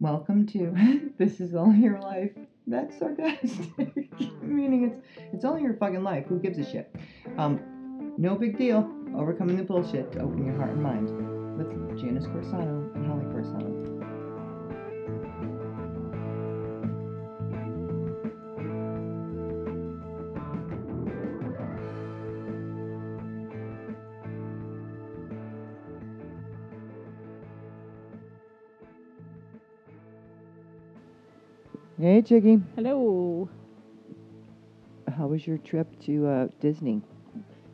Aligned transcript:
Welcome 0.00 0.46
to 0.48 1.10
This 1.18 1.40
Is 1.40 1.56
All 1.56 1.74
Your 1.74 1.98
Life. 1.98 2.30
That's 2.68 2.96
sarcastic, 2.96 4.08
meaning 4.42 4.84
it's 4.84 5.06
it's 5.32 5.44
only 5.44 5.62
your 5.62 5.74
fucking 5.74 6.04
life. 6.04 6.26
Who 6.26 6.38
gives 6.38 6.56
a 6.58 6.64
shit? 6.64 6.94
Um, 7.36 8.14
no 8.16 8.36
big 8.36 8.56
deal. 8.56 8.88
Overcoming 9.16 9.56
the 9.56 9.64
bullshit 9.64 10.12
to 10.12 10.20
open 10.20 10.46
your 10.46 10.54
heart 10.54 10.70
and 10.70 10.80
mind 10.80 11.10
with 11.58 11.98
Janice 11.98 12.26
Corsano 12.26 12.94
and 12.94 13.06
Holly 13.08 13.24
Corsano. 13.24 13.97
Jiggy. 32.28 32.60
Hello. 32.76 33.48
How 35.16 35.26
was 35.28 35.46
your 35.46 35.56
trip 35.56 35.88
to 36.00 36.26
uh, 36.26 36.48
Disney? 36.60 37.00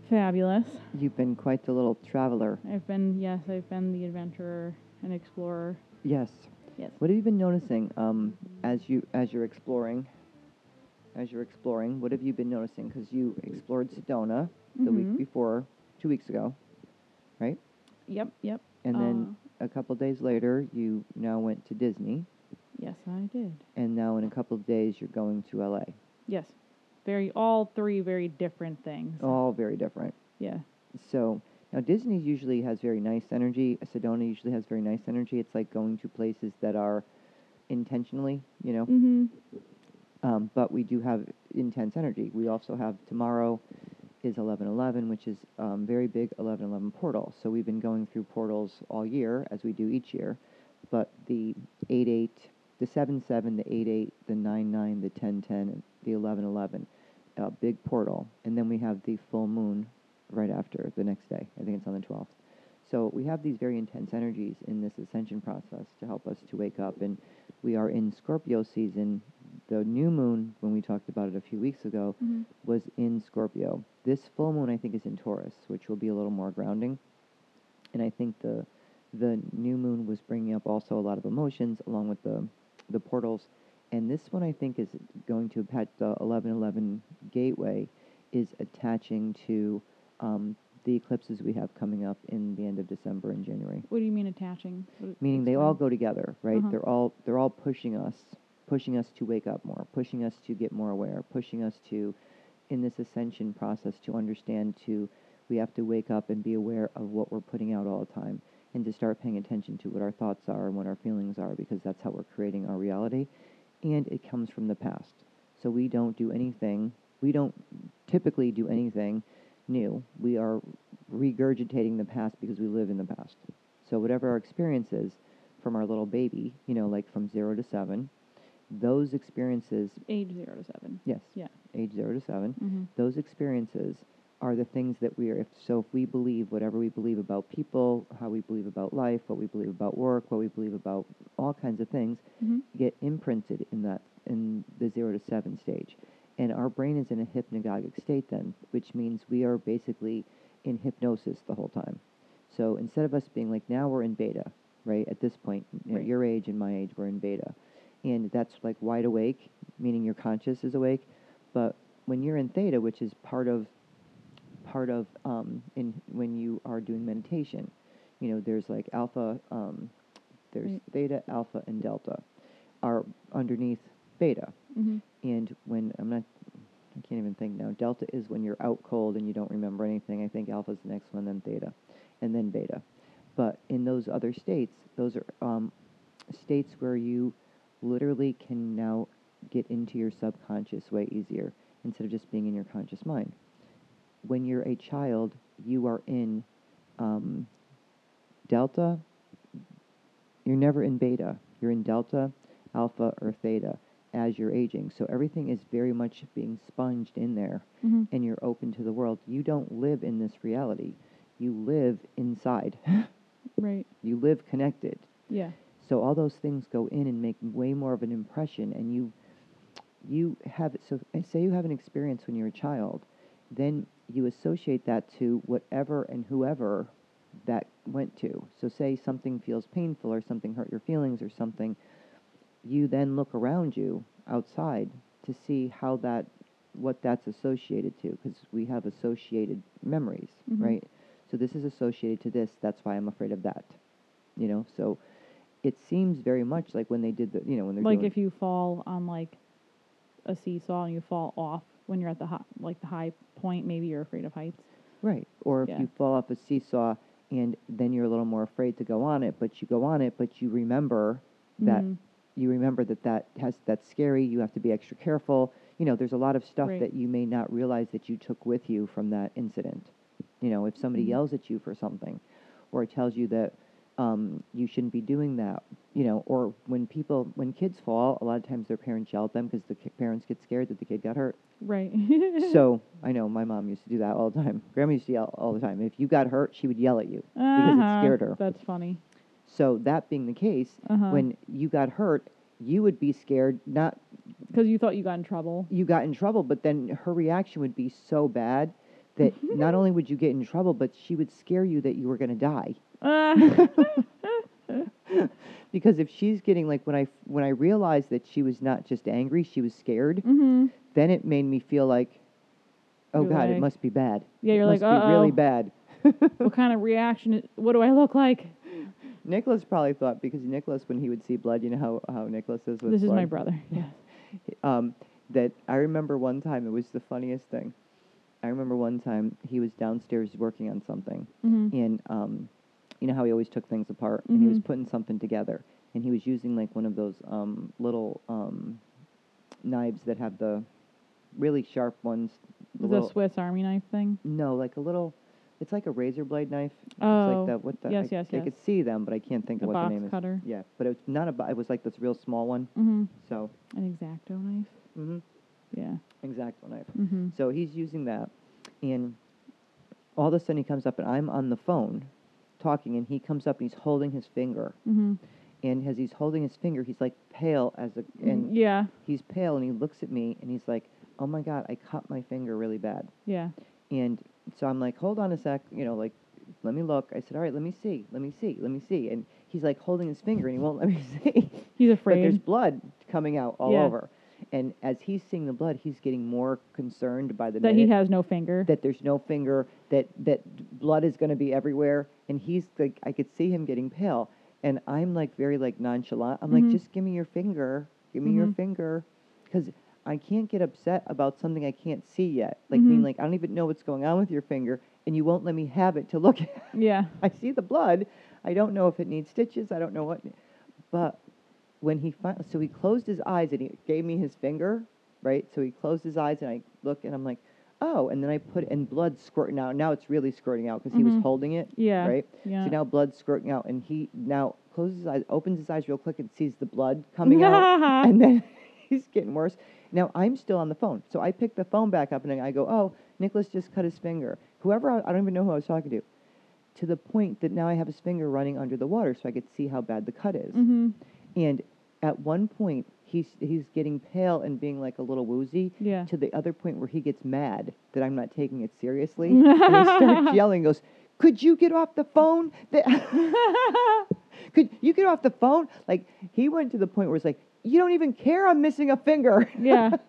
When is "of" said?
24.56-24.66, 81.18-81.24, 92.78-92.86, 106.96-107.02, 141.80-141.88, 153.04-153.14, 163.48-163.66, 164.90-165.06, 192.06-192.10, 217.92-218.02, 243.30-243.42, 254.24-254.32, 266.36-266.44, 278.36-278.46, 316.72-316.82, 336.86-336.96, 349.66-349.68, 360.28-360.32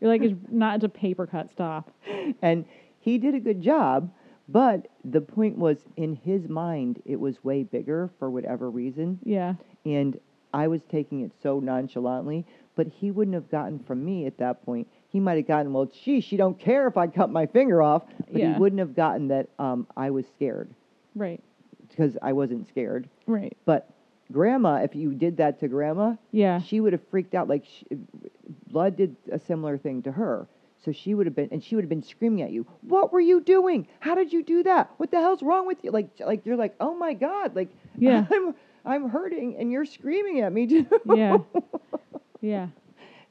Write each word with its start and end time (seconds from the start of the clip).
You're 0.00 0.10
like, 0.10 0.22
it's 0.22 0.34
not, 0.50 0.76
it's 0.76 0.84
a 0.84 0.88
paper 0.88 1.26
cut. 1.26 1.50
Stop. 1.50 1.90
and 2.40 2.64
he 3.00 3.18
did 3.18 3.34
a 3.34 3.38
good 3.40 3.60
job. 3.60 4.10
But 4.48 4.88
the 5.04 5.20
point 5.20 5.58
was, 5.58 5.84
in 5.96 6.16
his 6.16 6.48
mind, 6.48 7.02
it 7.04 7.20
was 7.20 7.44
way 7.44 7.62
bigger 7.64 8.10
for 8.18 8.30
whatever 8.30 8.70
reason. 8.70 9.18
Yeah. 9.24 9.54
and 9.84 10.18
I 10.52 10.68
was 10.68 10.80
taking 10.90 11.20
it 11.22 11.32
so 11.42 11.60
nonchalantly, 11.60 12.44
but 12.76 12.86
he 12.88 13.10
wouldn't 13.10 13.34
have 13.34 13.50
gotten 13.50 13.78
from 13.80 14.04
me 14.04 14.26
at 14.26 14.38
that 14.38 14.64
point. 14.64 14.88
He 15.08 15.20
might 15.20 15.36
have 15.36 15.46
gotten, 15.46 15.72
well, 15.72 15.86
gee, 15.86 16.20
she 16.20 16.36
don't 16.36 16.58
care 16.58 16.86
if 16.86 16.96
I 16.96 17.06
cut 17.06 17.30
my 17.30 17.46
finger 17.46 17.82
off, 17.82 18.02
but 18.30 18.40
Yeah. 18.40 18.54
he 18.54 18.60
wouldn't 18.60 18.78
have 18.80 18.94
gotten 18.94 19.28
that 19.28 19.48
um, 19.58 19.86
I 19.96 20.10
was 20.10 20.26
scared 20.36 20.68
Right. 21.14 21.40
because 21.88 22.16
I 22.22 22.32
wasn't 22.32 22.68
scared. 22.68 23.08
Right. 23.26 23.56
But 23.64 23.90
grandma, 24.32 24.76
if 24.82 24.94
you 24.94 25.12
did 25.14 25.36
that 25.38 25.58
to 25.60 25.68
grandma, 25.68 26.14
Yeah. 26.30 26.60
she 26.60 26.80
would 26.80 26.92
have 26.92 27.02
freaked 27.10 27.34
out. 27.34 27.48
Like 27.48 27.64
she, 27.64 27.86
blood 28.68 28.96
did 28.96 29.16
a 29.32 29.38
similar 29.38 29.78
thing 29.78 30.02
to 30.02 30.12
her. 30.12 30.46
So 30.84 30.92
she 30.92 31.12
would 31.14 31.26
have 31.26 31.36
been, 31.36 31.50
and 31.52 31.62
she 31.62 31.74
would 31.74 31.84
have 31.84 31.90
been 31.90 32.02
screaming 32.02 32.40
at 32.42 32.52
you. 32.52 32.64
What 32.80 33.12
were 33.12 33.20
you 33.20 33.42
doing? 33.42 33.86
How 33.98 34.14
did 34.14 34.32
you 34.32 34.42
do 34.42 34.62
that? 34.62 34.90
What 34.96 35.10
the 35.10 35.18
hell's 35.18 35.42
wrong 35.42 35.66
with 35.66 35.76
you? 35.84 35.90
Like, 35.90 36.08
like 36.20 36.46
you're 36.46 36.56
like, 36.56 36.74
oh 36.80 36.94
my 36.94 37.12
god, 37.12 37.54
like, 37.54 37.68
Yeah. 37.98 38.24
I'm, 38.32 38.54
I'm 38.84 39.08
hurting, 39.08 39.56
and 39.58 39.70
you're 39.70 39.84
screaming 39.84 40.40
at 40.40 40.52
me 40.52 40.66
too. 40.68 40.86
Yeah. 41.14 41.38
Yeah. 42.40 42.68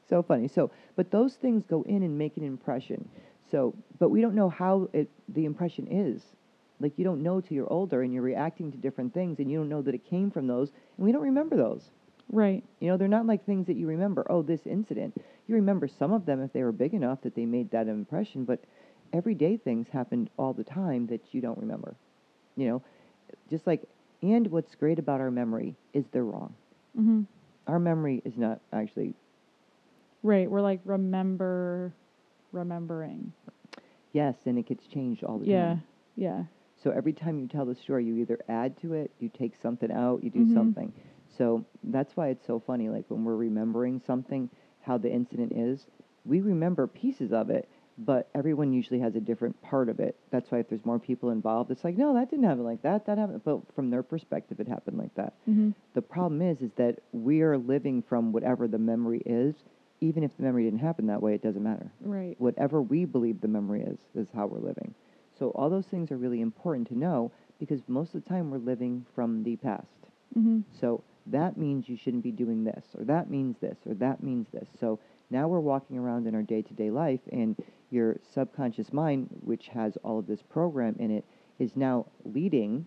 so 0.08 0.22
funny. 0.24 0.48
So, 0.48 0.72
but 0.96 1.12
those 1.12 1.36
things 1.36 1.64
go 1.70 1.84
in 1.84 2.04
and 2.04 2.18
make 2.18 2.38
an 2.38 2.44
impression. 2.44 3.10
So, 3.52 3.74
but 3.98 4.10
we 4.10 4.22
don't 4.22 4.36
know 4.36 4.50
how 4.50 4.90
it 4.94 5.10
the 5.30 5.46
impression 5.46 5.88
is. 5.90 6.22
Like 6.80 6.94
you 6.98 7.04
don't 7.04 7.24
know 7.24 7.42
till 7.42 7.56
you're 7.56 7.72
older 7.72 8.04
and 8.04 8.14
you're 8.14 8.24
reacting 8.24 8.72
to 8.72 8.78
different 8.78 9.14
things, 9.14 9.40
and 9.40 9.52
you 9.52 9.58
don't 9.58 9.70
know 9.70 9.82
that 9.82 9.96
it 9.96 10.06
came 10.10 10.32
from 10.32 10.48
those, 10.48 10.72
and 10.98 11.06
we 11.06 11.12
don't 11.12 11.24
remember 11.24 11.58
those. 11.58 11.90
Right. 12.32 12.64
You 12.80 12.90
know, 12.90 12.98
they're 12.98 13.08
not 13.08 13.26
like 13.26 13.46
things 13.46 13.66
that 13.68 13.76
you 13.76 13.88
remember. 13.88 14.26
Oh, 14.30 14.42
this 14.42 14.68
incident. 14.68 15.20
You 15.48 15.56
remember 15.56 15.88
some 15.88 16.14
of 16.14 16.26
them 16.28 16.44
if 16.44 16.54
they 16.54 16.64
were 16.64 16.72
big 16.72 16.94
enough 16.94 17.22
that 17.24 17.34
they 17.36 17.46
made 17.46 17.72
that 17.72 17.88
impression, 17.88 18.46
but 18.46 18.64
everyday 19.12 19.58
things 19.58 19.88
happened 19.92 20.30
all 20.38 20.54
the 20.54 20.64
time 20.64 21.08
that 21.08 21.22
you 21.34 21.42
don't 21.42 21.58
remember. 21.58 21.96
You 22.56 22.68
know, 22.68 22.82
just 23.50 23.66
like, 23.66 23.82
and 24.22 24.48
what's 24.48 24.76
great 24.76 25.00
about 25.00 25.20
our 25.22 25.32
memory 25.32 25.76
is 25.94 26.06
they're 26.12 26.24
wrong. 26.26 26.54
hmm 26.96 27.24
Our 27.68 27.80
memory 27.80 28.22
is 28.26 28.38
not 28.38 28.60
actually, 28.74 29.14
Right. 30.22 30.50
We're 30.50 30.62
like, 30.62 30.82
remember, 30.84 31.94
remembering. 32.52 33.32
yes, 34.12 34.36
and 34.46 34.58
it 34.58 34.66
gets 34.66 34.86
changed 34.88 35.24
all 35.24 35.38
the 35.40 35.46
Yeah. 35.46 35.68
time. 35.70 35.84
Yeah. 36.16 36.30
Yeah. 36.38 36.44
So 36.84 36.92
every 36.92 37.14
time 37.14 37.40
you 37.40 37.48
tell 37.48 37.66
the 37.66 37.76
story, 37.76 38.06
you 38.06 38.16
either 38.18 38.40
add 38.48 38.78
to 38.82 38.94
it, 38.94 39.12
you 39.20 39.30
take 39.30 39.56
something 39.56 39.92
out, 39.92 40.24
you 40.24 40.30
do 40.30 40.46
Mhm. 40.46 40.54
something. 40.54 40.94
So 41.28 41.66
that's 41.84 42.16
why 42.16 42.30
it's 42.30 42.46
so 42.46 42.60
funny. 42.60 42.90
Like 42.90 43.06
when 43.10 43.24
we're 43.24 43.36
remembering 43.36 44.00
something, 44.00 44.50
how 44.82 44.98
the 44.98 45.12
incident 45.12 45.52
is, 45.54 45.88
we 46.26 46.42
remember 46.42 46.88
pieces 46.88 47.32
of 47.32 47.50
it, 47.50 47.68
but 48.06 48.30
everyone 48.34 48.72
usually 48.72 49.00
has 49.00 49.16
a 49.16 49.20
different 49.20 49.62
part 49.62 49.90
of 49.90 50.00
it. 50.00 50.16
That's 50.32 50.50
why 50.52 50.60
if 50.60 50.70
there's 50.70 50.86
more 50.86 51.00
people 51.00 51.32
involved, 51.32 51.70
it's 51.72 51.84
like, 51.84 51.98
no, 51.98 52.14
that 52.14 52.30
didn't 52.30 52.46
happen 52.46 52.64
like 52.64 52.82
that. 52.84 53.06
That 53.06 53.18
happened, 53.18 53.42
but 53.44 53.60
from 53.76 53.90
their 53.90 54.04
perspective, 54.04 54.60
it 54.60 54.68
happened 54.68 54.98
like 54.98 55.14
that. 55.16 55.34
Mhm. 55.48 55.74
The 55.94 56.02
problem 56.02 56.42
is, 56.42 56.62
is 56.62 56.72
that 56.76 57.00
we 57.12 57.42
are 57.42 57.58
living 57.58 58.02
from 58.02 58.32
whatever 58.32 58.68
the 58.68 58.78
memory 58.80 59.22
is. 59.26 59.56
Even 60.02 60.24
if 60.24 60.36
the 60.38 60.44
memory 60.44 60.64
didn't 60.64 60.80
happen 60.80 61.08
that 61.08 61.22
way, 61.22 61.34
it 61.34 61.42
doesn't 61.42 61.62
matter. 61.64 61.92
Right. 62.02 62.40
Whatever 62.40 62.82
we 62.82 63.04
believe 63.04 63.42
the 63.42 63.50
memory 63.50 63.82
is, 63.82 64.00
is 64.16 64.28
how 64.34 64.48
we're 64.48 64.60
living. 64.60 64.94
So 65.38 65.50
all 65.52 65.70
those 65.70 65.88
things 65.88 66.10
are 66.12 66.18
really 66.18 66.40
important 66.40 66.88
to 66.88 66.98
know 66.98 67.32
because 67.60 67.82
most 67.90 68.16
of 68.16 68.24
the 68.24 68.30
time 68.30 68.50
we're 68.50 68.60
living 68.60 69.06
from 69.14 69.44
the 69.44 69.58
past. 69.58 70.08
Mhm. 70.38 70.64
So 70.72 71.02
that 71.28 71.58
means 71.58 71.90
you 71.90 71.98
shouldn't 71.98 72.24
be 72.24 72.32
doing 72.32 72.64
this, 72.64 72.86
or 72.98 73.04
that 73.06 73.30
means 73.30 73.58
this, 73.60 73.78
or 73.86 73.94
that 73.96 74.24
means 74.24 74.48
this. 74.52 74.70
So 74.80 75.00
now 75.30 75.50
we're 75.50 75.60
walking 75.60 75.98
around 75.98 76.28
in 76.28 76.34
our 76.36 76.44
day 76.44 76.62
to 76.62 76.74
day 76.74 76.90
life, 76.92 77.22
and 77.32 77.58
your 77.92 78.18
subconscious 78.34 78.92
mind, 78.94 79.30
which 79.44 79.68
has 79.70 79.98
all 80.04 80.20
of 80.20 80.28
this 80.28 80.42
program 80.42 80.96
in 81.00 81.12
it, 81.12 81.26
is 81.60 81.76
now 81.76 82.06
leading. 82.24 82.86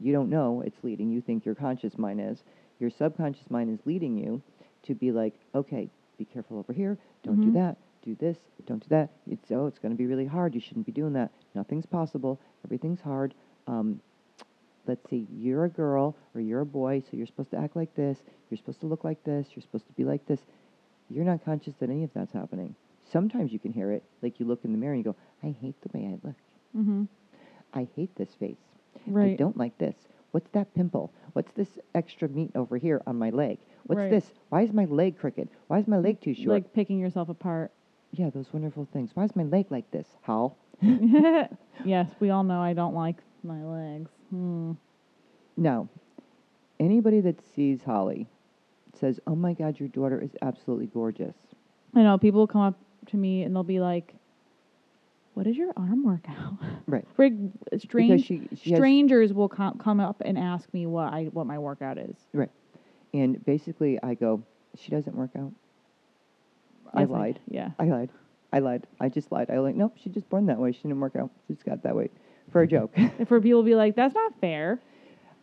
You 0.00 0.12
don't 0.12 0.28
know 0.28 0.62
it's 0.64 0.82
leading, 0.82 1.10
you 1.10 1.20
think 1.20 1.44
your 1.44 1.54
conscious 1.54 1.96
mind 1.96 2.20
is. 2.20 2.42
Your 2.78 2.90
subconscious 2.90 3.50
mind 3.50 3.70
is 3.70 3.84
leading 3.86 4.16
you 4.16 4.42
to 4.84 4.94
be 4.94 5.10
like, 5.12 5.34
okay, 5.54 5.88
be 6.18 6.24
careful 6.24 6.58
over 6.58 6.72
here, 6.72 6.98
don't 7.22 7.40
do 7.40 7.50
Mhm. 7.50 7.54
that, 7.54 7.76
do 8.02 8.14
this, 8.14 8.38
don't 8.66 8.82
do 8.82 8.88
that. 8.90 9.10
It's 9.26 9.50
oh, 9.50 9.66
it's 9.66 9.78
going 9.78 9.92
to 9.92 9.98
be 9.98 10.06
really 10.06 10.26
hard. 10.26 10.54
You 10.54 10.60
shouldn't 10.60 10.86
be 10.86 10.92
doing 10.92 11.14
that. 11.14 11.30
Nothing's 11.54 11.86
possible. 11.86 12.38
Everything's 12.64 13.00
hard. 13.00 13.34
Um, 13.66 14.00
let's 14.86 15.08
see, 15.10 15.26
you're 15.32 15.64
a 15.64 15.68
girl 15.68 16.14
or 16.34 16.40
you're 16.40 16.60
a 16.60 16.66
boy, 16.66 17.02
so 17.10 17.16
you're 17.16 17.26
supposed 17.26 17.50
to 17.50 17.56
act 17.58 17.74
like 17.74 17.94
this, 17.94 18.22
you're 18.50 18.58
supposed 18.58 18.80
to 18.80 18.86
look 18.86 19.02
like 19.02 19.22
this, 19.24 19.48
you're 19.54 19.62
supposed 19.62 19.86
to 19.86 19.92
be 19.94 20.04
like 20.04 20.24
this. 20.26 20.40
You're 21.10 21.24
not 21.24 21.44
conscious 21.44 21.74
that 21.80 21.90
any 21.90 22.04
of 22.04 22.12
that's 22.12 22.32
happening. 22.32 22.74
Sometimes 23.10 23.52
you 23.52 23.58
can 23.58 23.72
hear 23.72 23.92
it, 23.92 24.02
like 24.22 24.40
you 24.40 24.46
look 24.46 24.64
in 24.64 24.72
the 24.72 24.78
mirror 24.78 24.94
and 24.94 25.04
you 25.04 25.12
go, 25.12 25.16
I 25.42 25.50
hate 25.60 25.76
the 25.82 25.96
way 25.96 26.06
I 26.06 26.18
look. 26.26 26.36
Mhm. 26.76 27.08
I 27.72 27.88
hate 27.94 28.14
this 28.16 28.34
face. 28.34 28.58
I 29.14 29.34
don't 29.38 29.56
like 29.56 29.76
this. 29.78 29.94
What's 30.32 30.50
that 30.50 30.74
pimple? 30.74 31.12
What's 31.34 31.52
this 31.52 31.78
extra 31.94 32.28
meat 32.28 32.50
over 32.54 32.76
here 32.76 33.02
on 33.06 33.16
my 33.16 33.30
leg? 33.30 33.58
What's 33.84 34.00
Right. 34.00 34.10
this? 34.10 34.32
Why 34.48 34.62
is 34.62 34.72
my 34.72 34.84
leg 34.86 35.16
crooked? 35.18 35.48
Why 35.68 35.78
is 35.78 35.86
my 35.86 35.98
leg 35.98 36.20
too 36.20 36.34
short? 36.34 36.48
Like 36.48 36.72
picking 36.72 36.98
yourself 36.98 37.28
apart. 37.28 37.70
yeah, 38.12 38.30
those 38.30 38.50
wonderful 38.52 38.86
things. 38.92 39.14
Why 39.14 39.24
is 39.24 39.36
my 39.36 39.42
leg 39.44 39.66
like 39.70 39.90
this? 39.90 40.16
How? 40.22 40.54
yes, 41.84 42.08
we 42.18 42.30
all 42.30 42.42
know 42.44 42.60
I 42.62 42.72
don't 42.72 42.94
like 42.94 43.16
my 43.42 43.62
legs. 43.62 44.10
Hmm. 44.30 44.72
Now, 45.56 45.88
anybody 46.80 47.20
that 47.20 47.40
sees 47.54 47.82
Holly 47.82 48.28
says, 48.94 49.20
"Oh 49.26 49.34
my 49.34 49.52
God, 49.52 49.78
your 49.78 49.88
daughter 49.90 50.18
is 50.20 50.34
absolutely 50.42 50.86
gorgeous." 50.86 51.36
I 51.94 52.02
know 52.02 52.16
people 52.18 52.46
come 52.46 52.60
up 52.62 52.78
to 53.08 53.16
me 53.16 53.42
and 53.42 53.54
they'll 53.54 53.62
be 53.62 53.80
like, 53.80 54.14
"What 55.34 55.46
is 55.46 55.56
your 55.56 55.72
arm 55.76 56.04
workout?" 56.04 56.54
Right. 56.86 57.04
Because 57.16 57.82
strange 57.82 58.24
she, 58.26 58.48
she 58.54 58.74
strangers 58.74 59.32
will 59.32 59.48
com- 59.48 59.78
come 59.78 59.98
up 59.98 60.22
and 60.24 60.38
ask 60.38 60.72
me 60.72 60.86
what 60.86 61.12
I 61.12 61.24
what 61.24 61.46
my 61.46 61.58
workout 61.58 61.98
is. 61.98 62.16
Right. 62.32 62.50
And 63.12 63.44
basically 63.44 63.98
I 64.02 64.14
go, 64.14 64.42
"She 64.76 64.90
doesn't 64.90 65.16
work 65.16 65.30
out." 65.36 65.52
I 66.94 67.00
Yes, 67.00 67.10
lied. 67.10 67.40
yeah. 67.48 67.70
I 67.78 67.84
lied. 67.86 68.10
I 68.52 68.60
lied. 68.60 68.86
I 69.00 69.08
just 69.08 69.32
lied. 69.32 69.50
I 69.50 69.58
was 69.58 69.64
like, 69.64 69.74
nope, 69.74 69.94
she's 69.96 70.14
just 70.14 70.28
born 70.30 70.46
that 70.46 70.58
way. 70.58 70.70
She 70.72 70.82
didn't 70.82 71.00
work 71.00 71.16
out. 71.16 71.30
She 71.48 71.54
just 71.54 71.66
got 71.66 71.82
that 71.82 71.96
way 71.96 72.08
for 72.52 72.62
a 72.62 72.66
joke. 72.66 72.92
And 72.96 73.26
for 73.26 73.40
people 73.40 73.62
to 73.62 73.66
be 73.66 73.74
like, 73.74 73.96
"That's 73.96 74.14
not 74.14 74.32
fair." 74.40 74.80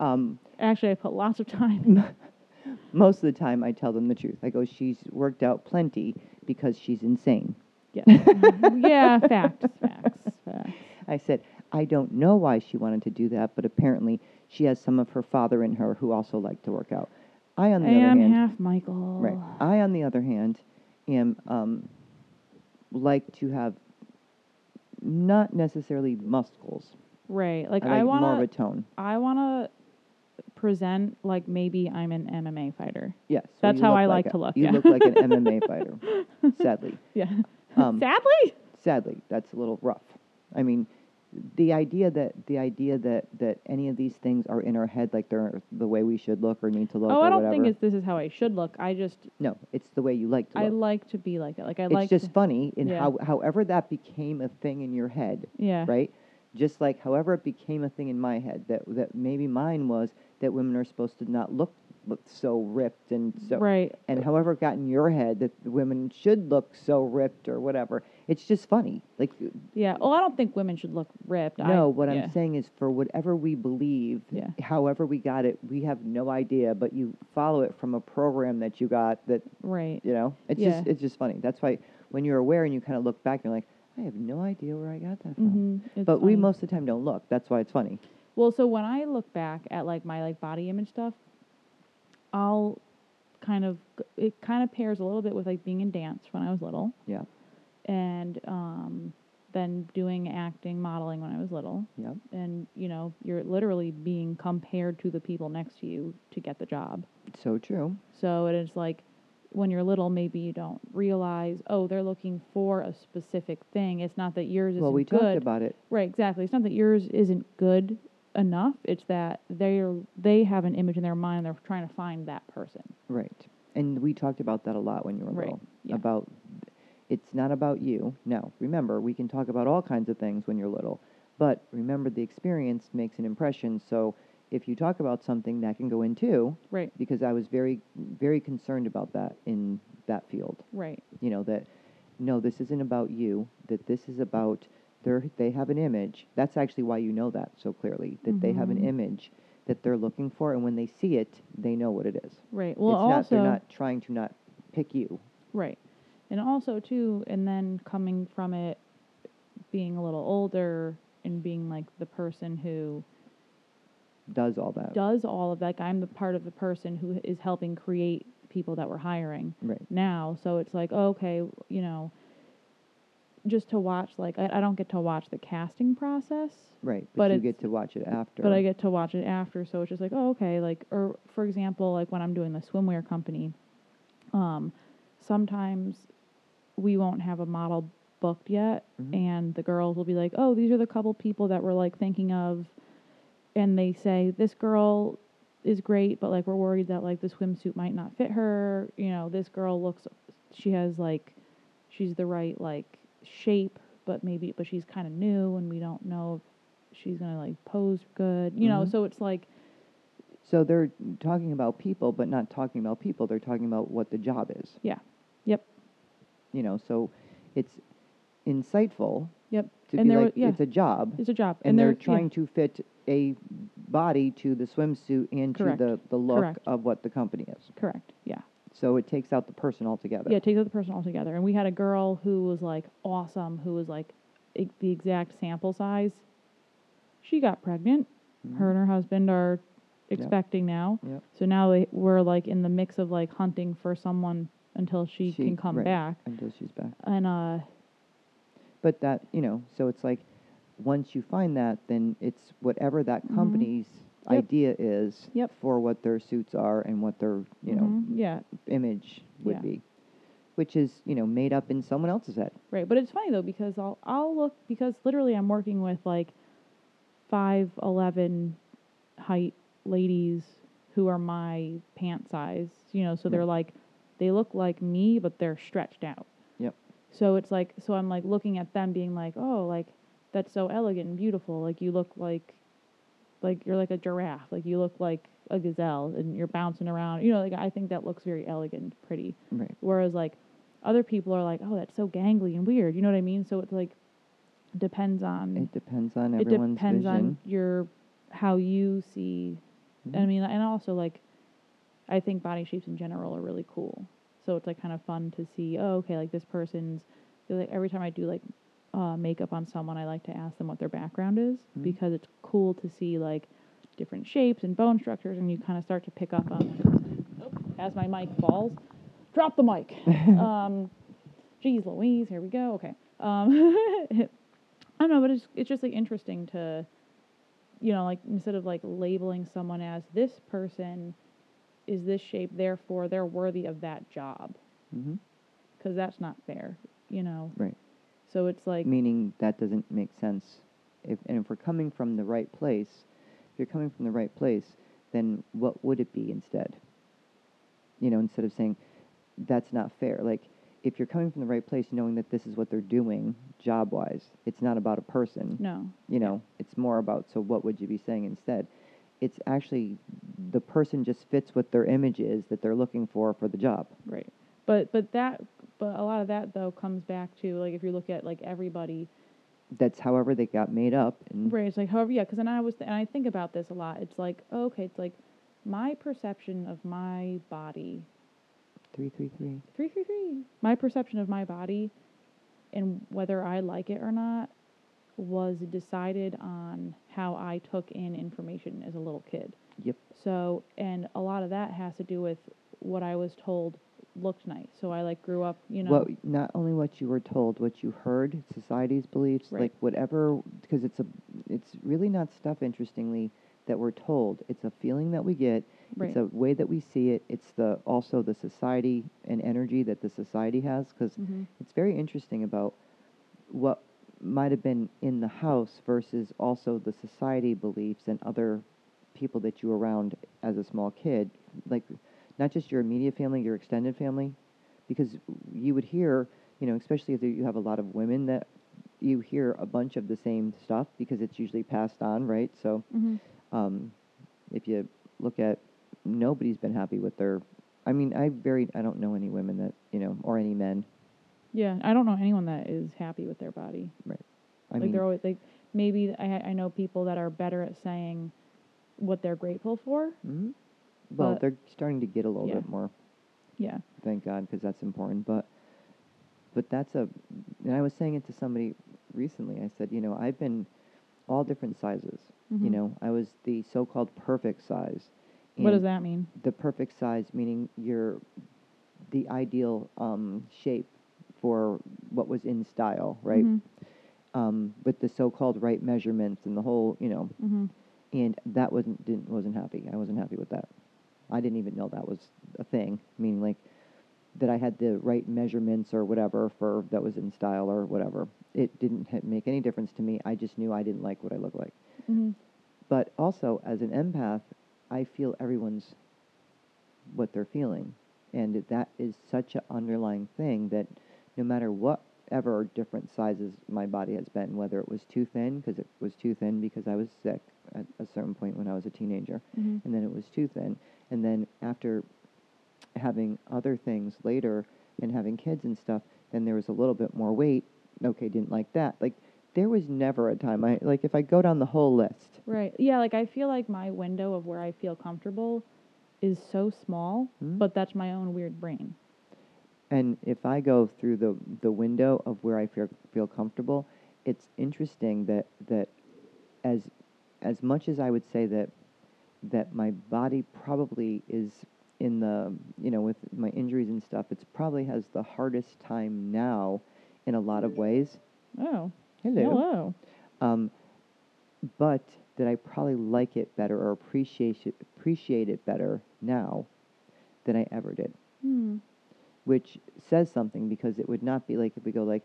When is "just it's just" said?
80.72-81.16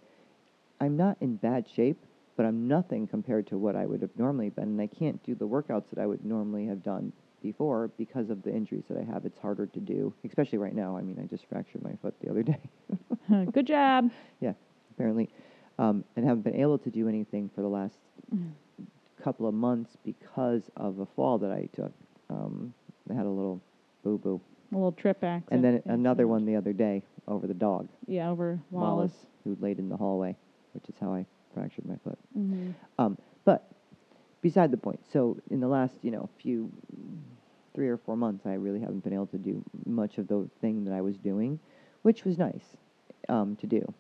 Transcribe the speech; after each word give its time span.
i'm 0.82 0.98
not 0.98 1.16
in 1.22 1.36
bad 1.38 1.66
shape 1.74 2.04
but 2.40 2.46
i'm 2.46 2.70
nothing 2.70 3.06
compared 3.06 3.46
to 3.46 3.58
what 3.58 3.76
i 3.76 3.86
would 3.86 4.02
have 4.02 4.16
normally 4.18 4.50
been 4.50 4.64
and 4.64 4.80
i 4.80 4.88
can't 4.88 5.22
do 5.26 5.36
the 5.36 5.46
workouts 5.46 5.90
that 5.90 6.00
i 6.00 6.06
would 6.06 6.24
normally 6.24 6.66
have 6.66 6.82
done 6.82 7.12
before 7.44 7.90
because 7.98 8.30
of 8.30 8.42
the 8.44 8.50
injuries 8.50 8.84
that 8.90 8.98
i 8.98 9.04
have. 9.04 9.26
It's 9.26 9.40
harder 9.40 9.66
to 9.66 9.80
do 9.80 10.14
especially 10.26 10.58
right 10.58 10.74
now. 10.74 10.96
I 10.98 11.02
mean 11.02 11.20
i 11.22 11.26
just 11.26 11.46
fractured 11.50 11.84
my 11.84 11.92
foot 12.02 12.14
the 12.22 12.30
other 12.30 12.44
day. 12.44 12.60
Good 13.52 13.68
job. 13.68 14.10
yeah 14.40 14.54
apparently. 14.92 15.30
Um, 15.78 16.06
and 16.16 16.26
haven't 16.26 16.44
been 16.44 16.56
able 16.56 16.78
to 16.78 16.90
do 16.90 17.10
anything 17.10 17.50
for 17.54 17.62
the 17.62 17.68
last 17.68 17.98
couple 19.22 19.46
of 19.48 19.54
months 19.54 19.98
because 20.06 20.64
of 20.78 21.00
a 21.00 21.06
fall 21.06 21.38
that 21.40 21.52
i 21.52 21.68
took. 21.74 21.92
Um, 22.30 22.74
i 23.10 23.14
had 23.14 23.26
a 23.26 23.30
little 23.30 23.62
boo-boo. 24.04 24.40
A 24.72 24.76
little 24.76 24.94
trip 24.94 25.24
accident. 25.24 25.46
and 25.52 25.64
then 25.64 25.94
another 25.94 26.26
one 26.26 26.46
the 26.46 26.56
other 26.56 26.72
day 26.72 27.04
over 27.28 27.48
the 27.48 27.54
dog. 27.54 27.90
Yeah, 28.08 28.30
over 28.30 28.60
Wallace. 28.72 29.26
who 29.44 29.58
laid 29.60 29.78
in 29.80 29.90
the 29.90 29.98
hallway, 29.98 30.38
which 30.74 30.88
is 30.88 30.96
how 31.02 31.14
I 31.14 31.26
fractured 31.54 31.86
my 31.86 31.96
foot. 32.04 32.18
hmm 32.34 32.72
Um, 32.98 33.18
but 33.46 33.72
beside 34.42 34.72
the 34.72 34.78
point, 34.78 35.00
so 35.12 35.38
in 35.50 35.60
the 35.60 35.68
last, 35.68 35.96
you 36.02 36.12
know, 36.12 36.30
few, 36.42 36.72
three 37.74 37.88
or 37.88 37.98
four 37.98 38.16
months, 38.16 38.46
I 38.46 38.54
really 38.54 38.80
haven't 38.80 39.04
been 39.04 39.14
able 39.14 39.28
to 39.28 39.38
do 39.38 39.64
much 39.86 40.18
of 40.18 40.28
the 40.28 40.50
thing 40.62 40.86
that 40.86 40.94
I 40.94 41.02
was 41.02 41.18
doing, 41.18 41.60
which 42.02 42.26
was 42.26 42.38
nice 42.38 42.78
um, 43.28 43.56
to 43.58 43.68
do. 43.68 43.94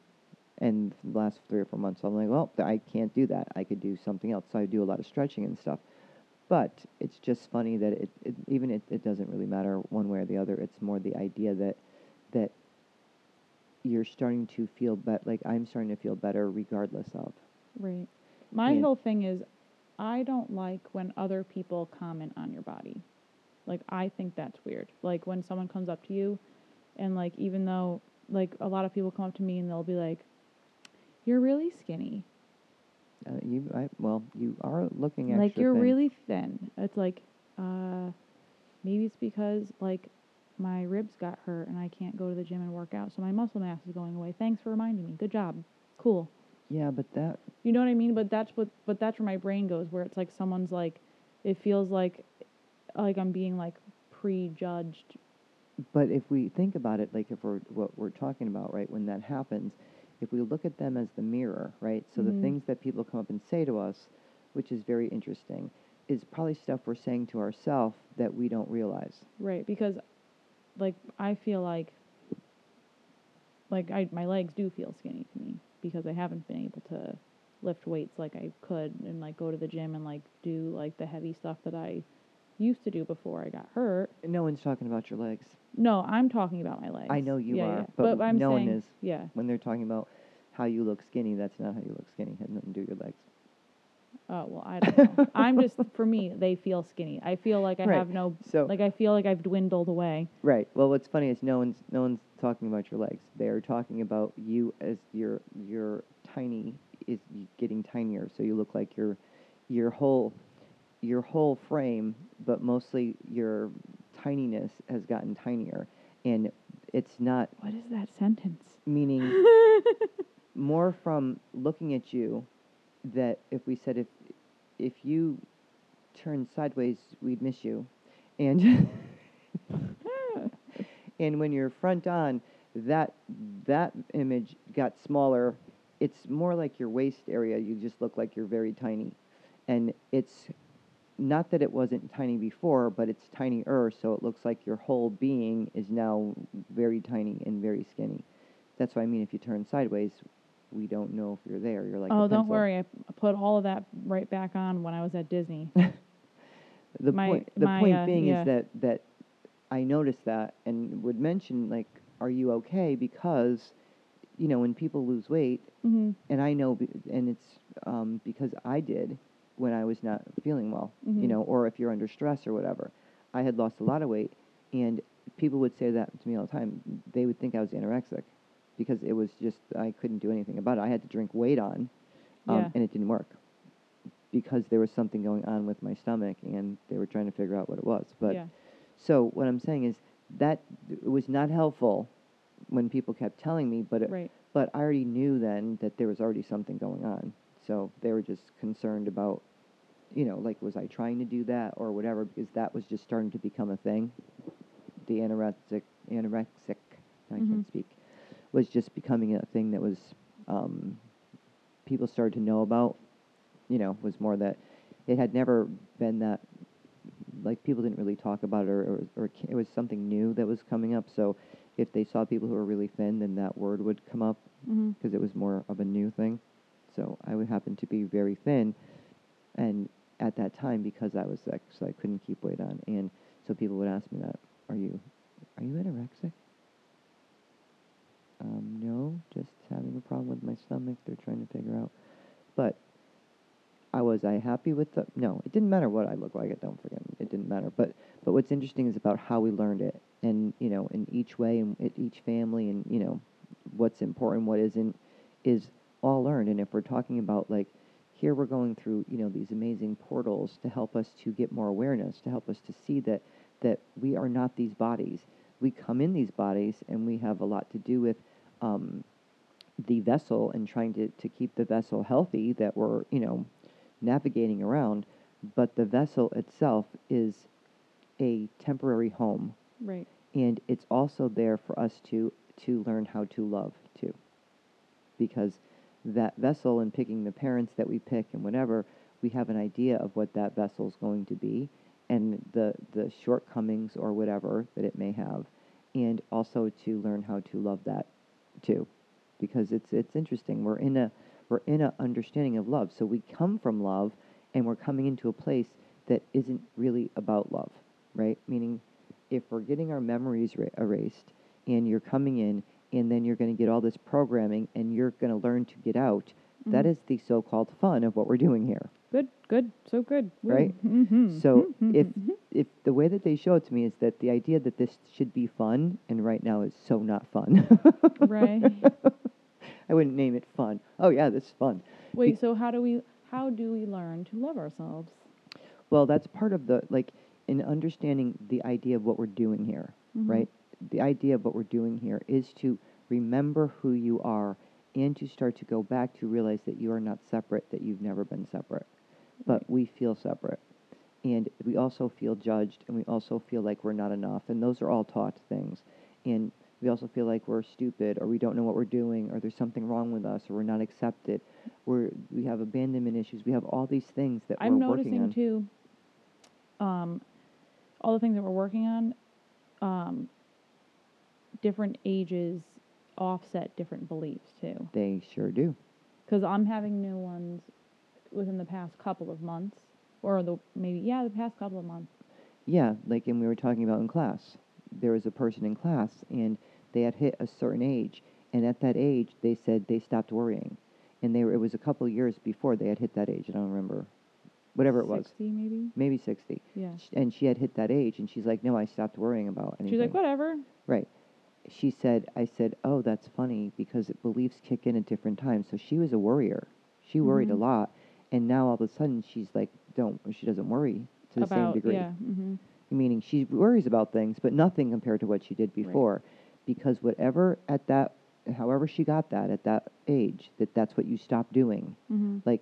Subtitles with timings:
[0.60, 3.48] And the last three or four months, I'm like, well, I can't do that.
[3.56, 4.46] I could do something else.
[4.52, 5.80] So I do a lot of stretching and stuff.
[6.50, 10.20] But it's just funny that it, it even it, it doesn't really matter one way
[10.20, 10.56] or the other.
[10.56, 11.78] It's more the idea that
[12.32, 12.52] that
[13.84, 15.22] you're starting to feel better.
[15.26, 17.34] Like I'm starting to feel better regardless of.
[17.80, 18.08] Right.
[18.52, 19.44] My And- whole thing is,
[19.98, 23.02] I don't like when other people comment on your body.
[23.66, 24.88] Like, I think that's weird.
[25.04, 26.40] Like, when someone comes up to you,
[26.96, 29.84] and, like, even though, like, a lot of people come up to me and they'll
[29.84, 30.20] be like,
[31.26, 32.24] you're really skinny.
[33.28, 35.82] Uh, you, I, well, you are looking like, you're thin.
[35.82, 36.72] really thin.
[36.78, 37.22] It's like,
[37.60, 38.12] uh,
[38.84, 40.08] maybe it's because, like,
[40.60, 43.22] my ribs got hurt and I can't go to the gym and work out, so
[43.22, 44.34] my muscle mass is going away.
[44.38, 45.14] Thanks for reminding me.
[45.18, 45.64] Good job.
[45.98, 46.30] Cool.
[46.70, 48.14] Yeah, but that You know what I mean?
[48.14, 51.00] But that's what but that's where my brain goes where it's like someone's like
[51.44, 52.24] it feels like
[52.96, 53.76] like I'm being like
[54.12, 55.18] prejudged.
[55.94, 59.06] But if we think about it, like if we're what we're talking about, right, when
[59.06, 59.74] that happens,
[60.22, 62.26] if we look at them as the mirror, right, so Mhm.
[62.26, 64.10] the things that people come up and say to us,
[64.54, 65.72] which is very interesting,
[66.10, 69.24] is probably stuff we're saying to ourselves that we don't realize.
[69.40, 69.66] Right.
[69.66, 69.98] Because
[70.80, 71.92] like I feel like
[73.70, 77.16] like I my legs do feel skinny to me because I haven't been able to
[77.62, 80.98] lift weights like I could and like go to the gym and like do like
[80.98, 82.04] the heavy stuff that I
[82.58, 84.12] used to do before I got hurt.
[84.26, 87.08] No one's talking about your legs No, I'm talking about my legs.
[87.10, 87.86] I know you Yeah, are, yeah.
[87.96, 88.84] but I'm no one is.
[89.02, 89.28] Yeah.
[89.34, 90.08] when they're talking about
[90.52, 91.36] how you look skinny.
[91.36, 92.32] That's not how you look skinny.
[92.34, 93.22] It had nothing to do with your legs.
[94.30, 95.28] Oh well, I don't know.
[95.36, 97.20] I'm just for me, they feel skinny.
[97.24, 97.98] I feel like I Right.
[97.98, 100.28] have no So like I feel like I've dwindled away.
[100.44, 100.68] Right.
[100.76, 103.22] Well, what's funny is no one's no one's talking about your legs.
[103.38, 106.76] They are talking about you as your your tiny
[107.08, 107.20] is
[107.58, 108.30] getting tinier.
[108.38, 109.18] So you look like your
[109.68, 110.32] your whole
[111.02, 112.14] your whole frame,
[112.46, 113.72] but mostly your
[114.24, 115.88] tininess has gotten tinier,
[116.26, 116.52] and
[116.94, 118.64] it's not What is that sentence?
[118.86, 119.32] meaning
[120.56, 122.46] more from looking at you
[123.14, 124.08] that if we said if
[124.80, 125.38] if you
[126.16, 127.86] turned sideways we'd miss you.
[128.40, 128.90] And
[131.20, 132.42] and when you're front on
[132.76, 133.14] that
[133.66, 135.56] that image got smaller.
[136.00, 137.58] It's more like your waist area.
[137.58, 139.12] You just look like you're very tiny.
[139.68, 140.48] And it's
[141.18, 145.10] not that it wasn't tiny before but it's tinier so it looks like your whole
[145.10, 146.34] being is now
[146.74, 148.24] very tiny and very skinny.
[148.78, 150.12] That's what i mean if you turn sideways
[150.72, 152.78] we don't know if you're there you're like oh, don't worry.
[152.78, 152.84] I
[153.16, 155.70] put all of that right back on when I was at Disney.
[157.00, 158.42] the My- point the my, point uh, being yeah.
[158.42, 159.02] is that that
[159.72, 161.88] I noticed that and would mention like
[162.22, 163.74] are you okay because
[164.38, 166.78] you know when people lose weight hmm and I know
[167.12, 169.18] and it's um, because I did
[169.56, 171.30] when I was not feeling well you Mhm.
[171.30, 172.92] know or if you're under stress or whatever
[173.34, 174.32] I had lost a lot of weight
[174.74, 175.02] and
[175.38, 176.82] people would say that to me all the time.
[177.14, 178.24] They would think I was anorexic
[178.80, 180.82] because it was just I couldn't do anything about it.
[180.82, 181.90] I had to drink weight on,
[182.48, 182.72] um, Yeah.
[182.74, 183.28] and it didn't work
[184.32, 187.56] because there was something going on with my stomach, and they were trying to figure
[187.56, 188.06] out what it was.
[188.20, 188.46] But yeah.
[188.98, 189.96] so what I'm saying is
[190.40, 192.08] that it was not helpful
[192.70, 194.32] when people kept telling me, but it, Right.
[194.54, 197.34] but I already knew then that there was already something going on.
[197.66, 199.42] So they were just concerned about,
[200.14, 203.04] you know, like was I trying to do that or whatever because that was just
[203.04, 204.12] starting to become a thing.
[205.08, 206.78] The anorexic, anorexic,
[207.32, 207.50] I Mhm.
[207.50, 207.90] can't speak,
[208.52, 209.98] was just becoming a thing that was
[210.48, 210.98] um,
[211.86, 212.96] people started to know about.
[213.68, 214.58] You know, was more that
[215.08, 215.68] it had never
[216.00, 216.40] been that
[217.44, 218.82] like people didn't really talk about it or,
[219.16, 221.06] or, or it was something new that was coming up.
[221.16, 221.36] So
[221.78, 224.38] if they saw people who were really thin, then that word would come up
[224.70, 224.92] Mm-hmm.
[224.92, 226.40] because it was more of a new thing.
[226.96, 228.76] So I would happen to be very thin,
[229.56, 229.88] and
[230.20, 233.10] at that time because I was sick, so I couldn't keep weight on, and
[233.48, 234.36] so people would ask me that,
[234.68, 235.00] "Are you,
[235.58, 236.34] are you anorexic?"
[238.42, 240.98] Um, no, just having a problem with my stomach.
[241.06, 241.92] They're trying to figure out,
[242.56, 242.78] but
[243.94, 245.42] I was I happy with the no.
[245.46, 246.52] It didn't matter what I looked like.
[246.52, 247.72] It don't forget it didn't matter.
[247.76, 251.40] But but what's interesting is about how we learned it, and you know, in each
[251.40, 253.20] way, and each family, and you know,
[253.76, 254.96] what's important, what isn't,
[255.44, 255.70] is
[256.02, 256.50] all learned.
[256.50, 257.68] And if we're talking about like
[258.14, 261.68] here, we're going through you know these amazing portals to help us to get more
[261.68, 263.22] awareness, to help us to see that
[263.62, 265.20] that we are not these bodies.
[265.60, 268.18] We come in these bodies, and we have a lot to do with.
[268.62, 269.04] Um,
[269.88, 273.46] the vessel and trying to, to keep the vessel healthy that we're you know
[274.02, 275.06] navigating around
[275.56, 277.34] but the vessel itself is
[278.20, 279.56] a temporary home.
[279.82, 280.08] Right.
[280.34, 282.34] and it's also there for us to
[282.66, 284.14] to learn how to love too.
[285.18, 285.54] Because
[286.04, 288.86] that vessel and picking the parents that we pick and whatever
[289.22, 291.70] we have an idea of what that vessel is going to be
[292.10, 295.46] and the the shortcomings or whatever that it may have
[295.96, 298.06] and also to learn how to love that
[298.64, 298.88] too
[299.40, 300.64] because it's it's interesting.
[300.64, 301.12] We're in a
[301.50, 302.92] we're in a understanding of love.
[302.98, 304.12] So we come from love
[304.54, 305.68] and we're coming into a place
[306.08, 307.72] that isn't really about love
[308.16, 308.38] right?
[308.48, 308.82] Meaning
[309.30, 311.32] if we're getting our memories ra- erased
[311.68, 315.12] and you're coming in and then you're going to get all this programming and you're
[315.12, 316.34] going to learn to get out
[316.66, 316.90] that Mhm.
[316.92, 319.28] is the so-called fun of what we're doing here Good.
[319.48, 319.72] Good.
[319.90, 320.30] So good.
[320.44, 320.54] Woo.
[320.54, 320.86] Right?
[320.86, 321.40] Mm-hmm.
[321.40, 322.08] so if
[322.52, 324.98] if the way that they show it to me is that the idea that this
[325.16, 327.68] should be fun and right now is so not fun
[328.20, 328.64] Right.
[329.90, 331.82] i wouldn't name it fun oh yeah this is fun
[332.14, 332.40] Wait.
[332.40, 335.12] So how do we how do we learn to love ourselves?
[335.92, 337.12] Well, that's part of the like
[337.48, 340.28] in understanding the idea of what we're doing here, Mhm.
[340.30, 340.50] right?
[340.92, 342.78] The idea of what we're doing here is to
[343.10, 344.56] remember who you are
[344.96, 348.02] and to start to go back to realize that you are not separate, that you've
[348.02, 348.88] never been separate.
[349.46, 350.60] But we feel separate.
[351.24, 354.44] And we also feel judged and we also feel like we're not enough.
[354.48, 355.80] And those are all taught things.
[356.26, 359.40] And we also feel like we're stupid or we don't know what we're doing or
[359.40, 361.42] there's something wrong with us or we're not accepted.
[361.86, 363.46] We're, we have abandonment issues.
[363.46, 365.66] We have all these things that I'm we're working noticing too.
[366.80, 367.22] Um,
[368.00, 369.14] all the things that we're working on,
[369.82, 370.30] um,
[371.62, 372.62] different ages
[373.18, 374.88] offset different beliefs too.
[374.94, 375.76] They sure do.
[376.26, 377.62] Because I'm having new ones
[378.32, 379.78] within the past couple of months,
[380.22, 382.12] or the maybe yeah, the past couple of months.
[382.66, 384.58] Yeah, like and we were talking about in class.
[384.92, 386.58] There was a person in class and
[386.94, 390.78] they had hit a certain age and at that age they said they stopped worrying.
[391.22, 393.46] And they were it was a couple of years before they had hit that age.
[393.50, 394.06] I don't remember.
[394.76, 395.26] Whatever it was.
[395.26, 395.90] Sixty maybe.
[395.96, 396.62] Maybe 60.
[396.76, 396.96] Yeah.
[396.98, 399.76] Sh- And she had hit that age and she's like, "No, I stopped worrying about
[399.80, 400.56] anything." She's like, whatever.
[400.88, 401.08] Right.
[401.70, 405.68] She said, I said, oh, that's funny because it, beliefs kick in at different times.
[405.70, 406.68] So she was a worrier.
[407.12, 407.60] She worried a Mhm.
[407.60, 407.92] lot.
[408.32, 411.74] And now all of a sudden she's like, don't, she doesn't worry to the same
[411.74, 411.96] degree.
[411.96, 412.12] yeah.
[412.12, 412.56] hmm
[412.92, 416.22] Meaning she worries about things, but nothing compared to what she did before.
[416.66, 418.14] Because whatever at that,
[418.58, 421.96] however she got that at that age, that that's what you stop doing.
[422.08, 422.62] hmm Like,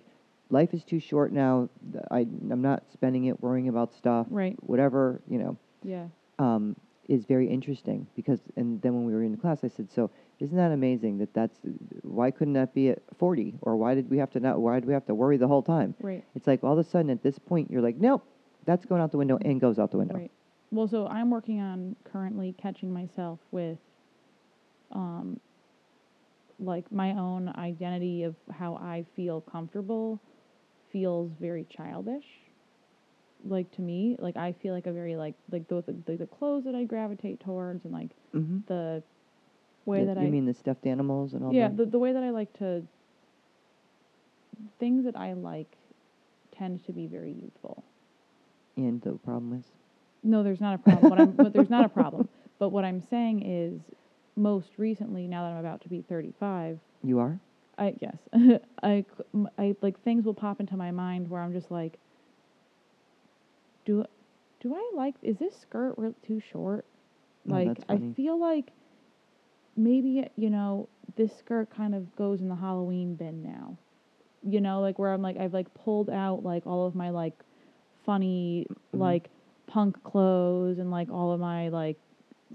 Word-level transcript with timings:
life 0.50 0.74
is 0.74 0.84
too 0.84 1.00
short 1.00 1.32
now. 1.32 1.68
th- 1.92 2.04
I, 2.10 2.20
I'm 2.20 2.60
not 2.62 2.84
spending 2.92 3.24
it 3.26 3.42
worrying 3.42 3.68
about 3.68 3.94
stuff. 3.94 4.26
Right. 4.30 4.56
Whatever, 4.62 5.22
you 5.28 5.38
know 5.38 5.56
Yeah. 5.82 6.08
um, 6.38 6.76
is 7.08 7.24
very 7.24 7.48
interesting 7.48 8.06
because 8.14 8.40
and 8.56 8.82
then 8.82 8.92
when 8.94 9.04
we 9.06 9.14
were 9.14 9.22
in 9.22 9.32
the 9.32 9.38
class 9.38 9.64
I 9.64 9.68
said 9.68 9.90
so 9.90 10.10
isn't 10.40 10.56
that 10.56 10.70
amazing 10.72 11.18
that 11.18 11.32
that's 11.34 11.58
why 12.02 12.30
couldn't 12.30 12.54
that 12.54 12.72
be 12.74 12.90
at 12.90 13.00
40 13.18 13.54
or 13.62 13.76
why 13.76 13.94
did 13.94 14.08
we 14.10 14.18
have 14.18 14.30
to 14.30 14.40
not 14.40 14.60
why 14.60 14.78
do 14.80 14.86
we 14.86 14.92
have 14.92 15.06
to 15.06 15.14
worry 15.14 15.36
the 15.36 15.48
whole 15.48 15.62
time 15.62 15.94
Right. 16.00 16.24
it's 16.34 16.46
like 16.46 16.62
all 16.62 16.72
of 16.72 16.78
a 16.78 16.84
sudden 16.84 17.10
at 17.10 17.22
this 17.22 17.38
point 17.38 17.70
you're 17.70 17.82
like 17.82 17.96
nope 17.96 18.24
that's 18.64 18.84
going 18.84 19.00
out 19.00 19.10
the 19.10 19.18
window 19.18 19.38
and 19.44 19.60
goes 19.60 19.78
out 19.78 19.90
the 19.90 19.98
window 19.98 20.14
Right. 20.16 20.30
Well, 20.70 20.86
so 20.86 21.06
I'm 21.06 21.30
working 21.30 21.60
on 21.60 21.96
currently 22.04 22.54
catching 22.60 22.92
myself 22.92 23.38
with, 23.50 23.78
um, 24.92 25.40
like 26.60 26.90
my 26.92 27.12
own 27.12 27.48
identity 27.56 28.24
of 28.24 28.34
how 28.52 28.74
I 28.76 29.06
feel 29.16 29.40
comfortable 29.40 30.20
feels 30.92 31.30
very 31.40 31.64
childish. 31.74 32.24
Like 33.46 33.70
to 33.76 33.80
me, 33.80 34.16
like 34.18 34.36
I 34.36 34.52
feel 34.52 34.74
like 34.74 34.86
a 34.86 34.92
very 34.92 35.16
like 35.16 35.36
like 35.50 35.68
the 35.68 35.82
the, 36.04 36.16
the 36.16 36.26
clothes 36.26 36.64
that 36.64 36.74
I 36.74 36.84
gravitate 36.84 37.40
towards 37.40 37.84
and 37.84 37.94
like 37.94 38.10
mm-hmm. 38.34 38.58
the 38.66 39.02
way 39.88 40.04
that 40.04 40.16
you 40.16 40.26
I 40.26 40.30
mean 40.30 40.46
the 40.46 40.54
stuffed 40.54 40.86
animals 40.86 41.32
and 41.34 41.44
all 41.44 41.52
yeah 41.52 41.68
that 41.68 41.76
the 41.76 41.86
the 41.86 41.98
way 41.98 42.12
that 42.12 42.22
I 42.22 42.30
like 42.30 42.52
to 42.58 42.84
things 44.78 45.04
that 45.04 45.16
I 45.16 45.32
like 45.34 45.76
tend 46.56 46.84
to 46.86 46.92
be 46.92 47.06
very 47.06 47.32
youthful. 47.32 47.84
and 48.76 49.00
the 49.02 49.12
problem 49.12 49.58
is 49.58 49.64
No, 50.22 50.42
there's 50.42 50.60
not 50.60 50.74
a 50.74 50.78
problem. 50.78 51.10
What 51.10 51.20
I'm, 51.20 51.30
but 51.32 51.52
there's 51.52 51.70
not 51.70 51.84
a 51.84 51.88
problem. 51.88 52.28
But 52.58 52.70
what 52.70 52.84
I'm 52.84 53.00
saying 53.00 53.46
is, 53.46 53.80
most 54.34 54.70
recently, 54.78 55.28
now 55.28 55.44
that 55.44 55.52
I'm 55.52 55.58
about 55.64 55.80
to 55.82 55.88
be 55.88 56.02
35, 56.02 56.80
You 57.04 57.20
are? 57.20 57.38
I 57.78 57.94
yes, 58.00 58.16
I, 58.82 59.04
I 59.56 59.76
like 59.80 60.00
things 60.02 60.24
will 60.24 60.34
pop 60.34 60.58
into 60.58 60.76
my 60.76 60.90
mind 60.90 61.30
where 61.30 61.40
I'm 61.40 61.52
just 61.52 61.70
like, 61.70 62.00
do 63.84 64.04
do 64.60 64.74
I 64.74 64.90
like 64.96 65.14
is 65.22 65.36
this 65.38 65.54
skirt 65.56 65.94
re- 65.96 66.14
too 66.26 66.40
short? 66.40 66.84
Like 67.46 67.78
I 67.88 67.98
feel 68.16 68.36
like 68.40 68.72
maybe 69.78 70.28
you 70.36 70.50
know 70.50 70.88
this 71.16 71.36
skirt 71.38 71.70
kind 71.70 71.94
of 71.94 72.14
goes 72.16 72.42
in 72.42 72.48
the 72.48 72.56
Halloween 72.56 73.16
bin 73.16 73.42
now. 73.42 73.78
You 74.42 74.60
know, 74.60 74.80
like 74.80 74.98
where 74.98 75.12
I'm 75.12 75.22
like 75.22 75.38
I've 75.38 75.54
like 75.54 75.72
pulled 75.74 76.10
out 76.10 76.44
like 76.44 76.66
all 76.66 76.86
of 76.86 76.94
my 76.96 77.10
like 77.10 77.34
funny 78.04 78.66
Mhm. 78.94 78.98
like 79.00 79.30
punk 79.66 80.02
clothes 80.04 80.78
and 80.78 80.90
like 80.90 81.10
all 81.10 81.32
of 81.32 81.40
my 81.40 81.68
like 81.68 81.98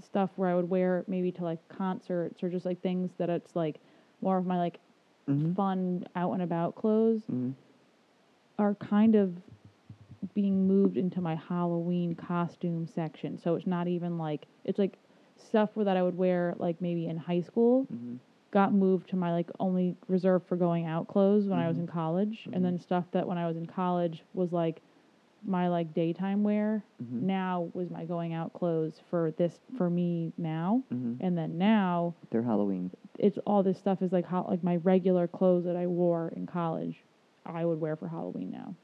stuff 0.01 0.31
where 0.38 0.49
I 0.49 0.55
would 0.55 0.69
wear 0.69 1.05
maybe 1.07 1.31
to 1.33 1.43
like 1.43 1.67
concerts 1.69 2.43
or 2.43 2.49
just 2.49 2.65
like 2.65 2.81
things 2.81 3.12
that 3.17 3.29
it's 3.29 3.55
like 3.55 3.79
more 4.21 4.38
of 4.38 4.45
my 4.45 4.57
like 4.57 4.79
Mm-hmm. 5.29 5.53
fun 5.55 6.05
out 6.15 6.33
and 6.33 6.41
about 6.43 6.75
clothes 6.75 7.23
hmm 7.29 7.51
are 8.59 8.75
kind 8.75 9.15
of 9.15 9.38
being 10.33 10.67
moved 10.67 10.97
into 10.97 11.21
my 11.21 11.36
Halloween 11.36 12.15
costume 12.15 12.88
section. 12.88 13.38
So 13.38 13.55
it's 13.55 13.67
not 13.67 13.88
even 13.88 14.17
like 14.17 14.47
it's 14.63 14.79
like 14.79 14.97
stuff 15.43 15.69
that 15.75 15.97
I 15.97 16.03
would 16.03 16.17
wear 16.17 16.56
like 16.58 16.82
maybe 16.82 17.08
in 17.08 17.17
high 17.17 17.41
school 17.41 17.84
hmm 17.86 18.15
got 18.51 18.71
moved 18.71 19.10
to 19.10 19.15
my 19.15 19.32
like 19.32 19.49
only 19.60 19.95
reserved 20.08 20.45
for 20.47 20.56
going 20.56 20.86
out 20.86 21.08
clothes 21.08 21.47
when 21.47 21.58
I 21.58 21.67
was 21.67 21.79
in 21.79 21.88
college 21.88 22.45
Mhm. 22.47 22.56
and 22.56 22.63
then 22.65 22.77
stuff 22.79 23.06
that 23.12 23.27
when 23.27 23.39
I 23.39 23.47
was 23.47 23.58
in 23.58 23.65
college 23.65 24.23
was 24.36 24.51
like 24.53 24.82
my 25.43 25.67
like 25.69 25.93
daytime 25.93 26.43
wear 26.43 26.84
hmm 26.99 27.25
now 27.27 27.71
was 27.73 27.89
my 27.89 28.06
going 28.06 28.34
out 28.34 28.53
clothes 28.53 29.01
for 29.10 29.32
this 29.38 29.60
for 29.77 29.89
me 29.89 30.34
now 30.38 30.84
and 31.19 31.36
then 31.38 31.58
now 31.58 32.13
They're 32.29 32.43
Halloween. 32.43 32.91
it's 33.17 33.39
all 33.47 33.63
this 33.63 33.79
stuff 33.79 34.01
is 34.03 34.12
like 34.12 34.25
how 34.25 34.45
like 34.47 34.63
my 34.63 34.75
regular 34.77 35.27
clothes 35.27 35.65
that 35.65 35.75
I 35.75 35.88
wore 35.88 36.29
in 36.36 36.45
college, 36.45 37.03
I 37.45 37.65
would 37.65 37.79
wear 37.82 37.95
for 37.95 38.08
Halloween 38.08 38.51
now. 38.51 38.75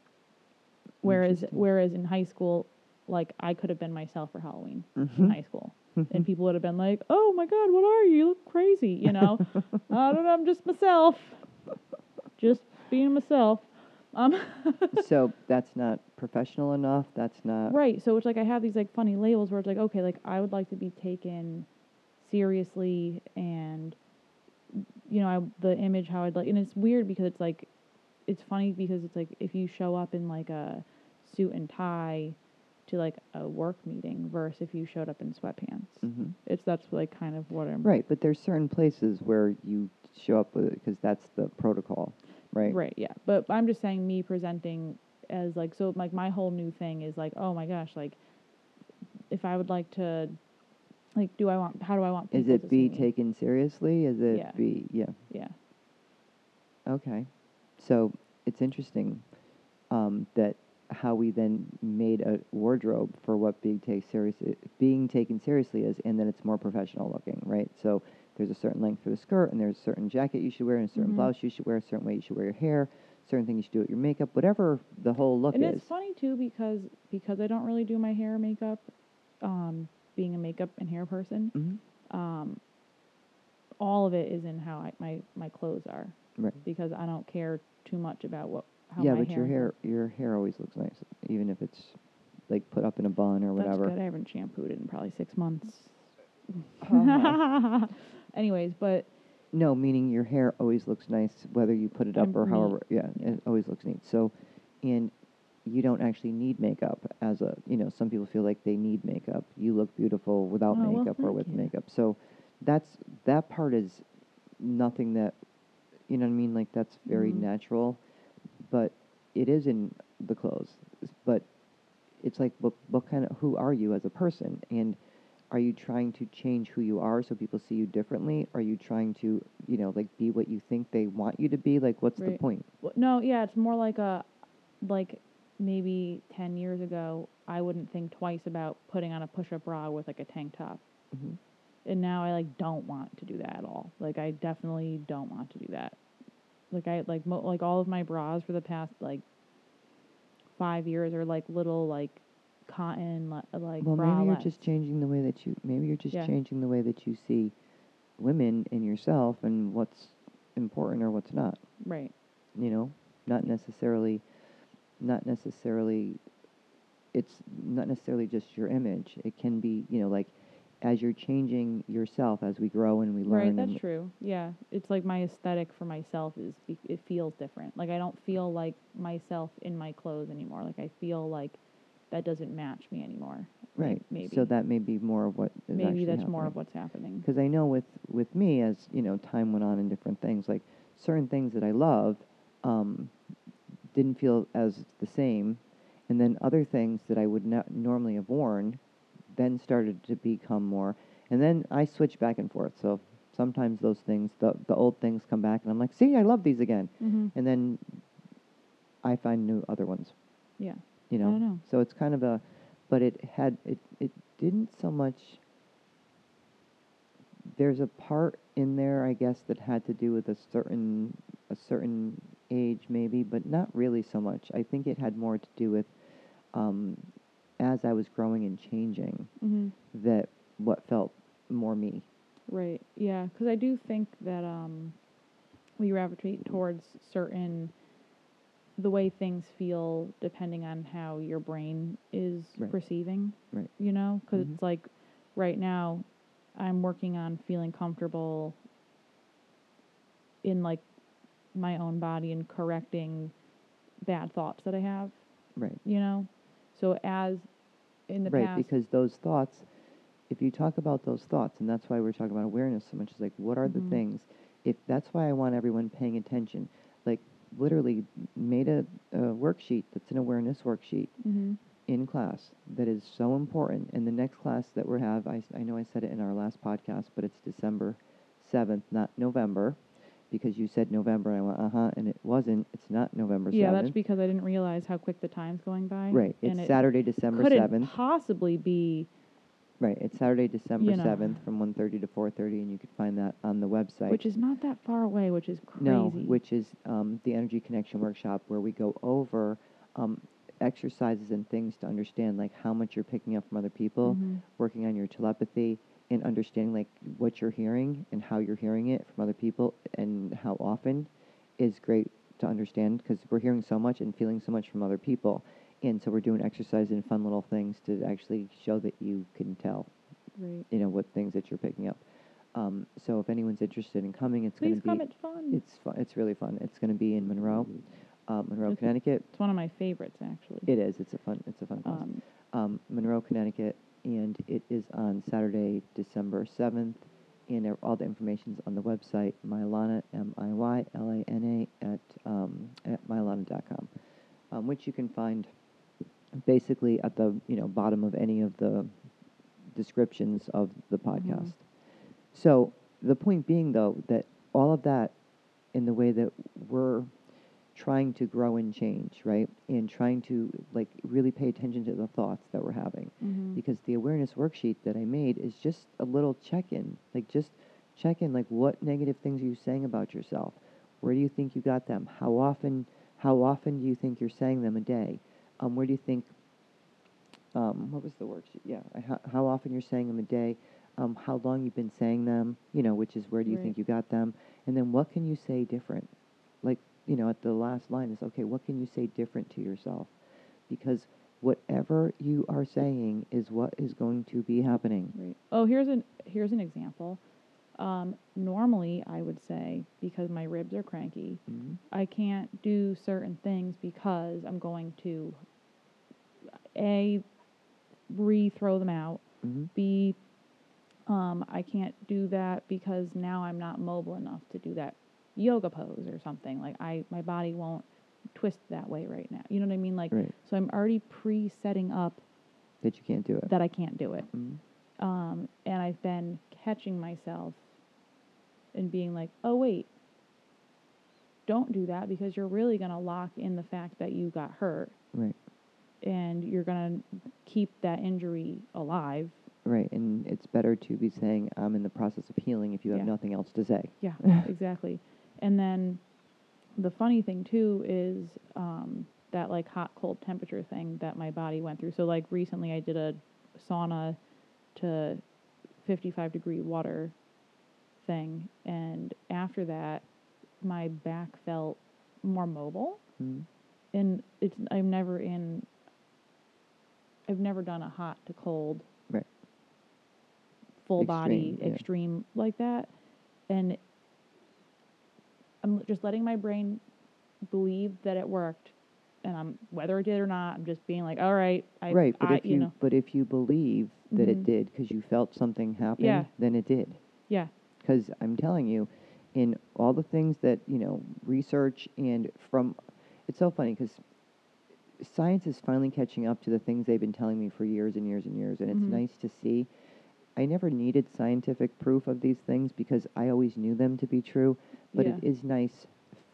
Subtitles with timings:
[1.02, 2.67] Whereas whereas in high school,
[3.08, 5.32] like I could have been myself for Halloween in Mhm.
[5.34, 8.17] high school, and people would have been like, "Oh my God, what are you?
[8.17, 9.39] You look crazy," you know.
[9.91, 10.30] I don't know.
[10.30, 11.15] I'm just myself,
[12.38, 13.60] just being myself.
[14.15, 14.39] Um,
[15.08, 17.06] so that's not professional enough.
[17.15, 17.73] That's not.
[17.73, 18.02] right.
[18.04, 20.41] So it's like I have these like funny labels where it's like, okay, like I
[20.41, 21.65] would like to be taken
[22.32, 23.95] seriously and
[25.10, 27.67] you know, I, the image how I'd like, and it's weird because it's like,
[28.28, 30.84] it's funny because it's like if you show up in like a
[31.36, 32.36] suit and tie
[32.89, 35.88] to like a work meeting versus if you showed up in sweatpants.
[36.02, 39.89] hmm It's that's like kind of what I'm Right, but there's certain places where you
[40.25, 42.13] show up with it because that's the protocol,
[42.54, 42.73] right?
[42.73, 43.13] Right, yeah.
[43.25, 44.97] But I'm just saying me presenting
[45.30, 48.13] as like so like my whole new thing is like, oh my gosh, like
[49.30, 50.30] if I would like to
[51.15, 54.06] like do I want how do I want Is it to be taken seriously?
[54.06, 54.52] Is it Yeah.
[54.56, 55.06] be yeah?
[55.32, 55.47] Yeah.
[56.88, 57.25] Okay,
[57.88, 58.12] so
[58.47, 59.21] it's interesting
[59.91, 60.56] um, that
[60.91, 64.36] how we then made a wardrobe for what being take serious
[64.80, 67.69] being taken seriously is, and then it's more professional looking, right?
[67.82, 68.02] So
[68.36, 70.78] there's a certain length for the skirt, and there's a certain jacket you should wear,
[70.78, 71.15] and a certain Mhm.
[71.15, 72.89] blouse you should wear, a certain way you should wear your hair,
[73.30, 75.75] certain things you should do with your makeup, whatever the whole look and is.
[75.75, 76.80] it's funny too because
[77.12, 78.80] because I don't really do my hair makeup,
[79.41, 81.75] um, being a makeup and hair person, hmm
[82.12, 82.60] um,
[83.80, 86.54] all of it is in how I, my my clothes are Right.
[86.65, 89.73] because I don't care too much about what how Yeah, my but hair your hair
[89.84, 91.82] your hair always looks nice, even if it's
[92.49, 93.89] like put up in a bun or That's whatever.
[93.89, 93.99] good.
[93.99, 95.73] I haven't shampooed it in probably six months.
[96.91, 97.88] Uh-huh.
[98.36, 99.06] Anyways, but
[99.52, 102.82] No, meaning your hair always looks nice whether you put it up or neat, however.
[102.89, 103.30] Yeah, yeah.
[103.34, 104.06] it always looks neat.
[104.06, 104.32] So,
[104.84, 105.12] and
[105.65, 107.56] you don't actually need makeup as a.
[107.67, 109.45] You know, some people feel like they need makeup.
[109.58, 111.54] You look beautiful without Oh, well, makeup or thank with you.
[111.54, 111.86] makeup.
[111.88, 112.17] So,
[112.62, 114.02] that's that part is
[114.60, 115.34] nothing that.
[116.08, 116.54] You know what I mean?
[116.54, 117.41] Like that's very Mhm.
[117.41, 117.99] natural,
[118.72, 118.92] but
[119.36, 119.94] it is in
[120.26, 120.78] the clothes.
[121.26, 121.44] But
[122.24, 124.62] it's like, what, what kind of who are you as a person?
[124.72, 124.96] And
[125.52, 128.48] are you trying to change who you are so people see you differently?
[128.54, 131.58] Are you trying to you know like be what you think they want you to
[131.58, 131.80] be?
[131.80, 132.66] Like what's the point?
[132.84, 134.24] W- no, yeah, it's more like a
[134.88, 135.20] like
[135.60, 140.08] maybe ten years ago, I wouldn't think twice about putting on a push-up bra with
[140.08, 140.80] like a tank top,
[141.18, 141.34] hmm
[141.86, 143.92] and now I like don't want to do that at all.
[144.00, 145.94] Like I definitely don't want to do that.
[146.72, 149.22] Like I like mo- like all of my bras for the past like
[150.58, 152.22] five years are like little like
[152.68, 156.14] cotton li- like well maybe you're just changing the way that you maybe you're just
[156.14, 156.26] Yeah.
[156.28, 157.52] changing the way that you see
[158.20, 160.08] women and yourself and what's
[160.56, 162.12] important or what's not right.
[162.60, 162.92] you know
[163.26, 164.22] not necessarily
[165.00, 166.20] not necessarily
[167.14, 170.28] it's not necessarily just your image it can be you know like
[170.82, 174.10] as you're changing yourself as we grow and we learn Right, that's true.
[174.22, 177.76] Yeah, it's like my aesthetic for myself is it feels different.
[177.76, 180.63] Like I don't feel like myself in my clothes anymore.
[180.63, 181.52] Like I feel like
[182.12, 183.48] that doesn't match me anymore.
[183.76, 184.36] Right Maybe.
[184.36, 187.20] so that may be more of what is maybe that's more of what's happening.
[187.20, 190.50] because I know with with me as you know time went on and different things
[190.50, 190.62] like
[190.98, 192.24] certain things that I loved
[192.63, 193.10] um,
[193.96, 195.58] didn't feel as the same,
[196.10, 198.80] and then other things that I would not normally have worn
[199.40, 200.96] then started to become more,
[201.31, 202.73] and then I switch back and forth.
[202.81, 203.00] So
[203.35, 206.44] sometimes those things, the the old things come back, and I'm like, see, I love
[206.44, 207.27] these again, Mm-hmm.
[207.35, 207.77] and then
[209.04, 210.12] I find new other ones
[210.60, 210.75] Yeah.
[211.10, 211.31] you know.
[211.31, 211.60] know.
[211.71, 212.42] So it's kind of a,
[212.90, 215.19] but it had it it didn't so much.
[217.58, 221.15] There's a part in there, I guess, that had to do with a certain
[221.50, 222.19] a certain
[222.52, 224.52] age, maybe, but not really so much.
[224.54, 225.85] I think it had more to do with,
[226.54, 226.98] um,
[227.60, 229.70] as I was growing and changing, Mm-hmm.
[230.06, 231.14] that what felt
[231.50, 232.02] more me.
[232.50, 232.82] Right.
[232.96, 234.94] Yeah, because I do think that um,
[235.78, 237.72] we gravitate towards certain
[238.78, 242.72] the way things feel depending on how your brain is Right.
[242.72, 243.34] perceiving.
[243.52, 243.70] Right.
[243.78, 244.54] You know, because Mhm.
[244.54, 244.88] it's like
[245.36, 246.04] right now,
[246.58, 248.56] I'm working on feeling comfortable
[250.44, 250.80] in like
[251.56, 253.32] my own body and correcting
[254.06, 255.12] bad thoughts that I have.
[255.56, 255.78] Right.
[255.86, 256.28] You know,
[256.80, 257.40] so as
[258.10, 259.63] in the right, past, because those thoughts,
[260.30, 263.12] if you talk about those thoughts, and that's why we're talking about awareness so much,
[263.12, 263.73] is like, what are Mhm.
[263.73, 264.21] the things?
[264.65, 266.69] If that's why I want everyone paying attention,
[267.06, 267.19] like,
[267.58, 268.04] literally
[268.36, 271.54] made a, a worksheet that's an awareness worksheet hmm
[271.88, 273.90] in class that is so important.
[273.94, 276.34] And the next class that we have, I, I know I said it in our
[276.34, 277.96] last podcast, but it's December
[278.52, 279.75] 7th, not November,
[280.32, 282.67] because you said November, and I went, uh huh, and it wasn't.
[282.73, 283.56] It's not November 7th.
[283.56, 286.10] Yeah, that's because I didn't realize how quick the time's going by.
[286.12, 287.90] Right, and it's it Saturday, December couldn't 7th.
[287.92, 289.08] possibly be.
[289.82, 291.04] Right, it's Saturday, December You know.
[291.06, 294.10] 7th from 1:30 to 4:30, and you can find that on the website.
[294.10, 295.86] Which is not that far away, which is crazy.
[295.86, 299.58] No, which is um, the Energy Connection Workshop, where we go over
[299.96, 300.19] um,
[300.62, 304.42] exercises and things to understand, like how much you're picking up from other people, Mhm.
[304.58, 305.80] working on your telepathy,
[306.12, 306.88] and understanding like
[307.18, 311.08] what you're hearing and how you're hearing it from other people, and how often
[311.58, 314.98] is great to understand because we're hearing so much and feeling so much from other
[314.98, 315.44] people,
[315.84, 319.56] and so we're doing exercise and fun little things to actually show that you can
[319.56, 319.86] tell
[320.38, 320.66] Right.
[320.70, 321.98] you know what things that you're picking up.
[322.56, 325.04] Um, so if anyone's interested in coming, it's going to be.
[325.04, 325.52] It's fun.
[325.54, 325.96] it's fun.
[325.98, 326.58] It's really fun.
[326.62, 327.68] It's going to be in Monroe,
[328.28, 328.78] uh, Monroe, Okay.
[328.78, 329.24] Connecticut.
[329.30, 330.60] It's one of my favorites, actually.
[330.66, 331.00] It is.
[331.00, 331.44] It's a fun.
[331.46, 331.82] It's a fun.
[331.86, 336.97] Um, Um, Monroe, Connecticut, and it is on Saturday, December seventh.
[337.50, 341.85] And all the information's on the website Miylana M I Y L A N A
[341.85, 343.87] at um, at miylana.com,
[344.52, 345.47] um, which you can find
[346.45, 348.85] basically at the you know bottom of any of the
[349.75, 351.54] descriptions of the podcast.
[352.33, 352.71] So
[353.02, 355.12] the point being, though, that all of that
[355.73, 356.31] in the way that
[356.67, 357.04] we're
[357.80, 362.08] trying to grow and change, right, and trying to like really pay attention to the
[362.08, 363.56] thoughts that we're having, mhm.
[363.56, 367.52] because the awareness worksheet that I made is just a little check-in, like just
[367.98, 370.54] check in, like what negative things are you saying about yourself?
[371.02, 372.10] Where do you think you got them?
[372.19, 372.86] How often?
[373.17, 375.19] How often do you think you're saying them a day?
[375.62, 376.25] Um, where do you think?
[377.56, 378.62] Um, what was the worksheet?
[378.65, 380.58] Yeah, how, how often you're saying them a day?
[380.98, 382.58] Um, how long you've been saying them?
[382.73, 383.63] You know, which is where do you Right.
[383.63, 384.34] think you got them?
[384.67, 386.08] And then what can you say different?
[386.62, 386.77] Like
[387.10, 388.44] you know, at the last line is okay.
[388.44, 390.06] What can you say different to yourself?
[390.70, 391.08] Because
[391.42, 395.12] whatever you are saying is what is going to be happening.
[395.18, 395.36] Right.
[395.52, 397.18] Oh, here's an here's an example.
[397.80, 401.78] Um, normally, I would say because my ribs are cranky, Mhm.
[401.92, 405.34] I can't do certain things because I'm going to
[406.76, 407.24] a
[408.16, 409.20] re-throw them out.
[409.44, 409.70] Mhm.
[409.74, 410.16] B,
[411.08, 414.96] um, I can't do that because now I'm not mobile enough to do that
[415.36, 416.62] yoga pose or something.
[416.62, 417.86] Like I, my body won't
[418.36, 419.42] twist that way right now.
[419.50, 419.96] You know what I mean?
[419.96, 420.32] Like, Right.
[420.50, 422.19] so I'm already pre-setting up
[422.84, 423.50] That you can't do it.
[423.50, 424.25] that I can't do it.
[424.36, 424.58] Mhm.
[425.00, 427.54] Um, and I've been catching myself
[428.75, 429.88] and being like, oh wait,
[431.46, 434.92] don't do that because you're really gonna lock in the fact that you got hurt
[435.13, 435.36] Right.
[436.04, 437.00] and you're gonna
[437.46, 439.30] keep that injury alive.
[439.65, 439.92] Right.
[439.92, 443.00] And it's better to be saying I'm in the process of healing if you have
[443.00, 443.06] Yeah.
[443.06, 443.90] nothing else to say.
[444.02, 444.13] Yeah,
[444.48, 445.00] exactly.
[445.40, 446.00] And then
[446.77, 451.62] the funny thing too is um, that like hot cold temperature thing that my body
[451.62, 451.92] went through.
[451.92, 453.15] So like recently I did a
[453.69, 454.15] sauna
[454.75, 455.17] to
[455.87, 457.10] 55 degree water
[458.08, 460.04] thing, and after that
[460.62, 461.77] my back felt
[462.23, 463.00] more mobile.
[463.21, 463.44] Mhm.
[463.94, 465.65] And it's I'm never in.
[467.27, 468.81] I've never done a hot to cold
[469.12, 469.25] Right.
[470.87, 471.73] full body Extreme, yeah.
[471.75, 472.90] extreme like that
[473.50, 473.77] and
[475.64, 476.80] i'm just letting my brain
[477.52, 478.70] believe that it worked
[479.24, 482.16] and i'm whether it did or not i'm just being like all right i right.
[482.20, 484.46] But I, if you, know but if you believe that it Mhm.
[484.46, 486.26] did because you felt something happen, Yeah.
[486.40, 486.96] then it did.
[487.28, 487.48] yeah
[487.80, 488.88] Because I'm telling you,
[489.36, 492.76] in all the things that you know, research and from,
[493.28, 493.92] it's so funny because
[495.16, 498.08] science is finally catching up to the things they've been telling me for years and
[498.08, 498.90] years and years, and it's Mhm.
[498.90, 499.68] nice to see.
[500.40, 504.21] I never needed scientific proof of these things because I always knew them to be
[504.21, 504.56] true,
[504.96, 505.29] but it Yeah.
[505.29, 505.85] is nice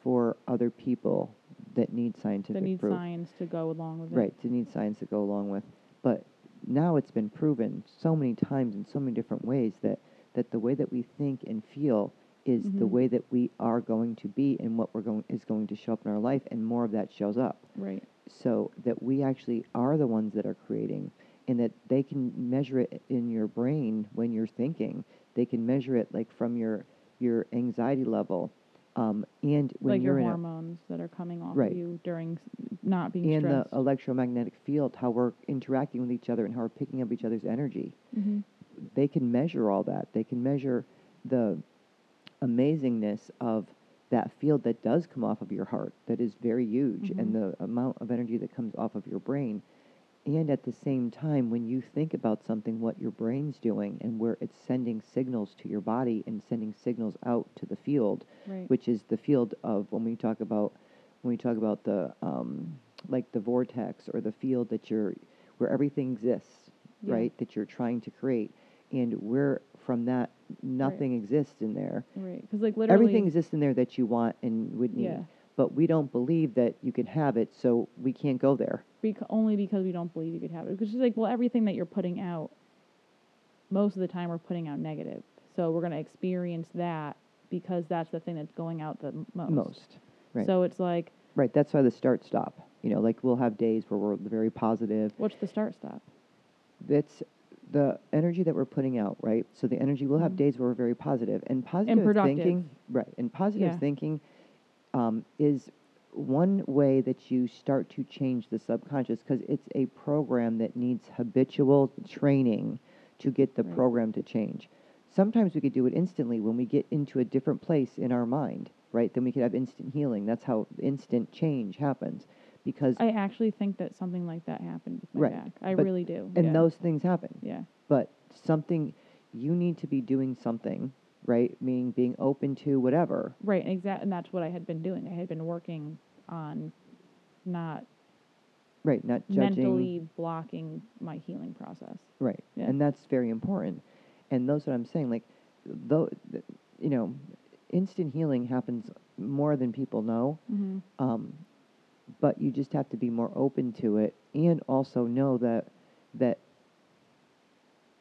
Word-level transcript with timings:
for 0.04 0.38
other 0.48 0.70
people 0.70 1.34
that 1.74 1.92
need 1.92 2.16
scientific 2.16 2.54
proof. 2.54 2.62
that 2.62 2.70
need 2.70 2.80
proof. 2.80 2.94
science 2.94 3.32
to 3.40 3.48
go 3.48 3.72
along 3.72 4.00
with 4.00 4.12
it 4.14 4.16
Right, 4.16 4.40
to 4.42 4.48
need 4.48 4.70
science 4.70 5.00
to 5.00 5.06
go 5.06 5.24
along 5.24 5.50
with. 5.50 5.64
But 6.04 6.24
now 6.68 6.98
it's 6.98 7.10
been 7.10 7.32
proven 7.32 7.84
so 7.88 8.16
many 8.16 8.36
times 8.36 8.76
in 8.76 8.86
so 8.86 9.00
many 9.00 9.16
different 9.16 9.44
ways 9.44 9.74
that, 9.82 9.98
that 10.36 10.52
the 10.52 10.60
way 10.60 10.76
that 10.76 10.92
we 10.92 11.02
think 11.02 11.44
and 11.48 11.66
feel 11.66 12.14
is 12.46 12.64
the 12.74 12.86
Mhm. 12.86 12.90
way 12.92 13.08
that 13.08 13.24
we 13.32 13.50
are 13.60 13.82
going 13.82 14.16
to 14.18 14.28
be 14.28 14.56
and 14.60 14.78
what 14.78 14.94
we're 14.94 15.02
going 15.02 15.24
is 15.30 15.44
going 15.44 15.66
to 15.66 15.76
show 15.76 15.94
up 15.94 16.06
in 16.06 16.12
our 16.12 16.20
life 16.20 16.44
and 16.52 16.64
more 16.64 16.84
of 16.86 16.92
that 16.92 17.12
shows 17.12 17.40
up. 17.40 17.58
right 17.76 18.04
So 18.28 18.70
that 18.84 19.02
we 19.02 19.24
actually 19.24 19.66
are 19.74 19.98
the 19.98 20.06
ones 20.08 20.34
that 20.34 20.46
are 20.46 20.54
creating 20.54 21.10
and 21.48 21.60
that 21.60 21.72
they 21.88 22.04
can 22.04 22.32
measure 22.36 22.80
it 22.80 23.02
in 23.10 23.30
your 23.30 23.48
brain 23.48 24.08
when 24.14 24.32
you're 24.34 24.48
thinking. 24.48 25.04
They 25.36 25.46
can 25.46 25.66
measure 25.66 25.96
it 25.98 26.08
like 26.14 26.32
from 26.32 26.56
your 26.58 26.86
your 27.20 27.46
anxiety 27.54 28.04
level, 28.04 28.52
um, 28.96 29.26
and 29.42 29.72
when 29.80 29.96
like 29.96 30.02
you're 30.04 30.14
your 30.14 30.20
in 30.20 30.26
a, 30.26 30.30
hormones 30.30 30.80
that 30.90 31.00
are 31.00 31.08
coming 31.08 31.42
off 31.42 31.56
Right. 31.56 31.72
of 31.72 31.78
you 31.78 32.00
during 32.04 32.38
not 32.84 33.14
being 33.14 33.34
and 33.34 33.44
the 33.46 33.66
electromagnetic 33.74 34.54
field, 34.66 34.96
how 34.96 35.10
we're 35.10 35.32
interacting 35.48 36.02
with 36.02 36.12
each 36.12 36.30
other 36.30 36.46
and 36.46 36.54
how 36.54 36.62
we're 36.62 36.70
picking 36.70 37.02
up 37.02 37.12
each 37.12 37.24
other's 37.24 37.46
energy. 37.46 37.94
hmm 38.14 38.40
They 38.96 39.08
can 39.08 39.32
measure 39.32 39.72
all 39.72 39.84
that. 39.84 40.10
They 40.14 40.24
can 40.24 40.44
measure 40.44 40.86
the 41.24 41.58
amazingness 42.42 43.30
of 43.42 43.66
that 44.10 44.32
field 44.40 44.64
that 44.64 44.84
does 44.84 45.08
come 45.08 45.24
off 45.24 45.42
of 45.42 45.52
your 45.52 45.66
heart 45.66 45.94
that 46.06 46.20
is 46.20 46.34
very 46.42 46.66
huge 46.66 47.10
and 47.18 47.34
the 47.34 47.56
amount 47.60 47.98
of 48.02 48.12
energy 48.12 48.38
that 48.38 48.56
comes 48.56 48.76
off 48.76 48.94
of 48.96 49.06
your 49.08 49.20
brain 49.20 49.62
and 50.26 50.50
at 50.50 50.64
the 50.64 50.72
same 50.72 51.12
time 51.12 51.50
when 51.50 51.66
you 51.68 51.82
think 51.82 52.14
about 52.14 52.44
something 52.46 52.80
what 52.80 53.00
your 53.00 53.12
brain's 53.12 53.58
doing 53.60 53.98
and 54.02 54.20
where 54.20 54.38
it's 54.42 54.58
sending 54.68 55.02
signals 55.14 55.56
to 55.62 55.68
your 55.70 55.82
body 55.82 56.24
and 56.28 56.42
sending 56.50 56.74
signals 56.74 57.16
out 57.26 57.48
to 57.56 57.66
the 57.66 57.76
field 57.76 58.26
Right. 58.48 58.70
which 58.70 58.88
is 58.88 59.04
the 59.08 59.18
field 59.18 59.54
of 59.64 59.88
when 59.92 60.04
we 60.04 60.16
talk 60.16 60.40
about 60.42 60.74
when 61.22 61.30
we 61.30 61.38
talk 61.38 61.58
about 61.58 61.84
the 61.84 62.14
um, 62.22 62.78
like 63.08 63.32
the 63.32 63.40
vortex 63.40 64.10
or 64.14 64.22
the 64.22 64.32
field 64.32 64.70
that 64.70 64.90
you're 64.90 65.14
where 65.58 65.70
everything 65.70 66.12
exists 66.14 66.72
Yeah. 67.04 67.14
right 67.16 67.38
that 67.38 67.56
you're 67.56 67.66
trying 67.66 68.02
to 68.02 68.12
create 68.12 68.52
and 68.92 69.14
where 69.22 69.62
from 69.86 70.06
that 70.06 70.30
nothing 70.64 71.14
exists 71.16 71.62
in 71.62 71.74
there 71.74 72.04
Right. 72.16 72.42
Because 72.42 72.62
like 72.62 72.78
literally. 72.78 73.04
everything 73.06 73.28
exists 73.28 73.54
in 73.54 73.60
there 73.60 73.74
that 73.76 73.98
you 73.98 74.06
want 74.06 74.36
and 74.42 74.76
would 74.78 74.96
need 74.96 75.04
Yeah. 75.06 75.24
But 75.56 75.74
we 75.74 75.88
don't 75.88 76.12
believe 76.12 76.54
that 76.56 76.76
you 76.82 76.92
can 76.92 77.06
have 77.06 77.38
it 77.38 77.54
so 77.62 77.88
we 78.02 78.12
can't 78.12 78.40
go 78.40 78.56
there 78.56 78.84
Bec- 79.02 79.18
only 79.30 79.56
because 79.56 79.84
we 79.84 79.92
don't 79.92 80.14
believe 80.14 80.34
you 80.34 80.40
could 80.40 80.52
have 80.52 80.68
it. 80.68 80.78
Because 80.78 80.94
it's 80.94 81.02
like, 81.02 81.16
well, 81.16 81.32
everything 81.32 81.66
that 81.66 81.76
you're 81.76 81.86
putting 81.86 82.20
out, 82.20 82.52
most 83.70 83.96
of 83.96 84.02
the 84.02 84.08
time 84.08 84.30
we're 84.30 84.38
putting 84.38 84.68
out 84.68 84.80
negative. 84.80 85.24
So 85.56 85.72
we're 85.72 85.82
going 85.82 85.92
to 85.94 86.00
experience 86.00 86.68
that 86.76 87.16
because 87.50 87.86
that's 87.88 88.12
the 88.12 88.20
thing 88.20 88.36
that's 88.36 88.52
going 88.52 88.82
out 88.82 89.00
the 89.00 89.08
m- 89.10 89.26
most. 89.34 89.52
most 89.52 89.98
right 90.34 90.46
So 90.46 90.64
it's 90.64 90.80
like, 90.80 91.12
right 91.36 91.54
that's 91.54 91.74
why 91.74 91.82
the 91.82 91.92
start 91.92 92.24
stop 92.26 92.68
you 92.82 92.90
know 92.90 93.00
like 93.02 93.22
we'll 93.24 93.36
have 93.36 93.58
days 93.58 93.84
where 93.90 93.98
we're 94.00 94.16
very 94.16 94.50
positive 94.50 95.12
what's 95.18 95.36
the 95.36 95.48
start 95.48 95.74
stop? 95.76 96.02
that's 96.88 97.22
the 97.72 98.00
energy 98.14 98.44
that 98.44 98.54
we're 98.56 98.64
putting 98.64 98.98
out, 99.00 99.18
right? 99.22 99.46
So 99.54 99.68
the 99.68 99.78
energy 99.80 100.06
we'll 100.08 100.20
have 100.20 100.34
Mhm. 100.34 100.38
days 100.38 100.60
where 100.60 100.70
we're 100.70 100.76
very 100.76 100.96
positive 100.96 101.44
and 101.48 101.66
positive 101.66 102.04
productive. 102.04 102.36
thinking, 102.44 102.70
right? 102.90 103.12
And 103.18 103.32
positive 103.34 103.68
Yeah. 103.74 103.78
thinking 103.80 104.20
um, 104.96 105.26
is 105.38 105.70
one 106.12 106.64
way 106.68 107.02
that 107.02 107.30
you 107.30 107.48
start 107.48 107.90
to 107.90 108.04
change 108.06 108.48
the 108.50 108.58
subconscious 108.60 109.20
because 109.20 109.42
it's 109.50 109.68
a 109.76 109.86
program 109.88 110.58
that 110.60 110.76
needs 110.76 111.10
habitual 111.18 111.92
training 112.08 112.80
to 113.20 113.30
get 113.32 113.56
the 113.56 113.64
Right. 113.64 113.76
program 113.76 114.12
to 114.14 114.24
change. 114.24 114.70
Sometimes 115.10 115.54
we 115.54 115.62
could 115.62 115.74
do 115.74 115.86
it 115.86 115.94
instantly 115.94 116.40
when 116.40 116.56
we 116.58 116.66
get 116.66 116.86
into 116.92 117.20
a 117.20 117.26
different 117.26 117.62
place 117.62 117.98
in 117.98 118.12
our 118.12 118.26
mind, 118.26 118.70
right? 118.94 119.14
Then 119.14 119.24
we 119.26 119.32
could 119.32 119.42
have 119.44 119.54
instant 119.56 119.94
healing. 119.94 120.26
That's 120.26 120.44
how 120.46 120.68
instant 120.80 121.32
change 121.32 121.78
happens 121.78 122.28
because 122.64 122.96
I 123.00 123.10
actually 123.10 123.52
think 123.52 123.78
that 123.78 123.96
something 123.96 124.26
like 124.26 124.46
that 124.46 124.62
happened 124.62 125.02
with 125.02 125.14
my 125.14 125.22
Right. 125.22 125.34
back. 125.34 125.52
I 125.62 125.76
But- 125.76 125.86
really 125.86 126.04
do. 126.06 126.32
and 126.36 126.46
yeah. 126.48 126.54
those 126.54 126.76
things 126.78 127.04
happen. 127.04 127.38
Yeah. 127.42 127.64
but 127.88 128.10
something 128.34 128.94
you 129.34 129.54
need 129.54 129.78
to 129.78 129.86
be 129.88 130.02
doing 130.02 130.34
something 130.36 130.92
right 131.26 131.56
meaning 131.62 131.92
being 131.92 132.16
open 132.20 132.56
to 132.56 132.80
whatever 132.80 133.34
Right. 133.44 133.66
Exactly. 133.68 134.04
And 134.04 134.12
that's 134.12 134.32
what 134.32 134.44
I 134.44 134.50
had 134.50 134.66
been 134.68 134.82
doing. 134.84 135.08
I 135.08 135.16
had 135.16 135.28
been 135.28 135.46
working 135.46 135.98
on 136.30 136.72
not 137.46 137.84
right 138.84 139.04
not 139.04 139.22
judging 139.30 139.40
mentally 139.64 140.08
blocking 140.16 140.82
my 141.00 141.18
healing 141.18 141.54
process. 141.54 141.98
right 142.20 142.44
Yeah. 142.56 142.66
and 142.66 142.80
that's 142.80 143.00
very 143.10 143.30
important 143.30 143.82
and 144.32 144.48
those 144.50 144.66
what 144.66 144.74
i'm 144.74 144.86
saying 144.86 145.10
like 145.10 145.24
though 145.66 146.10
you 146.80 146.90
know 146.90 147.14
instant 147.72 148.14
healing 148.14 148.46
happens 148.46 148.90
more 149.18 149.56
than 149.56 149.72
people 149.74 150.02
know 150.02 150.38
Mm-hmm. 150.52 151.04
um, 151.04 151.34
but 152.22 152.40
you 152.40 152.52
just 152.52 152.74
have 152.74 152.88
to 152.90 152.98
be 152.98 153.10
more 153.10 153.32
open 153.36 153.74
to 153.74 153.98
it 153.98 154.14
and 154.36 154.62
also 154.68 155.06
know 155.06 155.38
that 155.40 155.66
that 156.16 156.38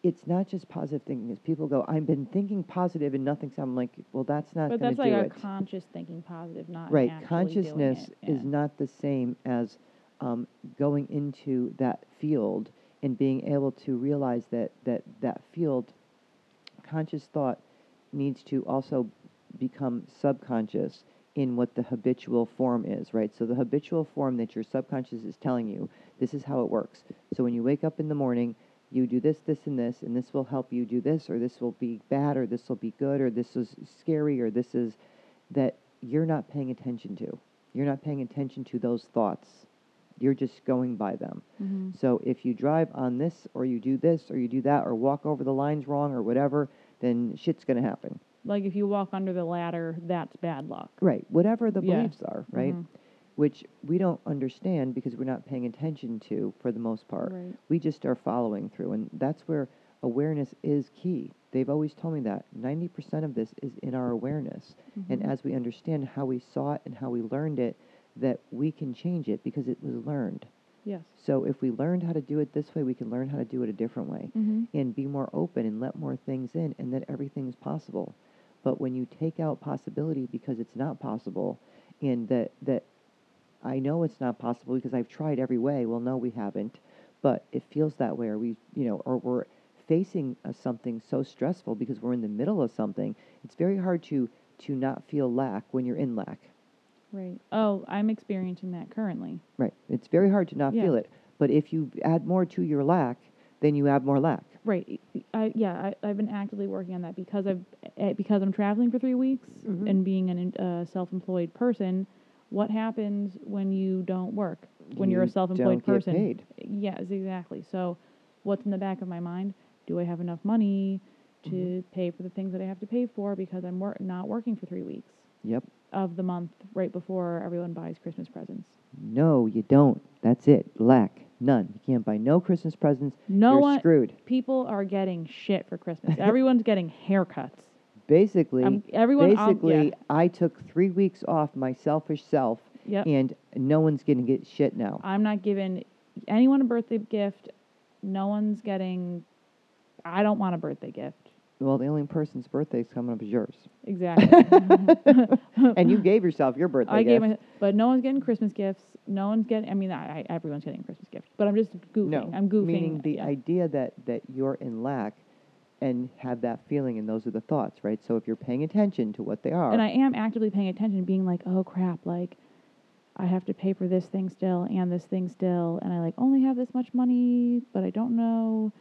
it's 0.04 0.26
not 0.26 0.46
just 0.46 0.68
positive 0.68 1.02
thinking 1.06 1.30
as 1.32 1.38
people 1.40 1.66
go 1.66 1.84
i've 1.88 2.06
been 2.06 2.26
thinking 2.26 2.62
positive 2.62 3.14
and 3.14 3.24
nothing's 3.24 3.54
i'm 3.58 3.74
like 3.74 3.90
well 4.12 4.22
that's 4.22 4.54
not 4.54 4.68
But 4.68 4.78
that's 4.80 4.98
like 4.98 5.12
a 5.12 5.28
conscious 5.30 5.84
thinking 5.92 6.22
positive, 6.22 6.68
not 6.68 6.92
right 6.92 7.10
consciousness 7.26 8.08
it. 8.22 8.30
is 8.30 8.42
Yeah. 8.44 8.50
not 8.50 8.78
the 8.78 8.86
same 8.86 9.34
as 9.46 9.78
um, 10.20 10.46
going 10.78 11.08
into 11.10 11.74
that 11.78 12.04
field 12.20 12.70
and 13.02 13.18
being 13.18 13.52
able 13.52 13.72
to 13.72 13.96
realize 13.96 14.44
that 14.50 14.70
that 14.84 15.02
that 15.20 15.40
field 15.52 15.92
conscious 16.88 17.24
thought 17.32 17.58
needs 18.12 18.42
to 18.44 18.62
also 18.66 19.08
become 19.58 20.06
subconscious 20.20 21.04
in 21.34 21.56
what 21.56 21.74
the 21.74 21.82
habitual 21.82 22.46
form 22.46 22.84
is 22.84 23.12
right 23.14 23.32
so 23.36 23.44
the 23.46 23.54
habitual 23.54 24.04
form 24.14 24.36
that 24.36 24.54
your 24.54 24.62
subconscious 24.64 25.24
is 25.24 25.36
telling 25.38 25.66
you 25.66 25.88
this 26.20 26.34
is 26.34 26.44
how 26.44 26.60
it 26.60 26.68
works 26.70 27.02
so 27.34 27.42
when 27.42 27.54
you 27.54 27.62
wake 27.62 27.82
up 27.84 27.98
in 27.98 28.08
the 28.08 28.14
morning 28.14 28.54
you 28.94 29.06
do 29.08 29.18
this 29.20 29.38
this 29.44 29.58
and 29.66 29.76
this 29.76 30.02
and 30.02 30.16
this 30.16 30.32
will 30.32 30.44
help 30.44 30.72
you 30.72 30.84
do 30.84 31.00
this 31.00 31.28
or 31.28 31.38
this 31.40 31.60
will 31.60 31.72
be 31.72 32.00
bad 32.08 32.36
or 32.36 32.46
this 32.46 32.68
will 32.68 32.76
be 32.76 32.92
good 32.98 33.20
or 33.20 33.28
this 33.28 33.56
is 33.56 33.74
scary 33.98 34.40
or 34.40 34.50
this 34.50 34.72
is 34.74 34.96
that 35.50 35.76
you're 36.00 36.24
not 36.26 36.48
paying 36.48 36.70
attention 36.70 37.16
to. 37.16 37.36
You're 37.72 37.86
not 37.86 38.02
paying 38.04 38.22
attention 38.22 38.62
to 38.66 38.78
those 38.78 39.04
thoughts. 39.12 39.66
You're 40.20 40.34
just 40.34 40.64
going 40.64 40.94
by 40.96 41.16
them. 41.16 41.42
Mhm. 41.60 41.96
So 41.98 42.20
if 42.24 42.44
you 42.44 42.54
drive 42.54 42.88
on 42.94 43.18
this 43.18 43.48
or 43.52 43.64
you 43.64 43.80
do 43.80 43.96
this 43.96 44.30
or 44.30 44.38
you 44.38 44.46
do 44.46 44.62
that 44.62 44.86
or 44.86 44.94
walk 44.94 45.26
over 45.26 45.42
the 45.42 45.52
lines 45.52 45.88
wrong 45.88 46.12
or 46.14 46.22
whatever, 46.22 46.68
then 47.00 47.34
shit's 47.34 47.64
going 47.64 47.76
to 47.82 47.82
happen. 47.82 48.20
Like 48.44 48.62
if 48.64 48.76
you 48.76 48.86
walk 48.86 49.08
under 49.12 49.32
the 49.32 49.44
ladder, 49.44 49.96
that's 50.06 50.36
bad 50.36 50.68
luck. 50.68 50.90
Right. 51.00 51.26
Whatever 51.30 51.72
the 51.72 51.82
Yeah. 51.82 51.96
beliefs 51.96 52.22
are, 52.22 52.44
right? 52.52 52.74
Mhm. 52.74 52.86
Which 53.36 53.64
we 53.84 53.98
don't 53.98 54.20
understand 54.26 54.94
because 54.94 55.16
we're 55.16 55.24
not 55.24 55.44
paying 55.46 55.66
attention 55.66 56.20
to 56.28 56.54
for 56.60 56.70
the 56.70 56.78
most 56.78 57.08
part. 57.08 57.32
Right. 57.32 57.54
We 57.68 57.78
just 57.80 58.04
are 58.06 58.14
following 58.14 58.68
through. 58.68 58.92
And 58.92 59.10
that's 59.14 59.42
where 59.48 59.68
awareness 60.02 60.54
is 60.62 60.90
key. 60.94 61.32
They've 61.50 61.68
always 61.70 61.94
told 61.94 62.14
me 62.14 62.20
that 62.20 62.44
90% 62.56 63.24
of 63.24 63.34
this 63.34 63.52
is 63.62 63.72
in 63.82 63.94
our 63.94 64.10
awareness. 64.10 64.74
And 65.08 65.22
Mhm. 65.22 65.28
as 65.28 65.42
we 65.42 65.54
understand 65.54 66.04
how 66.06 66.26
we 66.26 66.38
saw 66.38 66.74
it 66.74 66.82
and 66.84 66.94
how 66.94 67.10
we 67.10 67.22
learned 67.22 67.58
it, 67.58 67.76
that 68.16 68.40
we 68.52 68.70
can 68.70 68.92
change 68.94 69.28
it 69.28 69.42
because 69.42 69.66
it 69.66 69.82
was 69.82 69.96
learned. 70.06 70.46
Yes. 70.84 71.02
So 71.16 71.44
if 71.44 71.60
we 71.62 71.70
learned 71.70 72.02
how 72.02 72.12
to 72.12 72.20
do 72.20 72.38
it 72.38 72.52
this 72.52 72.72
way, 72.74 72.82
we 72.84 72.94
can 72.94 73.08
learn 73.10 73.28
how 73.30 73.38
to 73.38 73.44
do 73.44 73.62
it 73.62 73.68
a 73.68 73.72
different 73.72 74.08
way 74.10 74.30
Mm-hmm. 74.36 74.64
and 74.74 74.94
be 74.94 75.06
more 75.06 75.30
open 75.32 75.64
and 75.66 75.80
let 75.80 75.96
more 75.98 76.14
things 76.16 76.54
in 76.54 76.74
and 76.78 76.92
that 76.92 77.04
everything's 77.08 77.56
possible. 77.56 78.14
But 78.62 78.80
when 78.80 78.94
you 78.94 79.06
take 79.06 79.40
out 79.40 79.60
possibility 79.60 80.26
because 80.26 80.60
it's 80.60 80.76
not 80.76 81.00
possible 81.00 81.58
and 82.00 82.28
that 82.28 82.52
that 82.62 82.84
I 83.64 83.78
know 83.78 84.02
it's 84.02 84.20
not 84.20 84.38
possible 84.38 84.74
because 84.74 84.94
I've 84.94 85.08
tried 85.08 85.38
every 85.38 85.58
way. 85.58 85.86
Well, 85.86 86.00
no, 86.00 86.16
we 86.16 86.30
haven't. 86.30 86.78
But 87.22 87.44
it 87.52 87.62
feels 87.70 87.94
that 87.94 88.16
way 88.16 88.28
or 88.28 88.38
we, 88.38 88.56
you 88.74 88.84
know, 88.84 88.96
or 89.06 89.16
we're 89.18 89.44
facing 89.88 90.36
uh, 90.44 90.52
something 90.52 91.00
so 91.08 91.22
stressful 91.22 91.74
because 91.74 92.00
we're 92.00 92.12
in 92.12 92.20
the 92.20 92.28
middle 92.28 92.60
of 92.62 92.70
something. 92.72 93.16
It's 93.44 93.54
very 93.54 93.78
hard 93.78 94.02
to 94.04 94.28
to 94.56 94.74
not 94.74 95.02
feel 95.08 95.32
lack 95.32 95.64
when 95.72 95.84
you're 95.84 95.96
in 95.96 96.14
lack. 96.14 96.38
Right. 97.12 97.40
Oh, 97.50 97.84
I'm 97.88 98.08
experiencing 98.08 98.70
that 98.72 98.90
currently. 98.90 99.40
Right. 99.58 99.74
It's 99.88 100.06
very 100.08 100.30
hard 100.30 100.48
to 100.48 100.56
not 100.56 100.74
Yeah. 100.74 100.82
feel 100.82 100.94
it. 100.94 101.10
But 101.38 101.50
if 101.50 101.72
you 101.72 101.90
add 102.04 102.24
more 102.26 102.44
to 102.46 102.62
your 102.62 102.84
lack, 102.84 103.18
then 103.60 103.74
you 103.74 103.86
have 103.86 104.04
more 104.04 104.20
lack. 104.20 104.44
Right. 104.64 105.00
I 105.32 105.52
yeah. 105.54 105.92
I, 106.02 106.08
I've 106.08 106.16
been 106.16 106.28
actively 106.28 106.66
working 106.66 106.94
on 106.94 107.02
that 107.02 107.16
because 107.16 107.46
I've 107.46 107.64
eh, 107.96 108.12
because 108.12 108.42
I'm 108.42 108.52
traveling 108.52 108.90
for 108.90 108.98
three 108.98 109.14
weeks 109.14 109.48
Mhm. 109.66 109.88
and 109.88 110.04
being 110.04 110.52
a 110.58 110.62
uh, 110.62 110.84
self-employed 110.84 111.54
person. 111.54 112.06
What 112.54 112.70
happens 112.70 113.36
when 113.42 113.72
you 113.72 114.02
don't 114.02 114.32
work? 114.32 114.68
When 114.94 115.10
you're 115.10 115.24
a 115.24 115.28
self-employed 115.28 115.66
don't 115.84 115.86
get 115.86 115.86
person? 115.86 116.14
paid. 116.14 116.42
Yes, 116.58 117.10
exactly. 117.10 117.64
So, 117.68 117.96
what's 118.44 118.64
in 118.64 118.70
the 118.70 118.78
back 118.78 119.02
of 119.02 119.08
my 119.08 119.18
mind? 119.18 119.54
Do 119.88 119.98
I 119.98 120.04
have 120.04 120.20
enough 120.20 120.38
money 120.44 121.00
to 121.46 121.50
Mm-hmm. 121.50 121.80
pay 121.92 122.10
for 122.12 122.22
the 122.22 122.30
things 122.30 122.52
that 122.52 122.60
I 122.62 122.64
have 122.64 122.78
to 122.80 122.86
pay 122.86 123.06
for 123.06 123.34
because 123.34 123.64
I'm 123.64 123.78
wor- 123.80 123.96
not 124.00 124.28
working 124.28 124.54
for 124.56 124.66
three 124.66 124.82
weeks 124.82 125.10
Yep. 125.42 125.64
of 125.92 126.14
the 126.16 126.22
month 126.22 126.52
right 126.74 126.90
before 126.92 127.42
everyone 127.44 127.72
buys 127.72 127.96
Christmas 128.02 128.28
presents? 128.28 128.68
No, 129.02 129.46
you 129.46 129.62
don't. 129.62 130.00
That's 130.22 130.46
it. 130.46 130.70
Lack. 130.78 131.20
None. 131.40 131.68
You 131.74 131.80
can't 131.84 132.04
buy 132.04 132.16
no 132.18 132.40
Christmas 132.40 132.76
presents. 132.76 133.16
No 133.28 133.50
You're 133.54 133.60
one. 133.60 133.78
screwed. 133.80 134.12
People 134.26 134.66
are 134.68 134.84
getting 134.84 135.26
shit 135.26 135.68
for 135.68 135.76
Christmas. 135.76 136.16
Everyone's 136.20 136.62
getting 136.62 136.90
haircuts. 137.08 137.50
Basically, 138.06 138.64
Um, 138.64 138.82
everyone. 138.92 139.36
um, 139.36 139.46
basically, 139.54 139.86
yeah. 139.88 139.94
I 140.10 140.28
took 140.28 140.62
three 140.68 140.90
weeks 140.90 141.24
off 141.26 141.54
my 141.56 141.72
selfish 141.72 142.22
self, 142.24 142.60
Yep. 142.86 143.06
and 143.06 143.34
no 143.56 143.80
one's 143.80 144.02
gonna 144.02 144.22
get 144.22 144.46
shit 144.46 144.76
now. 144.76 145.00
I'm 145.02 145.22
not 145.22 145.42
giving 145.42 145.84
anyone 146.28 146.60
a 146.60 146.64
birthday 146.64 146.98
gift. 146.98 147.48
No 148.02 148.28
one's 148.28 148.60
getting. 148.60 149.24
I 150.04 150.22
don't 150.22 150.38
want 150.38 150.54
a 150.54 150.58
birthday 150.58 150.90
gift. 150.90 151.30
Well, 151.60 151.78
the 151.78 151.86
only 151.86 152.02
person's 152.06 152.46
birthday's 152.46 152.88
coming 152.92 153.12
up 153.14 153.22
is 153.22 153.28
yours, 153.28 153.54
Exactly. 153.84 154.28
and 155.76 155.90
you 155.90 155.98
gave 155.98 156.24
yourself 156.24 156.56
your 156.56 156.68
birthday 156.68 156.92
I 156.92 157.02
gave 157.04 157.22
gift. 157.22 157.30
my, 157.40 157.46
but 157.60 157.74
no 157.74 157.86
one's 157.86 158.02
getting 158.02 158.20
Christmas 158.20 158.52
gifts. 158.52 158.82
No 159.06 159.28
one's 159.28 159.46
getting. 159.46 159.70
I 159.70 159.74
mean, 159.74 159.90
I, 159.92 160.18
I, 160.20 160.24
everyone's 160.30 160.64
getting 160.64 160.82
Christmas 160.82 161.06
gifts, 161.10 161.30
but 161.36 161.46
I'm 161.48 161.54
just 161.56 161.70
goofing. 161.92 162.08
no, 162.08 162.30
I'm 162.34 162.48
goofing. 162.50 162.66
meaning 162.66 163.00
the 163.02 163.12
yeah. 163.12 163.24
idea 163.24 163.68
that 163.68 163.94
that 164.06 164.22
you're 164.28 164.54
in 164.54 164.82
lack, 164.82 165.14
and 165.84 166.08
have 166.16 166.40
that 166.40 166.60
feeling, 166.66 166.98
and 166.98 167.06
those 167.06 167.26
are 167.26 167.30
the 167.30 167.42
thoughts, 167.42 167.84
right? 167.84 168.02
So 168.02 168.16
if 168.16 168.26
you're 168.26 168.36
paying 168.36 168.64
attention 168.64 169.12
to 169.14 169.22
what 169.22 169.42
they 169.42 169.52
are, 169.52 169.70
And 169.70 169.82
I 169.82 169.90
am 169.90 170.14
actively 170.14 170.50
paying 170.50 170.68
attention, 170.68 171.04
being 171.04 171.26
like, 171.26 171.42
oh 171.46 171.62
crap, 171.62 172.06
like 172.06 172.36
I 173.16 173.26
have 173.26 173.44
to 173.46 173.54
pay 173.54 173.74
for 173.74 173.86
this 173.86 174.06
thing 174.06 174.30
still 174.30 174.62
and 174.64 174.90
this 174.90 175.04
thing 175.04 175.28
still, 175.28 175.78
and 175.82 175.92
I 175.92 176.00
like 176.00 176.14
only 176.16 176.42
have 176.42 176.56
this 176.56 176.72
much 176.72 176.88
money, 176.94 177.60
but 177.74 177.84
I 177.84 177.90
don't 177.90 178.16
know 178.16 178.72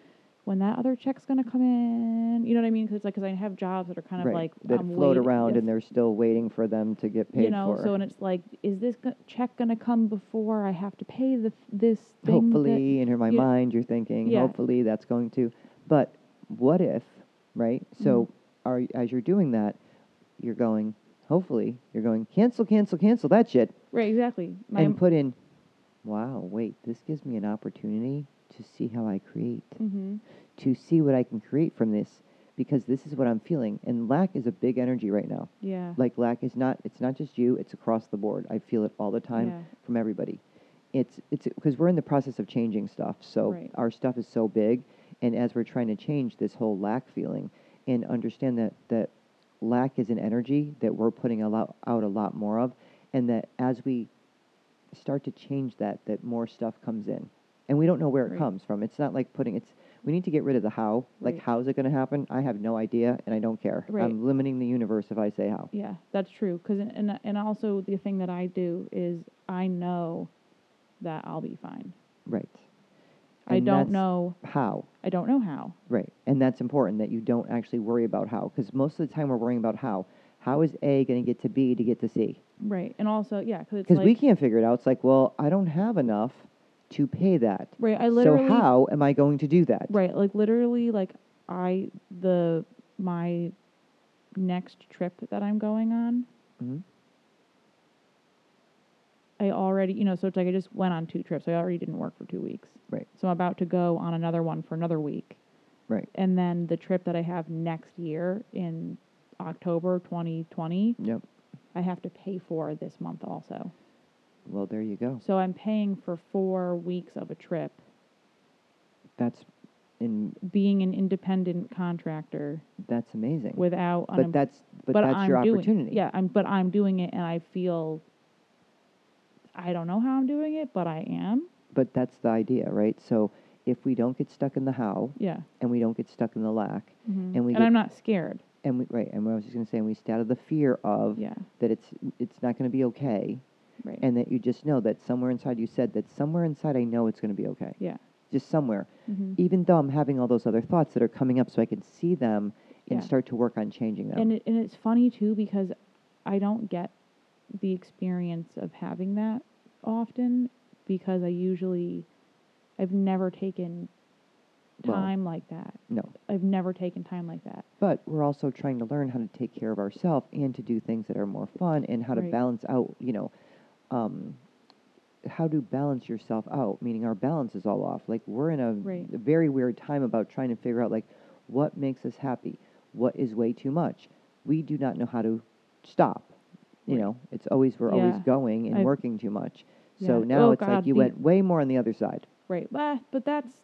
when 0.46 0.60
that 0.60 0.78
other 0.80 0.96
check's 0.96 1.26
gonna 1.26 1.44
come 1.44 1.62
in. 1.62 2.46
You 2.46 2.54
know 2.56 2.62
what 2.62 2.68
I 2.68 2.72
mean? 2.72 2.86
Because 2.86 2.96
it's 2.98 3.06
like, 3.06 3.16
because 3.16 3.26
I 3.28 3.34
have 3.36 3.56
jobs 3.58 3.90
that 3.90 3.98
are 3.98 4.02
kind 4.02 4.22
of 4.22 4.28
right, 4.28 4.36
like 4.36 4.52
that 4.66 4.80
I'm 4.80 4.94
float 4.94 5.18
waiting- 5.18 5.26
around 5.26 5.50
if- 5.52 5.58
and 5.58 5.68
they're 5.68 5.82
still 5.82 6.16
waiting 6.16 6.50
for 6.50 6.68
them 6.68 6.96
to 6.98 7.10
get 7.10 7.32
paid 7.34 7.44
you 7.46 7.50
know. 7.50 7.76
for. 7.76 7.84
So 7.84 7.94
and 7.96 8.04
it's 8.04 8.22
like, 8.22 8.42
is 8.64 8.80
this 8.80 8.96
go- 8.96 9.14
check 9.28 9.56
gonna 9.58 9.76
come 9.76 10.08
before 10.08 10.66
I 10.66 10.72
have 10.72 10.96
to 10.98 11.06
pay 11.06 11.36
the 11.36 11.52
this 11.74 12.00
thing? 12.00 12.16
that- 12.24 12.32
hopefully, 12.32 13.02
and 13.02 13.10
in 13.10 13.18
my 13.20 13.30
mind, 13.30 13.74
you're 13.74 13.84
thinking, 13.84 14.28
Yeah. 14.30 14.42
hopefully 14.42 14.84
that's 14.84 15.04
going 15.06 15.30
to. 15.32 15.52
But 15.88 16.14
what 16.60 16.82
if, 16.82 17.04
right? 17.56 17.86
So 18.04 18.24
Mm-hmm. 18.66 18.70
are 18.70 18.82
as 19.04 19.12
you're 19.12 19.22
doing 19.22 19.52
that, 19.52 19.76
you're 20.40 20.56
going. 20.56 20.96
Hopefully, 21.30 21.78
you're 21.94 22.04
going 22.04 22.26
cancel, 22.36 22.66
cancel, 22.66 22.98
cancel 22.98 23.30
that 23.30 23.50
shit, 23.50 23.74
right, 23.92 24.10
exactly. 24.10 24.56
My 24.70 24.82
and 24.82 24.98
put 24.98 25.14
in. 25.14 25.34
Wow, 26.04 26.40
wait, 26.44 26.76
this 26.86 26.98
gives 27.08 27.26
me 27.26 27.38
an 27.38 27.46
opportunity 27.46 28.28
to 28.58 28.64
see 28.78 28.88
how 28.88 29.08
I 29.08 29.20
create, 29.20 29.64
hmm 29.78 30.18
to 30.58 30.76
see 30.76 31.02
what 31.02 31.16
I 31.16 31.24
can 31.24 31.40
create 31.42 31.76
from 31.76 31.92
this, 31.92 32.10
because 32.58 32.84
this 32.86 33.08
is 33.08 33.16
what 33.16 33.26
I'm 33.26 33.40
feeling. 33.40 33.80
And 33.88 34.08
lack 34.08 34.36
is 34.36 34.46
a 34.46 34.52
big 34.52 34.78
energy 34.78 35.10
right 35.10 35.28
now. 35.28 35.50
Yeah. 35.62 35.94
Like 35.98 36.14
lack 36.18 36.44
is 36.44 36.56
not. 36.56 36.78
It's 36.84 37.02
not 37.02 37.16
just 37.18 37.38
you. 37.38 37.56
It's 37.56 37.74
across 37.74 38.06
the 38.08 38.18
board. 38.18 38.46
I 38.52 38.60
feel 38.60 38.84
it 38.84 38.92
all 39.00 39.10
the 39.10 39.20
time 39.22 39.48
Yeah. 39.50 39.62
from 39.86 39.98
everybody. 39.98 40.40
It's 40.92 41.20
it's 41.32 41.46
because 41.56 41.78
we're 41.78 41.88
in 41.88 41.96
the 41.96 42.02
process 42.04 42.38
of 42.38 42.48
changing 42.48 42.88
stuff. 42.90 43.16
So 43.22 43.52
Right. 43.54 43.72
our 43.76 43.90
stuff 43.90 44.18
is 44.18 44.28
so 44.28 44.48
big, 44.48 44.84
and 45.24 45.36
as 45.36 45.56
we're 45.56 45.64
trying 45.64 45.88
to 45.88 45.96
change 45.96 46.38
this 46.38 46.54
whole 46.54 46.78
lack 46.78 47.08
feeling 47.16 47.50
and 47.88 48.06
understand 48.06 48.58
that 48.60 48.74
that 48.90 49.10
lack 49.62 49.98
is 49.98 50.10
an 50.10 50.20
energy 50.20 50.76
that 50.82 50.94
we're 50.94 51.10
putting 51.10 51.42
a 51.42 51.50
lot 51.50 51.76
out 51.88 52.04
a 52.04 52.08
lot 52.08 52.36
more 52.36 52.60
of, 52.60 52.74
and 53.14 53.30
that 53.30 53.48
as 53.58 53.84
we 53.86 54.08
start 55.02 55.24
to 55.24 55.32
change 55.32 55.76
that, 55.78 55.98
that 56.06 56.24
more 56.24 56.46
stuff 56.46 56.76
comes 56.86 57.08
in, 57.08 57.28
and 57.70 57.78
we 57.78 57.86
don't 57.88 58.00
know 58.00 58.10
where 58.10 58.26
it 58.28 58.32
Right. 58.32 58.38
comes 58.40 58.64
from. 58.64 58.84
It's 58.84 59.00
not 59.00 59.14
like 59.14 59.32
putting 59.34 59.56
it's. 59.56 59.74
We 60.04 60.12
need 60.12 60.26
to 60.26 60.32
get 60.32 60.44
rid 60.44 60.58
of 60.58 60.64
the 60.64 60.70
how. 60.70 61.06
Like 61.22 61.36
Right. 61.36 61.44
how's 61.44 61.68
it 61.70 61.78
going 61.78 61.86
to 61.86 61.90
happen? 61.92 62.28
I 62.30 62.42
have 62.42 62.60
no 62.60 62.76
idea, 62.76 63.18
and 63.26 63.34
I 63.34 63.40
don't 63.40 63.60
care. 63.62 63.86
Right. 63.88 64.04
I'm 64.04 64.26
limiting 64.26 64.60
the 64.60 64.68
universe 64.68 65.06
if 65.10 65.18
I 65.18 65.30
say 65.30 65.48
how. 65.48 65.70
Yeah, 65.72 65.96
that's 66.12 66.30
true. 66.30 66.60
Cause 66.66 66.80
and- 66.80 66.92
and 66.92 67.20
and 67.24 67.38
also 67.38 67.80
the 67.82 67.96
thing 67.98 68.18
that 68.18 68.30
I 68.30 68.48
do 68.48 68.88
is 68.92 69.24
I 69.48 69.68
know 69.68 70.28
that 71.02 71.24
I'll 71.26 71.40
be 71.42 71.56
fine. 71.62 71.94
Right. 72.28 72.50
I 73.48 73.56
And 73.58 73.66
don't 73.66 73.78
that's 73.80 73.90
know. 73.92 74.36
how. 74.44 74.86
I 75.04 75.10
don't 75.10 75.28
know 75.28 75.40
how. 75.40 75.74
Right. 75.90 76.12
And 76.28 76.42
that's 76.42 76.62
important 76.62 77.00
that 77.00 77.10
you 77.10 77.20
don't 77.22 77.50
actually 77.50 77.80
worry 77.80 78.06
about 78.06 78.30
how. 78.30 78.52
Because 78.56 78.74
most 78.74 79.00
of 79.00 79.08
the 79.08 79.14
time 79.14 79.28
we're 79.30 79.38
worrying 79.38 79.60
about 79.60 79.76
how. 79.76 80.06
How 80.40 80.62
is 80.62 80.76
A 80.82 81.06
going 81.06 81.24
to 81.24 81.26
get 81.26 81.42
to 81.44 81.50
B 81.50 81.74
to 81.76 81.84
get 81.84 82.00
to 82.02 82.10
C? 82.10 82.42
Right. 82.62 82.94
And 83.00 83.08
also, 83.08 83.40
yeah, 83.40 83.60
because 83.60 83.80
it's 83.80 83.88
Because 83.88 83.98
like 84.00 84.06
we 84.06 84.16
can't 84.16 84.38
figure 84.40 84.58
it 84.60 84.64
out. 84.66 84.74
It's 84.76 84.86
like, 84.86 85.04
well, 85.04 85.36
I 85.40 85.50
don't 85.50 85.68
have 85.68 85.98
enough 85.98 86.32
to 86.92 87.08
pay 87.08 87.38
that. 87.38 87.70
right. 87.80 88.00
I 88.00 88.10
literally 88.10 88.48
so 88.48 88.54
how 88.54 88.88
am 88.92 89.02
I 89.02 89.14
going 89.14 89.38
to 89.40 89.48
do 89.48 89.66
that? 89.66 89.88
right. 89.90 90.16
Like 90.16 90.36
literally, 90.36 90.92
like 90.92 91.12
I 91.50 91.90
the 92.22 92.64
my 92.98 93.52
next 94.36 94.90
trip 94.90 95.14
that 95.30 95.42
I'm 95.42 95.60
going 95.60 95.92
on. 95.92 96.26
hmm 96.60 96.78
I 99.40 99.52
already, 99.52 99.94
you 99.94 100.06
know, 100.06 100.16
so 100.16 100.28
it's 100.28 100.38
like 100.38 100.48
I 100.48 100.52
just 100.52 100.74
went 100.74 100.94
on 100.94 101.06
two 101.08 101.24
trips. 101.24 101.48
I 101.48 101.54
already 101.54 101.78
didn't 101.78 101.98
work 101.98 102.18
for 102.18 102.26
two 102.26 102.40
weeks. 102.40 102.68
Right. 102.90 103.08
So 103.20 103.28
I'm 103.28 103.34
about 103.34 103.58
to 103.60 103.66
go 103.66 103.98
on 103.98 104.14
another 104.14 104.44
one 104.44 104.64
for 104.64 104.76
another 104.76 105.00
week. 105.00 105.36
Right. 105.88 106.08
And 106.16 106.38
then 106.38 106.68
the 106.68 106.78
trip 106.78 107.04
that 107.06 107.16
I 107.16 107.22
have 107.22 107.50
next 107.50 107.98
year 107.98 108.44
in 108.54 108.98
October 109.40 110.00
2020, 110.00 110.96
Yep. 111.00 111.22
I 111.76 111.82
have 111.82 112.02
to 112.04 112.10
pay 112.10 112.40
for 112.48 112.76
this 112.76 112.94
month 113.00 113.24
also. 113.24 113.72
Well, 114.48 114.66
there 114.66 114.82
you 114.82 114.96
go. 114.96 115.20
So 115.26 115.38
I'm 115.38 115.54
paying 115.54 115.96
for 115.96 116.20
four 116.32 116.76
weeks 116.76 117.14
of 117.16 117.32
a 117.32 117.36
trip. 117.36 117.72
That's 119.18 119.44
in. 120.00 120.36
Being 120.52 120.84
an 120.84 120.94
independent 120.94 121.76
contractor 121.76 122.62
That's 122.88 123.14
amazing. 123.14 123.54
without, 123.56 124.06
but 124.08 124.18
unem- 124.18 124.32
that's 124.34 124.62
but, 124.86 124.94
but 124.94 125.02
that's 125.02 125.18
I'm 125.18 125.30
your 125.30 125.44
doing, 125.44 125.56
opportunity. 125.58 125.96
Yeah, 125.96 126.12
I'm, 126.14 126.28
but 126.28 126.46
I'm 126.46 126.70
doing 126.70 127.00
it, 127.00 127.10
and 127.14 127.22
I 127.24 127.40
feel. 127.54 128.02
I 129.56 129.74
don't 129.74 129.88
know 129.88 130.00
how 130.00 130.18
I'm 130.18 130.26
doing 130.28 130.56
it, 130.56 130.74
but 130.74 130.88
I 130.88 131.06
am. 131.10 131.48
But 131.74 131.94
that's 131.94 132.18
the 132.18 132.30
idea, 132.30 132.70
right? 132.70 133.00
So 133.02 133.32
if 133.66 133.84
we 133.86 133.96
don't 133.96 134.18
get 134.18 134.30
stuck 134.30 134.58
in 134.58 134.66
the 134.66 134.72
how 134.72 135.12
Yeah. 135.18 135.38
and 135.62 135.70
we 135.72 135.80
don't 135.80 135.96
get 135.96 136.10
stuck 136.10 136.36
in 136.36 136.44
the 136.44 136.52
lack 136.52 136.92
hmm 137.06 137.32
And 137.36 137.46
we 137.46 137.54
and 137.54 137.60
get- 137.60 137.68
I'm 137.68 137.74
not 137.74 137.94
scared. 137.94 138.42
and 138.66 138.80
we 138.80 138.86
right 138.90 139.10
and 139.14 139.26
what 139.26 139.32
I 139.32 139.36
was 139.36 139.44
just 139.46 139.54
going 139.56 139.66
to 139.66 139.70
say 139.70 139.78
and 139.78 139.86
we 139.86 139.94
stay 139.94 140.12
out 140.14 140.20
of 140.20 140.28
the 140.28 140.36
fear 140.36 140.80
of 140.84 141.18
Yeah. 141.18 141.34
that 141.60 141.72
it's 141.72 141.88
it's 142.20 142.42
not 142.42 142.58
going 142.58 142.70
to 142.70 142.74
be 142.78 142.84
okay 142.86 143.40
Right. 143.84 144.00
and 144.02 144.16
that 144.18 144.32
you 144.32 144.38
just 144.40 144.66
know 144.66 144.80
that 144.82 145.02
somewhere 145.02 145.32
inside 145.32 145.58
you 145.60 145.68
said 145.68 145.94
that 145.94 146.10
somewhere 146.12 146.44
inside 146.46 146.76
I 146.78 146.84
know 146.84 147.08
it's 147.08 147.20
going 147.22 147.36
to 147.36 147.42
be 147.42 147.48
okay. 147.50 147.74
yeah. 147.80 147.98
Just 148.32 148.50
somewhere. 148.50 148.88
hmm 149.06 149.34
Even 149.38 149.64
though 149.64 149.78
I'm 149.78 149.90
having 149.90 150.20
all 150.20 150.28
those 150.28 150.46
other 150.46 150.62
thoughts 150.62 150.94
that 150.96 151.04
are 151.04 151.08
coming 151.08 151.40
up 151.40 151.50
so 151.50 151.62
I 151.62 151.66
can 151.66 151.82
see 151.82 152.16
them 152.16 152.52
and 152.90 153.00
Yeah. 153.00 153.06
start 153.06 153.26
to 153.28 153.36
work 153.36 153.58
on 153.58 153.72
changing 153.72 154.10
them. 154.10 154.20
And 154.20 154.32
it, 154.34 154.44
and 154.46 154.58
it's 154.58 154.76
funny 154.76 155.10
too 155.10 155.36
because 155.36 155.72
I 156.26 156.38
don't 156.40 156.70
get 156.70 156.92
the 157.62 157.72
experience 157.74 158.50
of 158.58 158.72
having 158.74 159.16
that 159.16 159.42
often 159.84 160.50
because 160.88 161.24
I 161.24 161.28
usually 161.28 162.06
I've 162.80 162.92
never 162.92 163.30
taken 163.30 163.88
Well- 164.86 164.96
time 164.98 165.24
like 165.24 165.48
that. 165.50 165.76
no. 165.90 166.02
I've 166.28 166.44
never 166.44 166.74
taken 166.74 167.04
time 167.04 167.28
like 167.28 167.44
that. 167.44 167.64
But 167.80 168.02
we're 168.08 168.24
also 168.24 168.50
trying 168.50 168.80
to 168.80 168.86
learn 168.86 169.10
how 169.10 169.20
to 169.20 169.28
take 169.28 169.54
care 169.54 169.72
of 169.72 169.78
ourselves 169.80 170.28
and 170.34 170.54
to 170.56 170.62
do 170.62 170.80
things 170.80 171.08
that 171.08 171.16
are 171.18 171.28
more 171.28 171.46
fun 171.46 171.86
and 171.86 172.04
how 172.04 172.16
to 172.16 172.22
Right. 172.22 172.32
balance 172.32 172.66
out, 172.68 172.96
you 173.00 173.14
know, 173.14 173.32
um, 173.92 174.34
how 175.28 175.48
to 175.48 175.62
balance 175.62 176.10
yourself 176.10 176.46
out, 176.52 176.82
meaning 176.82 177.06
our 177.06 177.16
balance 177.16 177.56
is 177.56 177.66
all 177.66 177.84
off. 177.84 178.02
Like 178.10 178.22
we're 178.28 178.50
in 178.50 178.60
a, 178.60 178.74
Right. 178.74 179.08
a 179.14 179.18
very 179.18 179.48
weird 179.48 179.78
time 179.78 180.02
about 180.04 180.28
trying 180.28 180.50
to 180.50 180.56
figure 180.56 180.82
out 180.82 180.92
like 180.92 181.06
what 181.48 181.78
makes 181.78 182.06
us 182.06 182.18
happy, 182.18 182.58
what 182.94 183.16
is 183.16 183.36
way 183.36 183.54
too 183.54 183.72
much. 183.72 184.10
We 184.46 184.62
do 184.64 184.78
not 184.78 184.98
know 184.98 185.06
how 185.06 185.22
to 185.22 185.42
stop. 185.84 186.33
You 186.86 186.98
know, 186.98 187.16
it's 187.32 187.48
always 187.48 187.80
we're 187.80 187.92
always 187.94 188.16
Yeah. 188.16 188.22
going 188.26 188.68
and 188.68 188.76
I've- 188.78 188.86
working 188.86 189.18
too 189.18 189.30
much. 189.30 189.66
So 190.00 190.20
Yeah. 190.20 190.26
now 190.26 190.40
Oh, 190.48 190.52
it's 190.52 190.62
like 190.62 190.70
God, 190.70 190.86
you 190.88 190.94
the- 190.94 190.98
went 191.00 191.22
way 191.22 191.42
more 191.42 191.62
on 191.62 191.68
the 191.68 191.78
other 191.78 191.94
side. 191.94 192.28
Right. 192.50 192.68
But 192.72 193.00
but 193.12 193.24
that's 193.26 193.62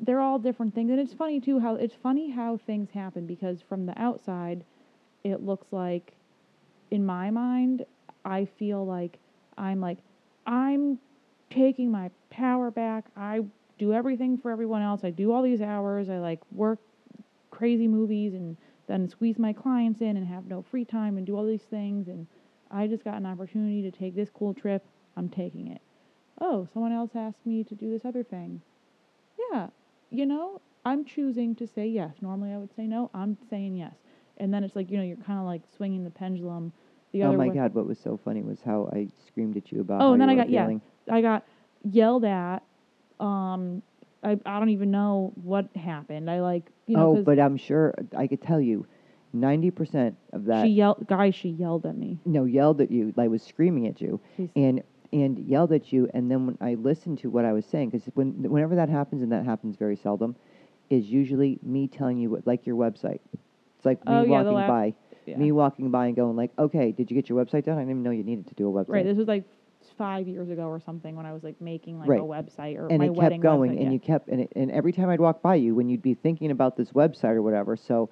they're 0.00 0.20
all 0.20 0.38
different 0.40 0.74
things 0.74 0.90
and 0.90 0.98
it's 0.98 1.14
funny 1.14 1.40
too 1.40 1.60
how 1.60 1.76
it's 1.76 1.94
funny 1.94 2.30
how 2.30 2.56
things 2.56 2.90
happen 2.90 3.26
because 3.26 3.62
from 3.62 3.86
the 3.86 3.96
outside 4.00 4.64
it 5.22 5.42
looks 5.44 5.72
like 5.72 6.14
in 6.90 7.06
my 7.06 7.30
mind 7.30 7.86
I 8.24 8.44
feel 8.46 8.84
like 8.84 9.18
I'm 9.56 9.80
like 9.80 9.98
I'm 10.46 10.98
taking 11.50 11.90
my 11.90 12.10
power 12.30 12.70
back. 12.72 13.06
I 13.16 13.44
do 13.78 13.92
everything 13.92 14.36
for 14.36 14.50
everyone 14.50 14.82
else. 14.82 15.04
I 15.04 15.10
do 15.10 15.30
all 15.32 15.42
these 15.42 15.62
hours. 15.62 16.10
I 16.10 16.18
like 16.18 16.40
work 16.52 16.80
crazy 17.50 17.86
movies 17.86 18.34
and 18.34 18.56
then 18.86 19.08
squeeze 19.08 19.38
my 19.38 19.52
clients 19.52 20.00
in 20.00 20.16
and 20.16 20.26
have 20.26 20.46
no 20.46 20.62
free 20.62 20.84
time 20.84 21.16
and 21.16 21.26
do 21.26 21.36
all 21.36 21.46
these 21.46 21.62
things 21.62 22.08
and 22.08 22.26
I 22.70 22.86
just 22.86 23.04
got 23.04 23.14
an 23.14 23.26
opportunity 23.26 23.82
to 23.82 23.90
take 23.90 24.16
this 24.16 24.30
cool 24.30 24.52
trip. 24.52 24.84
I'm 25.16 25.28
taking 25.28 25.68
it. 25.68 25.80
Oh, 26.40 26.66
someone 26.72 26.92
else 26.92 27.12
asked 27.14 27.46
me 27.46 27.62
to 27.64 27.74
do 27.74 27.90
this 27.90 28.04
other 28.04 28.24
thing. 28.24 28.60
Yeah, 29.52 29.68
you 30.10 30.26
know, 30.26 30.60
I'm 30.84 31.04
choosing 31.04 31.54
to 31.56 31.66
say 31.66 31.86
yes. 31.86 32.16
Normally 32.20 32.52
I 32.52 32.58
would 32.58 32.74
say 32.74 32.86
no. 32.86 33.10
I'm 33.14 33.36
saying 33.48 33.76
yes. 33.76 33.94
And 34.38 34.52
then 34.52 34.64
it's 34.64 34.74
like, 34.74 34.90
you 34.90 34.96
know, 34.96 35.04
you're 35.04 35.16
kind 35.16 35.38
of 35.38 35.46
like 35.46 35.62
swinging 35.76 36.02
the 36.02 36.10
pendulum 36.10 36.72
the 37.12 37.22
oh 37.22 37.28
other 37.28 37.38
my 37.38 37.48
way. 37.48 37.54
God, 37.54 37.74
what 37.74 37.86
was 37.86 37.98
so 37.98 38.18
funny 38.24 38.42
was 38.42 38.60
how 38.62 38.90
I 38.92 39.08
screamed 39.26 39.56
at 39.56 39.70
you 39.70 39.80
about 39.80 40.02
Oh, 40.02 40.12
and 40.12 40.20
then 40.20 40.28
I 40.28 40.34
got 40.34 40.50
yeah. 40.50 40.68
I 41.10 41.20
got 41.20 41.44
yelled 41.84 42.24
at. 42.24 42.62
Um, 43.20 43.82
I 44.24 44.38
I 44.46 44.58
don't 44.58 44.70
even 44.70 44.90
know 44.90 45.32
what 45.42 45.68
happened. 45.76 46.30
I 46.30 46.40
like 46.40 46.70
you 46.86 46.96
know 46.96 47.10
oh, 47.10 47.14
'cause 47.16 47.24
but 47.24 47.38
I'm 47.38 47.56
sure 47.56 47.94
I 48.16 48.26
could 48.26 48.40
tell 48.42 48.60
you, 48.60 48.86
ninety 49.32 49.70
percent 49.70 50.16
of 50.32 50.44
that 50.46 50.64
she 50.66 50.72
yelled. 50.72 51.06
Guys, 51.06 51.34
she 51.34 51.50
yelled 51.50 51.86
at 51.86 51.96
me. 51.96 52.18
no 52.24 52.44
yelled 52.44 52.80
at 52.80 52.90
you, 52.90 53.12
like 53.16 53.30
was 53.30 53.42
screaming 53.42 53.86
at 53.86 54.00
you, 54.00 54.20
She's, 54.36 54.48
and 54.56 54.82
and 55.12 55.38
yelled 55.38 55.72
at 55.72 55.92
you. 55.92 56.08
And 56.14 56.30
then 56.30 56.46
when 56.46 56.58
I 56.60 56.74
listened 56.74 57.18
to 57.20 57.30
what 57.30 57.44
I 57.44 57.52
was 57.52 57.64
saying, 57.66 57.90
because 57.90 58.08
when 58.14 58.32
whenever 58.50 58.74
that 58.76 58.88
happens, 58.88 59.22
and 59.22 59.30
that 59.32 59.44
happens 59.44 59.76
very 59.76 59.96
seldom, 59.96 60.34
is 60.90 61.06
usually 61.06 61.58
me 61.62 61.86
telling 61.88 62.18
you 62.18 62.30
what, 62.30 62.46
like 62.46 62.66
your 62.66 62.76
website. 62.76 63.20
It's 63.76 63.84
like 63.84 64.04
me 64.06 64.12
Oh, 64.12 64.22
yeah, 64.22 64.22
the 64.22 64.28
walking 64.30 64.52
lap- 64.54 64.68
by, 64.68 64.94
yeah. 65.26 65.36
me 65.36 65.52
walking 65.52 65.90
by 65.90 66.06
and 66.06 66.16
going 66.16 66.36
like, 66.36 66.50
okay, 66.58 66.90
did 66.92 67.10
you 67.10 67.14
get 67.14 67.28
your 67.28 67.44
website 67.44 67.64
done? 67.64 67.76
I 67.76 67.80
didn't 67.80 67.90
even 67.90 68.02
know 68.02 68.10
you 68.10 68.24
needed 68.24 68.46
to 68.48 68.54
do 68.54 68.68
a 68.68 68.72
website. 68.84 68.88
right. 68.94 69.04
This 69.04 69.16
was 69.18 69.28
like 69.28 69.44
five 69.96 70.26
years 70.28 70.50
ago 70.50 70.66
or 70.68 70.80
something 70.80 71.16
when 71.16 71.26
I 71.26 71.32
was 71.32 71.42
like 71.44 71.60
making 71.60 71.98
like 71.98 72.08
Right. 72.08 72.20
a 72.20 72.24
website 72.24 72.76
or 72.78 72.88
and 72.88 72.98
my 72.98 73.06
it 73.06 73.14
wedding 73.14 73.40
kept 73.40 73.42
going 73.42 73.72
website, 73.72 73.76
and 73.76 73.82
yeah. 73.84 73.90
you 73.92 73.98
kept 74.00 74.28
and, 74.28 74.40
it, 74.42 74.52
and 74.56 74.70
every 74.70 74.92
time 74.92 75.08
i'd 75.08 75.20
walk 75.20 75.40
by 75.42 75.54
you 75.54 75.74
when 75.74 75.88
you'd 75.88 76.02
be 76.02 76.14
thinking 76.14 76.50
about 76.50 76.76
this 76.76 76.90
website 76.92 77.34
or 77.34 77.42
whatever 77.42 77.76
so 77.76 78.08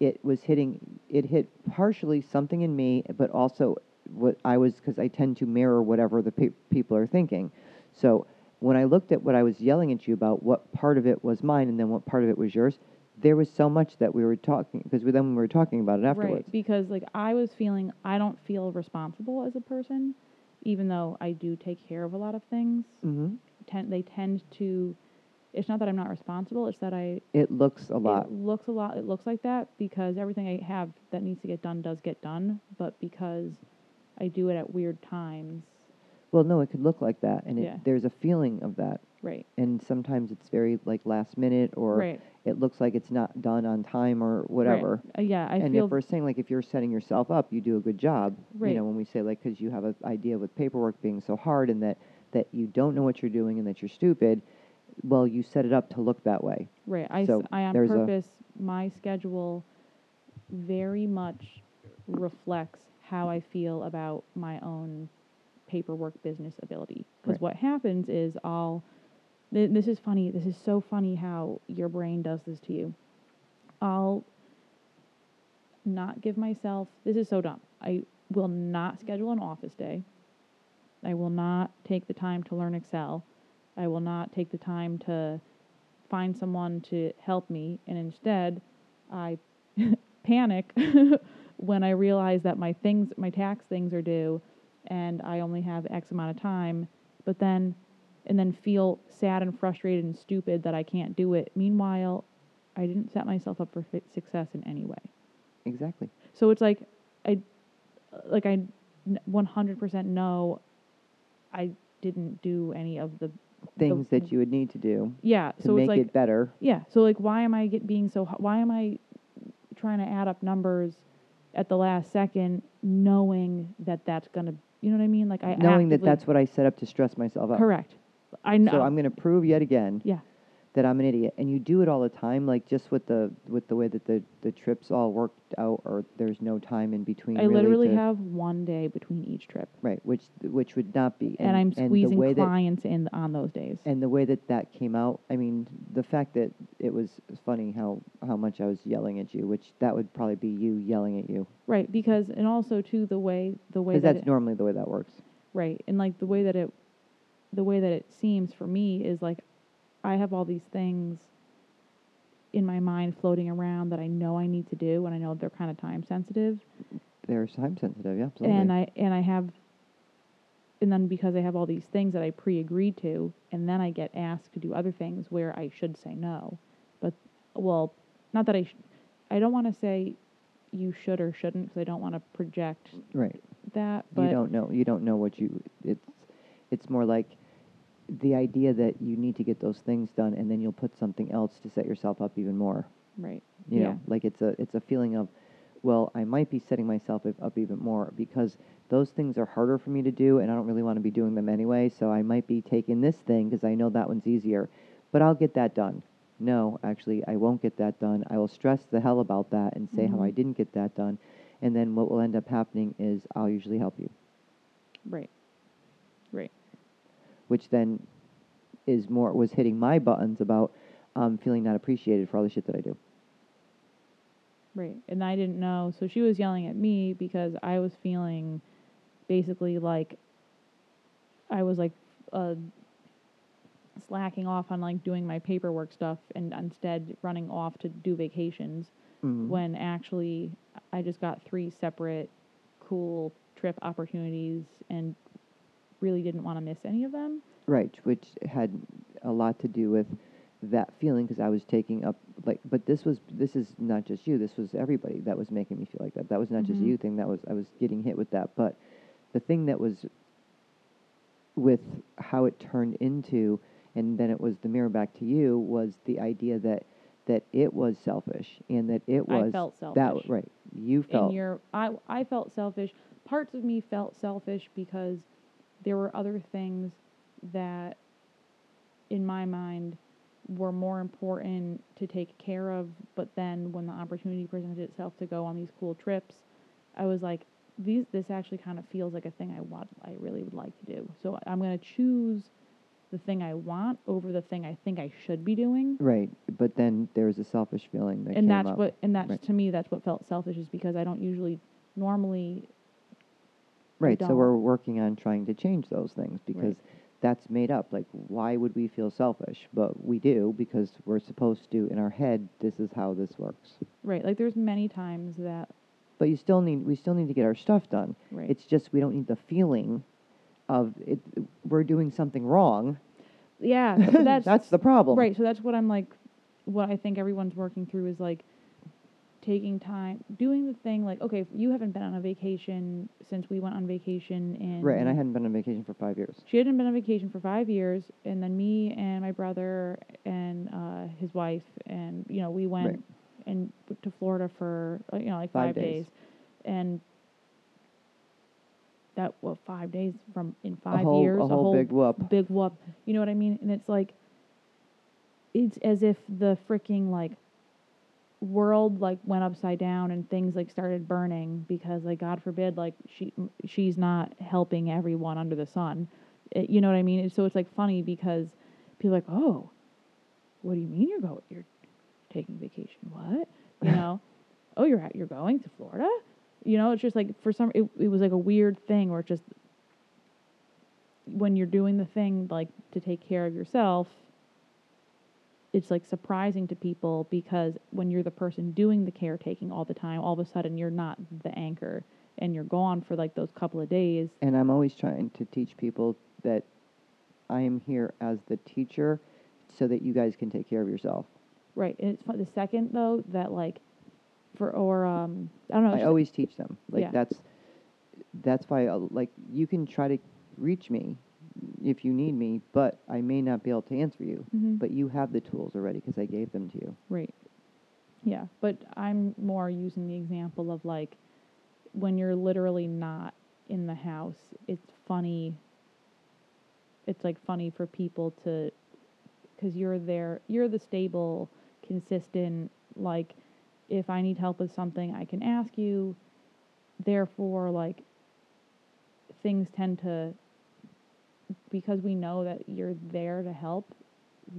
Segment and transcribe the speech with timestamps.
[0.00, 3.76] it was hitting it hit partially something in me but also
[4.12, 7.50] what i was because i tend to mirror whatever the pe- people are thinking
[7.92, 8.26] so
[8.60, 11.22] when i looked at what i was yelling at you about what part of it
[11.24, 12.78] was mine and then what part of it was yours
[13.22, 15.98] there was so much that we were talking because we then we were talking about
[16.00, 20.14] it afterwards Right, because like I was feeling I don't feel responsible as a person,
[20.64, 22.84] even though I do take care of a lot of things.
[23.02, 23.34] hmm
[23.66, 24.94] Tend they tend to.
[25.54, 26.66] It's not that I'm not responsible.
[26.66, 27.20] It's that I.
[27.32, 28.96] it looks a lot It looks a lot.
[28.98, 32.20] It looks like that because everything I have that needs to get done does get
[32.20, 33.52] done, but because
[34.18, 35.62] I do it at weird times.
[36.34, 37.76] Well no it could look like that and it, Yeah.
[37.84, 39.46] there's a feeling of that Right.
[39.56, 42.20] and sometimes it's very like last minute or right.
[42.44, 45.00] it looks like it's not done on time or whatever.
[45.18, 47.62] Uh, yeah, I and feel if we're saying like if you're setting yourself up, you
[47.62, 48.36] do a good job.
[48.52, 48.76] You Right.
[48.76, 51.70] know, when we say like because you have an idea with paperwork being so hard
[51.70, 51.96] and that
[52.32, 54.42] that you don't know what you're doing and that you're stupid,
[55.02, 56.68] well, you set it up to look that way.
[56.86, 57.06] Right.
[57.10, 58.28] I, s- So I on there's a- purpose,
[58.60, 59.64] my schedule
[60.50, 61.62] very much
[62.08, 65.08] reflects how I feel about my own
[65.74, 67.04] paperwork business ability.
[67.20, 67.40] Because Right.
[67.40, 68.84] what happens is I'll,
[69.52, 72.94] th- this is funny, this is so funny how your brain does this to you.
[73.82, 74.22] I'll
[75.84, 77.60] not give myself, this is so dumb.
[77.82, 80.04] I will not schedule an office day.
[81.02, 83.24] I will not take the time to learn Excel.
[83.76, 85.40] I will not take the time to
[86.08, 87.80] find someone to help me.
[87.88, 88.62] And instead,
[89.12, 89.38] I
[90.22, 90.72] panic
[91.56, 94.40] when I realize that my things, my tax things are due
[94.88, 96.88] and I only have X amount of time.
[97.24, 97.74] But then,
[98.26, 101.50] and then feel sad and frustrated and stupid that I can't do it.
[101.54, 102.24] Meanwhile,
[102.76, 104.98] I didn't set myself up for success in any way.
[105.64, 106.08] Exactly.
[106.34, 106.80] So it's like
[107.26, 107.38] I
[108.26, 108.60] like I
[109.30, 110.60] 100% know
[111.52, 111.70] I
[112.00, 113.30] didn't do any of the
[113.78, 115.52] Things that you would need to do yeah.
[115.52, 116.52] to so make it's like it better.
[116.60, 116.80] yeah.
[116.90, 118.98] So like why am I get being so why am I
[119.74, 120.94] trying to add up numbers
[121.54, 124.54] at the last second knowing that that's going to
[124.84, 125.28] you know what I mean?
[125.28, 127.58] Like I Knowing that actively- that's what I set up to stress myself up.
[127.58, 127.94] correct.
[128.44, 130.18] I know So I'm going to prove yet again yeah.
[130.74, 131.34] That I'm an idiot.
[131.38, 134.04] And you do it all the time, like just with the with the way that
[134.04, 137.38] the the trips all worked out, or there's no time in between.
[137.38, 141.18] I really literally to- have one day between each trip right, which which would not
[141.18, 141.36] be.
[141.38, 143.78] and, I'm the squeezing that clients in on those days.
[143.84, 147.10] and the way that that came out i mean the fact that it was
[147.46, 150.74] funny how how much i was yelling at you which that would probably be you
[150.74, 154.22] yelling at you right, because and also too the way the way because that that's
[154.24, 155.12] it- normally the way that works
[155.54, 155.80] Right.
[155.86, 156.72] And like the way that it
[157.52, 159.38] the way that it seems for me is like
[160.04, 161.18] I have all these things
[162.52, 165.34] in my mind floating around that I know I need to do and I know
[165.34, 166.60] they're kind of time sensitive.
[167.26, 168.56] They're time sensitive yeah absolutely.
[168.56, 169.48] And I and I have
[170.80, 173.90] and then because I have all these things that I pre-agreed to and then I
[173.90, 176.58] get asked to do other things where I should say no.
[177.00, 177.14] But
[177.54, 177.94] well,
[178.32, 178.76] not that I sh-
[179.30, 180.14] I don't want to say
[180.70, 183.42] you should or shouldn't because I don't want to project right.
[183.72, 186.06] that, but you don't know you don't know what you it's
[186.70, 187.26] it's more like
[188.08, 191.30] the idea that you need to get those things done and then you'll put something
[191.32, 192.86] else to set yourself up even more
[193.18, 193.42] right.
[193.68, 193.84] you yeah.
[193.84, 195.28] know like it's a it's a feeling of
[195.82, 198.56] well i might be setting myself up- even more because
[198.88, 201.10] those things are harder for me to do and i don't really want to be
[201.10, 204.26] doing them anyway so i might be taking this thing because i know that one's
[204.26, 204.68] easier
[205.12, 206.02] but i'll get that done
[206.40, 209.88] no actually i won't get that done i will stress the hell about that and
[209.96, 210.34] say how i Mhm.
[210.34, 211.18] didn't get that done
[211.62, 214.10] and then what will end up happening is i'll usually help you
[215.08, 215.30] Right.
[216.32, 216.50] Right.
[217.48, 218.06] Which then
[218.86, 220.72] is more was hitting my buttons about
[221.16, 222.96] um, feeling not appreciated for all the shit that i do
[224.76, 224.96] Right.
[225.08, 225.92] And I didn't know.
[226.00, 228.60] So she was yelling at me because I was feeling
[229.28, 230.18] basically like
[231.48, 231.92] I was like
[232.32, 232.56] uh,
[234.08, 238.90] slacking off on like doing my paperwork stuff and instead running off to do vacations
[239.22, 239.46] Mhm.
[239.48, 240.50] when actually
[240.92, 242.28] I just got three separate
[242.80, 245.14] cool trip opportunities and
[246.04, 247.42] really didn't want to miss any of them.
[247.66, 248.70] Right, which had
[249.22, 250.06] a lot to do with
[250.62, 254.26] that feeling because I was taking up like, but this was this is not just
[254.26, 254.36] you.
[254.38, 256.28] This was everybody that was making me feel like that.
[256.28, 256.86] That was not just a Mhm.
[256.88, 257.16] you thing.
[257.16, 258.50] That was I was getting hit with that.
[258.54, 258.76] But
[259.32, 260.06] the thing that was
[261.56, 261.80] with
[262.18, 263.58] how it turned into,
[263.94, 266.84] and then it was the mirror back to you was the idea that
[267.26, 270.28] that it was selfish and that it I was felt that selfish.
[270.28, 270.48] right.
[270.76, 272.92] You felt and your I I felt selfish.
[273.24, 275.18] Parts of me felt selfish because
[275.84, 276.92] there were other things
[277.52, 277.96] that
[279.10, 279.96] in my mind
[280.48, 285.26] were more important to take care of, but then when the opportunity presented itself to
[285.26, 286.34] go on these cool trips,
[286.96, 287.42] I was like
[287.78, 290.72] these this actually kind of feels like a thing I want I really would like
[290.80, 291.10] to do.
[291.22, 292.42] So I'm going to choose
[293.10, 295.96] the thing I want over the thing I think I should be doing.
[296.00, 296.30] Right.
[296.58, 298.78] But then there's a selfish feeling that and came that's up.
[298.78, 299.42] what and that's Right.
[299.42, 301.58] to me that's what felt selfish is because I don't usually
[301.96, 302.68] normally
[303.98, 304.18] Right.
[304.20, 306.74] So we're working on trying to change those things because
[307.20, 307.86] that's made up.
[307.90, 309.58] Like, why would we feel selfish?
[309.72, 313.70] But we do because we're supposed to, in our head, this is how this works.
[314.02, 315.68] right like there's many times that
[316.18, 318.14] But you still need, we still need to get our stuff done.
[318.30, 320.02] right It's just we don't need the feeling
[320.68, 321.20] of it.
[321.66, 322.98] We're doing something wrong.
[323.60, 325.18] yeah so that's that's the problem.
[325.18, 326.06] right so that's what I'm like
[326.66, 328.44] what I think everyone's working through is like
[329.44, 333.60] taking time doing the thing like okay you haven't been on a vacation since we
[333.60, 334.98] went on vacation in Right.
[334.98, 336.36] And I hadn't been on vacation for five years.
[336.46, 340.68] she hadn't been on vacation for five years and then me and my brother and
[340.72, 343.00] uh, his wife and you know we went Right.
[343.46, 343.72] and
[344.02, 346.04] to Florida for uh, you know like Five five, days.
[346.04, 346.12] days.
[346.64, 347.00] and
[349.16, 352.28] that well five days from in A five whole, years a whole, big whoop.
[352.30, 352.74] big whoop
[353.04, 354.14] you know what I mean and it's like
[355.52, 357.32] it's as if the freaking like
[358.44, 362.94] world like went upside down and things like started burning because like god forbid like
[363.08, 363.32] she
[363.64, 366.06] she's not helping everyone under the sun.
[366.50, 367.20] It- you know what i mean?
[367.20, 368.48] And so it's like funny because
[368.98, 369.70] people are like oh
[370.62, 371.64] what do you mean you're going you're
[372.32, 372.98] taking vacation?
[373.10, 373.48] What?
[373.82, 374.20] You know?
[374.76, 376.08] Oh you're at, you're going to florida?
[376.64, 379.20] You know it's just like for some it, it was like a weird thing where
[379.20, 379.42] it just
[381.26, 384.08] when you're doing the thing like to take care of yourself
[385.74, 389.92] it's like surprising to people because when you're the person doing the caretaking all the
[389.92, 392.04] time, all of a sudden you're not the anchor
[392.38, 394.28] and you're gone for like those couple of days.
[394.40, 396.62] And I'm always trying to teach people that
[397.50, 399.20] I am here as the teacher
[399.76, 401.26] so that you guys can take care of yourself.
[401.74, 401.96] Right.
[401.98, 402.38] And it's fun.
[402.38, 403.80] The second though that like
[404.56, 405.96] for or um I don't know.
[405.96, 406.78] I always teach them.
[406.88, 407.10] Like Yeah.
[407.12, 407.36] that's
[408.42, 410.18] that's why uh, like you can try to
[410.56, 411.18] reach me
[411.82, 414.44] if you need me, but I may not be able to answer you.
[414.54, 414.78] Mhm.
[414.78, 416.96] But you have the tools already because I gave them to you.
[417.08, 417.32] Right.
[418.24, 421.16] Yeah, but I'm more using the example of like
[421.92, 423.34] when you're literally not
[423.68, 425.54] in the house, it's funny.
[427.06, 428.70] It's like funny for people to,
[429.54, 431.50] because you're there, you're the stable,
[431.86, 433.34] consistent, like
[433.90, 436.16] if I need help with something, I can ask you.
[437.04, 438.02] Therefore, like
[439.42, 440.32] things tend to,
[441.70, 443.94] because we know that you're there to help,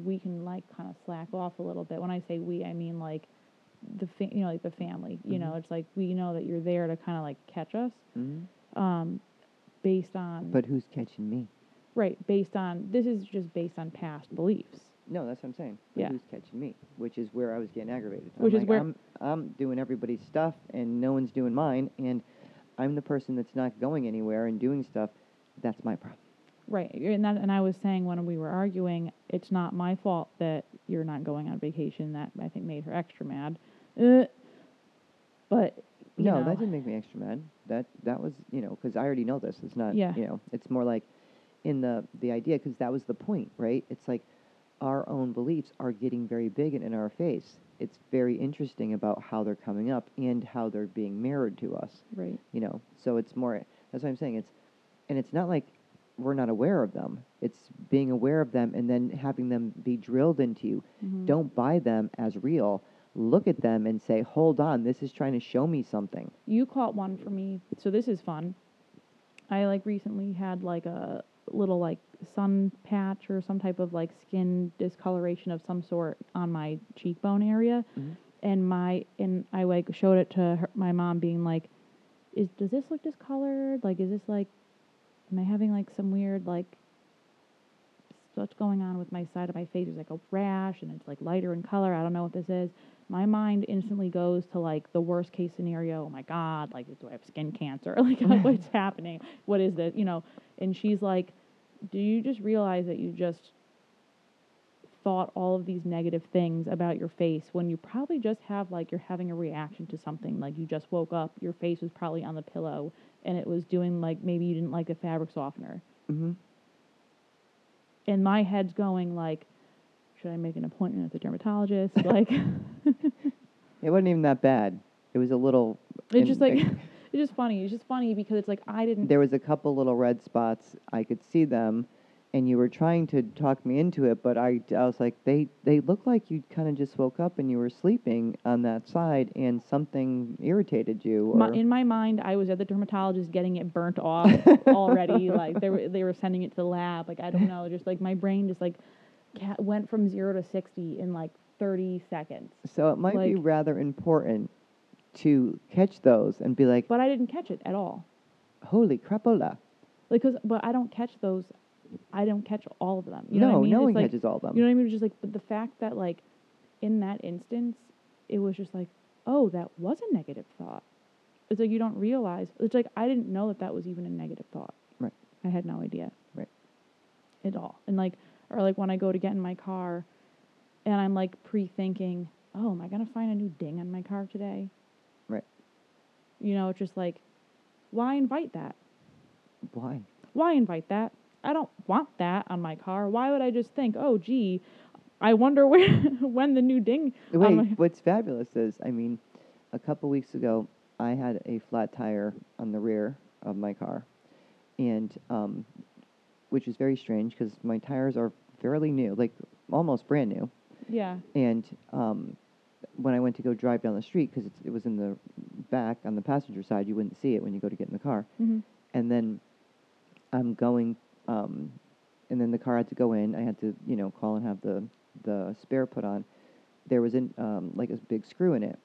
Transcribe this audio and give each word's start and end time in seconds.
we 0.03 0.19
can 0.19 0.43
like 0.45 0.63
kind 0.75 0.89
of 0.89 0.95
slack 1.05 1.27
off 1.33 1.53
a 1.59 1.61
little 1.61 1.83
bit. 1.83 2.01
When 2.01 2.11
I 2.11 2.21
say 2.27 2.39
we, 2.39 2.63
I 2.63 2.73
mean 2.73 2.99
like 2.99 3.23
the 3.97 4.07
fa- 4.07 4.29
you 4.31 4.41
know 4.43 4.51
like 4.51 4.63
the 4.63 4.71
family. 4.71 5.19
You 5.23 5.39
know, 5.39 5.51
Mhm. 5.51 5.57
it's 5.59 5.71
like 5.71 5.85
we 5.95 6.13
know 6.13 6.33
that 6.33 6.45
you're 6.45 6.59
there 6.61 6.87
to 6.87 6.95
kind 6.97 7.17
of 7.17 7.23
like 7.23 7.37
catch 7.47 7.75
us, 7.75 7.91
Mm-hmm. 8.17 8.79
um, 8.81 9.19
based 9.83 10.15
on 10.15 10.51
But 10.51 10.65
who's 10.65 10.85
catching 10.93 11.29
me? 11.29 11.47
right 11.93 12.17
based 12.27 12.55
on 12.57 12.89
this 12.91 13.05
is 13.05 13.23
just 13.25 13.53
based 13.53 13.77
on 13.79 13.89
past 13.91 14.33
beliefs. 14.35 14.79
No, 15.07 15.25
that's 15.27 15.43
what 15.43 15.49
I'm 15.49 15.53
saying. 15.55 15.77
But 15.93 16.01
Yeah. 16.01 16.09
who's 16.09 16.25
catching 16.31 16.59
me? 16.59 16.75
Which 16.97 17.17
is 17.19 17.29
where 17.31 17.53
I 17.55 17.59
was 17.59 17.69
getting 17.69 17.91
aggravated. 17.91 18.31
I'm 18.37 18.43
Which 18.43 18.53
is 18.55 18.61
like, 18.61 18.69
where- 18.69 18.79
I'm, 18.79 18.95
I'm 19.21 19.49
doing 19.49 19.77
everybody's 19.79 20.21
stuff 20.25 20.55
and 20.73 20.99
no 20.99 21.13
one's 21.13 21.31
doing 21.31 21.53
mine, 21.53 21.89
and 21.99 22.21
I'm 22.79 22.95
the 22.95 23.01
person 23.03 23.35
that's 23.35 23.55
not 23.55 23.79
going 23.79 24.07
anywhere 24.07 24.47
and 24.47 24.59
doing 24.59 24.83
stuff. 24.83 25.11
That's 25.61 25.81
my 25.85 25.95
problem. 25.95 26.19
Right, 26.67 26.91
and 26.93 27.23
that, 27.25 27.37
and 27.37 27.51
I 27.51 27.61
was 27.61 27.75
saying 27.83 28.05
when 28.05 28.25
we 28.25 28.37
were 28.37 28.49
arguing, 28.49 29.11
it's 29.29 29.51
not 29.51 29.73
my 29.73 29.95
fault 29.97 30.29
that 30.39 30.65
you're 30.87 31.03
not 31.03 31.23
going 31.23 31.47
on 31.47 31.59
vacation. 31.59 32.13
That 32.13 32.31
I 32.41 32.49
think 32.49 32.65
made 32.65 32.83
her 32.85 32.93
extra 32.93 33.25
mad. 33.25 33.57
Uh, 33.99 34.25
but 35.49 35.83
you 36.17 36.25
No, 36.25 36.39
know, 36.39 36.45
that 36.45 36.57
didn't 36.59 36.71
make 36.71 36.85
me 36.85 36.95
extra 36.95 37.19
mad. 37.19 37.43
That 37.67 37.85
that 38.03 38.19
was 38.19 38.33
you 38.51 38.61
know 38.61 38.77
because 38.81 38.95
I 38.95 39.01
already 39.01 39.23
know 39.23 39.39
this. 39.39 39.57
It's 39.63 39.75
not 39.75 39.95
Yeah. 39.95 40.13
you 40.15 40.25
know 40.25 40.39
it's 40.51 40.69
more 40.69 40.83
like 40.83 41.03
in 41.63 41.81
the 41.81 42.03
the 42.19 42.31
idea 42.31 42.57
because 42.57 42.75
that 42.77 42.91
was 42.91 43.03
the 43.03 43.13
point, 43.13 43.51
right? 43.57 43.83
It's 43.89 44.07
like 44.07 44.23
our 44.81 45.07
own 45.07 45.31
beliefs 45.33 45.71
are 45.79 45.91
getting 45.91 46.27
very 46.27 46.49
big 46.49 46.73
and 46.73 46.83
in 46.83 46.93
our 46.93 47.09
face. 47.09 47.59
It's 47.79 47.99
very 48.11 48.35
interesting 48.35 48.93
about 48.93 49.21
how 49.21 49.43
they're 49.43 49.55
coming 49.55 49.91
up 49.91 50.09
and 50.17 50.43
how 50.43 50.69
they're 50.69 50.87
being 50.87 51.21
mirrored 51.21 51.57
to 51.59 51.75
us. 51.75 52.03
right, 52.15 52.39
you 52.53 52.61
know 52.61 52.81
so 53.03 53.17
it's 53.17 53.35
more 53.35 53.61
that's 53.91 54.03
what 54.03 54.09
i'm 54.09 54.15
saying 54.15 54.35
it's 54.35 54.51
and 55.09 55.17
it's 55.19 55.33
not 55.33 55.47
like 55.49 55.65
we're 56.17 56.33
not 56.33 56.49
aware 56.49 56.81
of 56.83 56.93
them 56.93 57.19
it's 57.41 57.69
being 57.89 58.11
aware 58.11 58.41
of 58.41 58.51
them 58.51 58.73
and 58.75 58.89
then 58.89 59.09
having 59.09 59.49
them 59.49 59.73
be 59.83 59.97
drilled 59.97 60.39
into 60.39 60.67
you 60.67 60.83
Mhm. 61.03 61.25
don't 61.25 61.53
buy 61.55 61.79
them 61.79 62.09
as 62.17 62.35
real 62.41 62.81
look 63.15 63.47
at 63.47 63.59
them 63.61 63.85
and 63.85 64.01
say 64.01 64.21
hold 64.21 64.59
on 64.59 64.83
this 64.83 65.01
is 65.03 65.11
trying 65.11 65.33
to 65.33 65.39
show 65.39 65.65
me 65.67 65.83
something 65.83 66.31
You 66.45 66.65
caught 66.65 66.95
one 66.95 67.17
for 67.17 67.29
me, 67.29 67.61
so 67.77 67.89
this 67.91 68.07
is 68.07 68.21
fun. 68.21 68.55
I 69.49 69.65
like 69.67 69.85
recently 69.85 70.33
had 70.33 70.63
like 70.63 70.85
a 70.85 71.23
little 71.51 71.79
like 71.79 71.99
sun 72.33 72.71
patch 72.83 73.29
or 73.29 73.41
some 73.41 73.59
type 73.59 73.79
of 73.79 73.93
like 73.93 74.11
skin 74.21 74.71
discoloration 74.77 75.51
of 75.51 75.61
some 75.61 75.81
sort 75.81 76.17
on 76.33 76.51
my 76.51 76.79
cheekbone 76.95 77.43
area, 77.43 77.85
Mhm. 77.97 78.15
and 78.43 78.67
my 78.67 79.05
and 79.19 79.45
I 79.53 79.63
like 79.63 79.93
showed 79.93 80.17
it 80.17 80.29
to 80.31 80.55
her, 80.57 80.69
my 80.75 80.91
mom, 80.91 81.19
being 81.19 81.43
like, 81.43 81.69
"Is 82.33 82.49
does 82.57 82.71
this 82.71 82.89
look 82.89 83.01
discolored? 83.03 83.83
Like, 83.83 83.99
is 83.99 84.09
this 84.09 84.27
like, 84.27 84.47
am 85.31 85.39
I 85.39 85.43
having 85.43 85.71
like 85.71 85.89
some 85.95 86.11
weird 86.11 86.45
like." 86.47 86.65
What's 88.35 88.53
going 88.53 88.81
on 88.81 88.97
with 88.97 89.13
my 89.13 89.25
side 89.33 89.47
of 89.47 89.55
my 89.55 89.63
face? 89.63 89.85
There's 89.85 89.97
like 89.97 90.09
a 90.09 90.19
rash, 90.29 90.81
and 90.81 90.93
it's 90.93 91.07
like 91.07 91.19
lighter 91.21 91.53
in 91.53 91.63
color. 91.63 91.93
I 91.93 92.03
don't 92.03 92.11
know 92.11 92.23
what 92.23 92.33
this 92.33 92.49
is 92.49 92.69
my 93.09 93.25
mind 93.25 93.65
instantly 93.67 94.09
goes 94.09 94.45
to 94.47 94.59
like 94.59 94.91
the 94.91 95.01
worst 95.01 95.31
case 95.31 95.51
scenario. 95.55 96.05
Oh 96.05 96.09
my 96.09 96.23
God, 96.23 96.73
like 96.73 96.87
do 96.99 97.07
I 97.07 97.11
have 97.11 97.25
skin 97.27 97.51
cancer? 97.51 97.95
Like 98.25 98.43
what's 98.43 98.67
happening? 98.73 99.21
What 99.45 99.61
is 99.61 99.75
this? 99.75 99.93
You 99.95 100.05
know? 100.05 100.23
And 100.57 100.75
she's 100.75 101.01
like, 101.01 101.31
do 101.91 101.99
you 101.99 102.21
just 102.21 102.39
realize 102.39 102.85
that 102.87 102.97
you 102.97 103.11
just 103.11 103.51
thought 105.03 105.31
all 105.35 105.55
of 105.55 105.65
these 105.67 105.85
negative 105.85 106.23
things 106.33 106.67
about 106.67 106.97
your 106.97 107.09
face 107.09 107.43
when 107.51 107.69
you 107.69 107.77
probably 107.77 108.17
just 108.17 108.41
have 108.41 108.71
like 108.71 108.91
you're 108.91 109.03
having 109.07 109.29
a 109.29 109.35
reaction 109.35 109.85
to 109.85 109.97
something 109.99 110.39
like 110.39 110.57
you 110.57 110.65
just 110.65 110.87
woke 110.89 111.13
up 111.13 111.31
your 111.41 111.53
face 111.53 111.79
was 111.81 111.91
probably 111.91 112.23
on 112.23 112.33
the 112.33 112.41
pillow 112.41 112.91
and 113.25 113.37
it 113.37 113.45
was 113.45 113.65
doing 113.65 113.99
like 113.99 114.23
maybe 114.23 114.45
you 114.45 114.53
didn't 114.53 114.71
like 114.71 114.87
the 114.87 114.95
fabric 114.95 115.29
softener 115.31 115.81
mm-hmm. 116.11 116.31
and 118.07 118.23
my 118.23 118.43
head's 118.43 118.73
going 118.73 119.15
like 119.15 119.45
should 120.21 120.31
i 120.31 120.37
make 120.37 120.55
an 120.55 120.63
appointment 120.63 121.03
with 121.03 121.13
the 121.13 121.19
dermatologist 121.19 121.95
like 122.05 122.31
it 122.31 123.89
wasn't 123.89 124.07
even 124.07 124.21
that 124.21 124.41
bad 124.41 124.79
it 125.13 125.17
was 125.17 125.31
a 125.31 125.37
little 125.37 125.77
It's 126.11 126.27
just 126.27 126.41
like 126.41 126.53
it's 127.13 127.29
just 127.29 127.33
funny. 127.33 127.63
It's 127.63 127.71
just 127.71 127.87
funny 127.87 128.13
because 128.13 128.37
it's 128.37 128.47
like 128.47 128.61
I 128.67 128.85
didn't. 128.85 129.07
there 129.07 129.19
was 129.19 129.33
a 129.33 129.39
couple 129.39 129.75
little 129.75 129.95
red 129.95 130.23
spots 130.23 130.75
i 130.91 131.03
could 131.03 131.19
see 131.31 131.45
them 131.45 131.87
and 132.35 132.49
you 132.49 132.57
were 132.57 132.67
trying 132.67 133.07
to 133.07 133.21
talk 133.21 133.65
me 133.65 133.79
into 133.79 134.03
it, 134.03 134.21
but 134.21 134.37
I, 134.37 134.59
I 134.75 134.85
was 134.85 134.99
like, 134.99 135.15
they, 135.23 135.47
they 135.63 135.79
look 135.79 136.05
like 136.05 136.29
you 136.29 136.43
kind 136.53 136.67
of 136.67 136.75
just 136.75 136.97
woke 136.97 137.17
up 137.17 137.39
and 137.39 137.49
you 137.49 137.57
were 137.57 137.69
sleeping 137.69 138.35
on 138.43 138.61
that 138.63 138.89
side 138.89 139.31
and 139.37 139.63
something 139.63 140.37
irritated 140.43 141.05
you. 141.05 141.31
Or, 141.31 141.37
My, 141.37 141.49
in 141.51 141.69
my 141.69 141.85
mind, 141.85 142.19
I 142.19 142.35
was 142.35 142.49
at 142.49 142.57
the 142.57 142.65
dermatologist 142.65 143.31
getting 143.31 143.55
it 143.55 143.71
burnt 143.71 143.99
off 143.99 144.29
already. 144.67 145.29
like 145.29 145.61
they 145.61 145.69
were 145.69 145.87
they 145.87 146.03
were 146.03 146.11
sending 146.11 146.43
it 146.43 146.49
to 146.49 146.55
the 146.57 146.65
lab. 146.65 147.07
Like 147.07 147.21
I 147.21 147.31
don't 147.31 147.47
know, 147.47 147.69
just 147.69 147.87
like 147.87 148.01
my 148.01 148.15
brain 148.15 148.49
just 148.49 148.59
like 148.59 148.75
went 149.57 149.89
from 149.89 150.09
zero 150.09 150.33
to 150.33 150.43
sixty 150.43 150.99
in 150.99 151.13
like 151.13 151.31
thirty 151.57 152.03
seconds. 152.09 152.51
so 152.75 152.89
it 152.89 152.97
might 152.97 153.17
be 153.17 153.35
rather 153.35 153.79
important 153.79 154.49
to 155.23 155.57
catch 155.73 156.01
those 156.01 156.41
and 156.41 156.53
be 156.53 156.65
like, 156.65 156.89
But 156.89 156.99
I 156.99 157.07
didn't 157.07 157.27
catch 157.27 157.49
it 157.49 157.61
at 157.65 157.75
all. 157.75 158.03
holy 158.65 158.97
crapola. 158.97 159.57
Like, 160.09 160.21
cause 160.21 160.35
but 160.43 160.65
I 160.65 160.73
don't 160.73 160.91
catch 160.91 161.11
those. 161.21 161.45
I 162.13 162.25
don't 162.25 162.43
catch 162.43 162.65
all 162.79 162.99
of 162.99 163.05
them. 163.05 163.25
You 163.29 163.39
know 163.39 163.47
no, 163.47 163.53
what 163.53 163.59
I 163.59 163.61
mean? 163.61 163.71
no 163.71 163.77
It's 163.77 163.83
one 163.85 163.93
like, 163.93 164.05
catches 164.11 164.25
all 164.25 164.35
of 164.37 164.41
them. 164.41 164.55
You 164.55 164.63
know 164.63 164.67
what 164.67 164.71
I 164.71 164.83
mean? 164.83 164.89
Just 164.89 165.01
like, 165.01 165.13
but 165.21 165.33
the 165.33 165.39
fact 165.39 165.79
that 165.79 165.97
like, 165.97 166.19
in 166.81 166.99
that 167.01 167.23
instance, 167.23 167.77
it 168.29 168.39
was 168.39 168.55
just 168.55 168.73
like, 168.73 168.87
oh, 169.27 169.49
that 169.49 169.69
was 169.77 169.97
a 170.09 170.13
negative 170.13 170.45
thought. 170.57 170.83
It's 171.49 171.59
like 171.59 171.69
you 171.69 171.79
don't 171.79 171.97
realize. 171.97 172.47
It's 172.59 172.73
like 172.73 172.87
I 172.97 173.07
didn't 173.07 173.27
know 173.27 173.47
that 173.49 173.59
that 173.59 173.73
was 173.73 173.87
even 173.87 174.05
a 174.05 174.09
negative 174.09 174.45
thought. 174.51 174.73
Right. 174.99 175.13
I 175.43 175.49
had 175.49 175.65
no 175.65 175.81
idea. 175.81 176.11
Right. 176.33 176.49
At 177.43 177.55
all. 177.55 177.79
And 177.87 177.97
like, 177.97 178.13
or 178.49 178.61
like 178.61 178.77
when 178.77 178.89
I 178.89 178.97
go 178.97 179.11
to 179.11 179.17
get 179.17 179.31
in 179.31 179.39
my 179.39 179.55
car, 179.55 180.05
and 180.85 180.95
I'm 180.95 181.13
like 181.13 181.41
pre-thinking, 181.43 182.29
oh, 182.55 182.71
am 182.71 182.81
I 182.81 182.87
gonna 182.87 183.07
find 183.13 183.31
a 183.31 183.35
new 183.35 183.49
ding 183.49 183.79
on 183.79 183.91
my 183.91 184.01
car 184.01 184.27
today? 184.31 184.69
Right. 185.27 185.43
You 186.39 186.55
know, 186.55 186.69
it's 186.69 186.79
just 186.79 186.97
like, 186.97 187.15
why 187.91 188.15
invite 188.15 188.53
that? 188.53 188.75
Why? 189.73 190.01
Why 190.33 190.53
invite 190.53 190.89
that? 190.89 191.11
I 191.45 191.53
don't 191.53 191.69
want 191.87 192.09
that 192.17 192.45
on 192.49 192.61
my 192.61 192.75
car. 192.75 193.09
Why 193.09 193.31
would 193.31 193.41
I 193.41 193.51
just 193.51 193.71
think, 193.71 193.95
oh, 193.97 194.17
gee, 194.17 194.61
I 195.21 195.33
wonder 195.33 195.67
where 195.71 195.89
when 196.21 196.53
the 196.53 196.61
new 196.61 196.79
ding. 196.79 197.13
Wait, 197.31 197.53
my- 197.55 197.63
what's 197.75 197.99
fabulous 197.99 198.55
is, 198.55 198.75
I 198.85 198.91
mean, 198.91 199.19
a 199.73 199.79
couple 199.79 200.09
weeks 200.09 200.33
ago, 200.33 200.67
I 200.99 201.11
had 201.11 201.41
a 201.45 201.59
flat 201.69 201.91
tire 201.93 202.33
on 202.59 202.71
the 202.71 202.79
rear 202.79 203.17
of 203.43 203.57
my 203.57 203.73
car, 203.73 204.05
and 204.79 205.13
um, 205.29 205.65
which 206.49 206.67
is 206.67 206.77
very 206.77 206.95
strange 206.95 207.35
because 207.37 207.53
my 207.63 207.77
tires 207.79 208.15
are 208.17 208.31
fairly 208.61 208.91
new, 208.91 209.13
like 209.15 209.33
almost 209.71 210.07
brand 210.07 210.29
new. 210.29 210.49
yeah, 210.87 211.17
And 211.35 211.65
um, 211.91 212.35
when 212.95 213.13
I 213.13 213.19
went 213.19 213.35
to 213.37 213.41
go 213.41 213.53
drive 213.53 213.81
down 213.81 213.95
the 213.95 214.01
street, 214.01 214.31
because 214.33 214.49
it 214.63 214.69
was 214.71 214.85
in 214.85 214.95
the 214.95 215.17
back 215.69 215.97
on 216.05 216.15
the 216.15 216.21
passenger 216.21 216.63
side, 216.63 216.87
you 216.87 216.95
wouldn't 216.95 217.19
see 217.21 217.35
it 217.35 217.43
when 217.43 217.53
you 217.53 217.59
go 217.59 217.67
to 217.67 217.75
get 217.75 217.87
in 217.87 217.93
the 217.93 217.99
car. 217.99 218.25
hmm 218.37 218.59
And 218.93 219.11
then 219.11 219.39
I'm 220.31 220.53
going, 220.53 220.95
um, 221.27 221.71
and 222.29 222.39
then 222.39 222.51
the 222.51 222.57
car 222.57 222.77
had 222.77 222.89
to 222.89 222.95
go 222.95 223.13
in. 223.13 223.35
I 223.35 223.41
had 223.41 223.59
to, 223.61 223.75
you 223.85 223.95
know, 223.95 224.11
call 224.11 224.35
and 224.35 224.45
have 224.45 224.61
the 224.61 224.83
the 225.23 225.55
spare 225.61 225.85
put 225.85 226.03
on. 226.03 226.25
There 226.87 227.01
was 227.01 227.13
an 227.15 227.33
um, 227.37 227.71
like 227.75 227.89
a 227.89 227.95
big 227.95 228.25
screw 228.25 228.53
in 228.53 228.63
it. 228.63 228.77